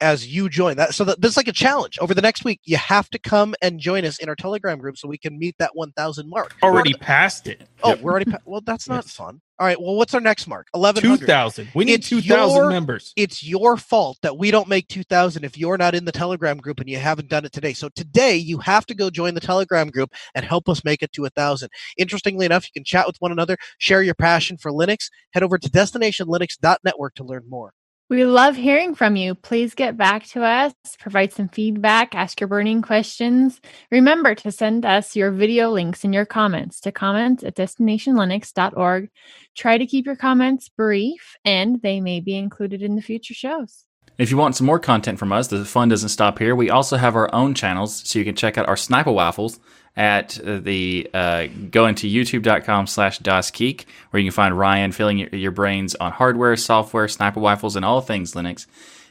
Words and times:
as 0.00 0.26
you 0.26 0.48
join 0.48 0.76
that. 0.76 0.94
So 0.94 1.04
that 1.04 1.20
there's 1.20 1.36
like 1.36 1.48
a 1.48 1.52
challenge 1.52 1.98
over 2.00 2.14
the 2.14 2.22
next 2.22 2.44
week. 2.44 2.60
You 2.64 2.76
have 2.76 3.08
to 3.10 3.18
come 3.18 3.54
and 3.62 3.78
join 3.80 4.04
us 4.04 4.18
in 4.18 4.28
our 4.28 4.36
Telegram 4.36 4.78
group 4.78 4.96
so 4.98 5.08
we 5.08 5.18
can 5.18 5.38
meet 5.38 5.56
that 5.58 5.74
1,000 5.74 6.28
mark. 6.28 6.54
Already 6.62 6.94
passed 6.94 7.46
it. 7.46 7.68
Oh, 7.82 7.90
Yep. 7.90 8.00
we're 8.00 8.10
already. 8.10 8.30
Pa- 8.30 8.38
well, 8.44 8.60
that's 8.60 8.88
not 8.88 9.04
Yes. 9.04 9.14
fun. 9.14 9.40
All 9.60 9.66
right. 9.68 9.80
Well, 9.80 9.94
what's 9.94 10.12
our 10.14 10.20
next 10.20 10.48
mark? 10.48 10.66
1,100. 10.72 11.20
2,000. 11.20 11.68
We 11.74 11.84
need 11.84 12.00
It's 12.00 12.08
2,000 12.08 12.56
your- 12.56 12.70
members. 12.70 13.12
It's 13.14 13.44
your 13.44 13.76
fault 13.76 14.18
that 14.22 14.36
we 14.36 14.50
don't 14.50 14.66
make 14.68 14.88
2,000 14.88 15.44
if 15.44 15.56
you're 15.56 15.78
not 15.78 15.94
in 15.94 16.04
the 16.06 16.12
Telegram 16.12 16.58
group 16.58 16.80
and 16.80 16.88
you 16.88 16.98
haven't 16.98 17.28
done 17.28 17.44
it 17.44 17.52
today. 17.52 17.72
So 17.72 17.88
today 17.88 18.36
you 18.36 18.58
have 18.58 18.84
to 18.86 18.94
go 18.94 19.10
join 19.10 19.34
the 19.34 19.40
Telegram 19.40 19.90
group 19.90 20.12
and 20.34 20.44
help 20.44 20.68
us 20.68 20.82
make 20.84 21.04
it 21.04 21.12
to 21.12 21.24
a 21.24 21.30
thousand. 21.30 21.70
Interestingly 21.96 22.46
enough, 22.46 22.64
you 22.64 22.72
can 22.74 22.84
chat 22.84 23.06
with 23.06 23.16
one 23.20 23.30
another, 23.30 23.56
share 23.78 24.02
your 24.02 24.14
passion 24.16 24.56
for 24.56 24.72
Linux. 24.72 25.08
Head 25.32 25.44
over 25.44 25.56
to 25.56 25.70
destinationlinux.network 25.70 27.14
to 27.14 27.24
learn 27.24 27.44
more. 27.48 27.74
We 28.10 28.26
love 28.26 28.54
hearing 28.54 28.94
from 28.94 29.16
you. 29.16 29.34
Please 29.34 29.74
get 29.74 29.96
back 29.96 30.26
to 30.28 30.44
us, 30.44 30.74
provide 30.98 31.32
some 31.32 31.48
feedback, 31.48 32.14
ask 32.14 32.38
your 32.38 32.48
burning 32.48 32.82
questions. 32.82 33.62
Remember 33.90 34.34
to 34.34 34.52
send 34.52 34.84
us 34.84 35.16
your 35.16 35.30
video 35.30 35.70
links 35.70 36.04
and 36.04 36.12
your 36.12 36.26
comments 36.26 36.80
to 36.82 36.92
comments 36.92 37.42
at 37.42 37.56
destinationlinux.org. 37.56 39.08
Try 39.56 39.78
to 39.78 39.86
keep 39.86 40.04
your 40.04 40.16
comments 40.16 40.68
brief 40.68 41.38
and 41.46 41.80
they 41.80 42.02
may 42.02 42.20
be 42.20 42.36
included 42.36 42.82
in 42.82 42.94
the 42.94 43.00
future 43.00 43.32
shows. 43.32 43.84
If 44.16 44.30
you 44.30 44.36
want 44.36 44.54
some 44.54 44.66
more 44.66 44.78
content 44.78 45.18
from 45.18 45.32
us, 45.32 45.48
the 45.48 45.64
fun 45.64 45.88
doesn't 45.88 46.10
stop 46.10 46.38
here. 46.38 46.54
We 46.54 46.70
also 46.70 46.96
have 46.96 47.16
our 47.16 47.34
own 47.34 47.54
channels, 47.54 48.02
so 48.06 48.18
you 48.18 48.24
can 48.24 48.36
check 48.36 48.56
out 48.56 48.68
our 48.68 48.76
Sniper 48.76 49.10
Waffles 49.10 49.58
at 49.96 50.40
uh, 50.40 50.58
the 50.58 51.08
uh, 51.12 51.46
go 51.70 51.86
into 51.86 52.08
youtube.com 52.08 52.86
slash 52.86 53.18
dasgeek, 53.20 53.84
where 54.10 54.20
you 54.20 54.30
can 54.30 54.34
find 54.34 54.58
Ryan 54.58 54.92
filling 54.92 55.18
your, 55.18 55.28
your 55.30 55.50
brains 55.50 55.94
on 55.96 56.12
hardware, 56.12 56.56
software, 56.56 57.08
Sniper 57.08 57.40
Waffles, 57.40 57.74
and 57.74 57.84
all 57.84 58.00
things 58.00 58.34
Linux. 58.34 58.66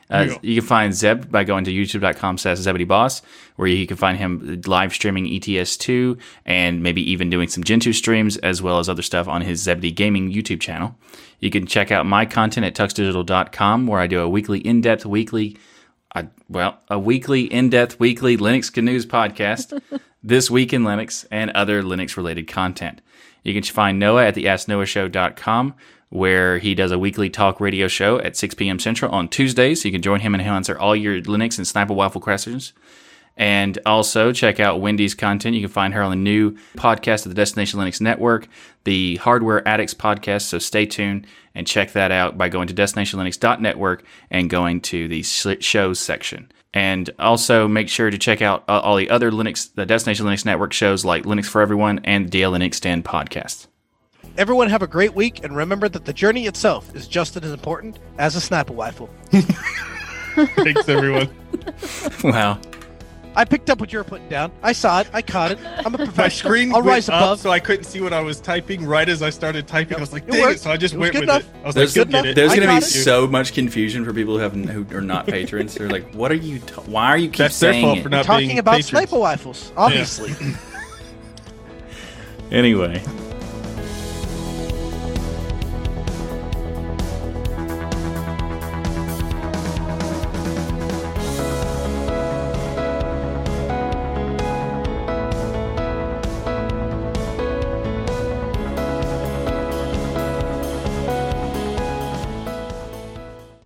Uh, 0.09 0.25
Yeah. 0.29 0.37
You 0.41 0.59
can 0.61 0.67
find 0.67 0.93
Zeb 0.93 1.31
by 1.31 1.43
going 1.43 1.63
to 1.65 1.71
youtube.com 1.71 2.37
slash 2.37 2.57
zebedeeboss, 2.57 3.21
where 3.55 3.67
you 3.67 3.87
can 3.87 3.97
find 3.97 4.17
him 4.17 4.61
live 4.65 4.93
streaming 4.93 5.25
E 5.25 5.39
ETS2 5.39 6.19
and 6.45 6.83
maybe 6.83 7.01
even 7.11 7.29
doing 7.29 7.47
some 7.47 7.63
Gentoo 7.63 7.93
streams 7.93 8.37
as 8.37 8.61
well 8.61 8.79
as 8.79 8.89
other 8.89 9.01
stuff 9.01 9.27
on 9.27 9.41
his 9.41 9.61
Zebedee 9.61 9.91
Gaming 9.91 10.31
YouTube 10.31 10.59
channel. 10.61 10.95
You 11.39 11.49
can 11.49 11.65
check 11.67 11.91
out 11.91 12.05
my 12.05 12.25
content 12.25 12.65
at 12.65 12.75
tuxdigital.com, 12.75 13.87
where 13.87 13.99
I 13.99 14.07
do 14.07 14.21
a 14.21 14.29
weekly, 14.29 14.59
in 14.59 14.81
depth, 14.81 15.05
weekly, 15.05 15.57
uh, 16.15 16.23
well, 16.47 16.79
a 16.89 16.99
weekly, 16.99 17.41
in 17.43 17.69
depth, 17.69 17.99
weekly 17.99 18.37
Linux 18.37 18.71
Canoes 18.71 19.05
podcast, 19.05 19.81
This 20.23 20.49
Week 20.49 20.71
in 20.71 20.83
Linux, 20.83 21.25
and 21.31 21.51
other 21.51 21.83
Linux 21.83 22.15
related 22.15 22.47
content. 22.47 23.01
You 23.43 23.53
can 23.53 23.63
find 23.63 23.99
Noah 23.99 24.27
at 24.27 24.35
the 24.35 24.45
AskNoahShow.com, 24.45 25.73
where 26.13 26.59
he 26.59 26.75
does 26.75 26.91
a 26.91 26.99
weekly 26.99 27.27
talk 27.27 27.59
radio 27.59 27.87
show 27.87 28.19
at 28.19 28.37
6 28.37 28.53
p.m. 28.53 28.77
Central 28.77 29.11
on 29.11 29.27
Tuesdays. 29.27 29.81
So 29.81 29.87
You 29.87 29.91
can 29.91 30.03
join 30.03 30.19
him 30.19 30.35
and 30.35 30.43
he'll 30.43 30.53
answer 30.53 30.77
all 30.77 30.95
your 30.95 31.19
Linux 31.23 31.57
and 31.57 31.65
Sniper 31.65 31.93
Waffle 31.93 32.21
questions. 32.21 32.71
And 33.35 33.79
also 33.83 34.31
check 34.31 34.59
out 34.59 34.79
Wendy's 34.79 35.15
content. 35.15 35.55
You 35.55 35.61
can 35.61 35.71
find 35.71 35.91
her 35.95 36.03
on 36.03 36.11
the 36.11 36.15
new 36.15 36.51
podcast 36.77 37.25
of 37.25 37.31
the 37.31 37.35
Destination 37.35 37.79
Linux 37.79 37.99
Network, 37.99 38.47
the 38.83 39.15
Hardware 39.15 39.67
Addicts 39.67 39.95
podcast. 39.95 40.43
So 40.43 40.59
stay 40.59 40.85
tuned 40.85 41.25
and 41.55 41.65
check 41.65 41.93
that 41.93 42.11
out 42.11 42.37
by 42.37 42.47
going 42.47 42.67
to 42.67 42.75
destinationlinux.network 42.75 44.05
and 44.29 44.51
going 44.51 44.81
to 44.81 45.07
the 45.07 45.23
shows 45.23 45.99
section. 45.99 46.51
And 46.75 47.09
also 47.17 47.67
make 47.67 47.89
sure 47.89 48.11
to 48.11 48.19
check 48.19 48.43
out 48.43 48.65
uh, 48.69 48.79
all 48.81 48.97
the 48.97 49.09
other 49.09 49.31
Linux, 49.31 49.73
the 49.73 49.87
Destination 49.87 50.27
Linux 50.27 50.45
Network 50.45 50.73
shows 50.73 51.03
like 51.03 51.23
Linux 51.23 51.45
for 51.45 51.61
Everyone 51.61 52.01
and 52.03 52.29
the 52.29 52.41
DLN 52.41 52.63
Xtend 52.63 53.01
podcast. 53.01 53.65
Everyone 54.37 54.69
have 54.69 54.81
a 54.81 54.87
great 54.87 55.13
week 55.13 55.43
and 55.43 55.55
remember 55.55 55.87
that 55.89 56.05
the 56.05 56.13
journey 56.13 56.47
itself 56.47 56.95
is 56.95 57.07
just 57.07 57.37
as 57.37 57.51
important 57.51 57.99
as 58.17 58.35
a 58.35 58.39
Snapple 58.39 58.77
rifle. 58.77 59.09
Thanks, 60.63 60.89
everyone. 60.89 61.29
wow. 62.23 62.59
I 63.35 63.45
picked 63.45 63.69
up 63.71 63.79
what 63.79 63.91
you 63.91 63.97
were 63.99 64.03
putting 64.03 64.29
down. 64.29 64.51
I 64.61 64.73
saw 64.73 64.99
it. 65.01 65.07
I 65.13 65.21
caught 65.23 65.51
it. 65.51 65.59
I'm 65.85 65.93
a 65.93 65.97
professional. 65.97 65.99
My 65.99 66.05
professional. 66.05 66.29
screen 66.51 66.69
I'll 66.69 66.77
went 66.77 66.87
rise 66.87 67.09
up, 67.09 67.15
above. 67.15 67.39
so 67.39 67.49
I 67.51 67.59
couldn't 67.59 67.83
see 67.85 67.99
what 68.01 68.13
I 68.13 68.21
was 68.21 68.39
typing 68.39 68.85
right 68.85 69.07
as 69.09 69.21
I 69.23 69.29
started 69.31 69.67
typing. 69.67 69.97
I 69.97 69.99
was 69.99 70.13
like, 70.13 70.23
It 70.27 70.31
dang 70.31 70.41
it. 70.41 70.45
worked. 70.45 70.59
So 70.61 70.71
I 70.71 70.77
just 70.77 70.93
It 70.95 70.99
went 70.99 71.13
with 71.13 71.23
enough. 71.23 71.41
it. 71.43 71.55
I 71.63 71.65
was 71.67 71.75
There's, 71.75 71.95
like, 71.97 72.07
good 72.09 72.15
enough. 72.19 72.35
there's 72.35 72.49
going 72.55 72.61
to 72.67 72.67
be 72.73 72.77
it. 72.77 72.81
so 72.83 73.27
much 73.27 73.53
confusion 73.53 74.03
for 74.05 74.13
people 74.13 74.35
who 74.35 74.39
have 74.39 74.53
who 74.53 74.85
are 74.97 75.01
not 75.01 75.25
patrons. 75.27 75.73
They're 75.75 75.89
like, 75.89 76.11
"What 76.13 76.31
are 76.31 76.35
you? 76.35 76.59
T- 76.59 76.73
why 76.85 77.07
are 77.09 77.17
you 77.17 77.27
keep 77.29 77.37
That's 77.39 77.59
their 77.59 77.73
saying 77.73 77.85
fault 77.85 77.97
it?" 77.99 78.03
for 78.03 78.09
not 78.09 78.25
Talking 78.25 78.57
about 78.59 78.71
patrons. 78.75 78.89
sniper 78.89 79.17
rifles, 79.17 79.71
obviously. 79.77 80.33
Anyway. 82.51 83.01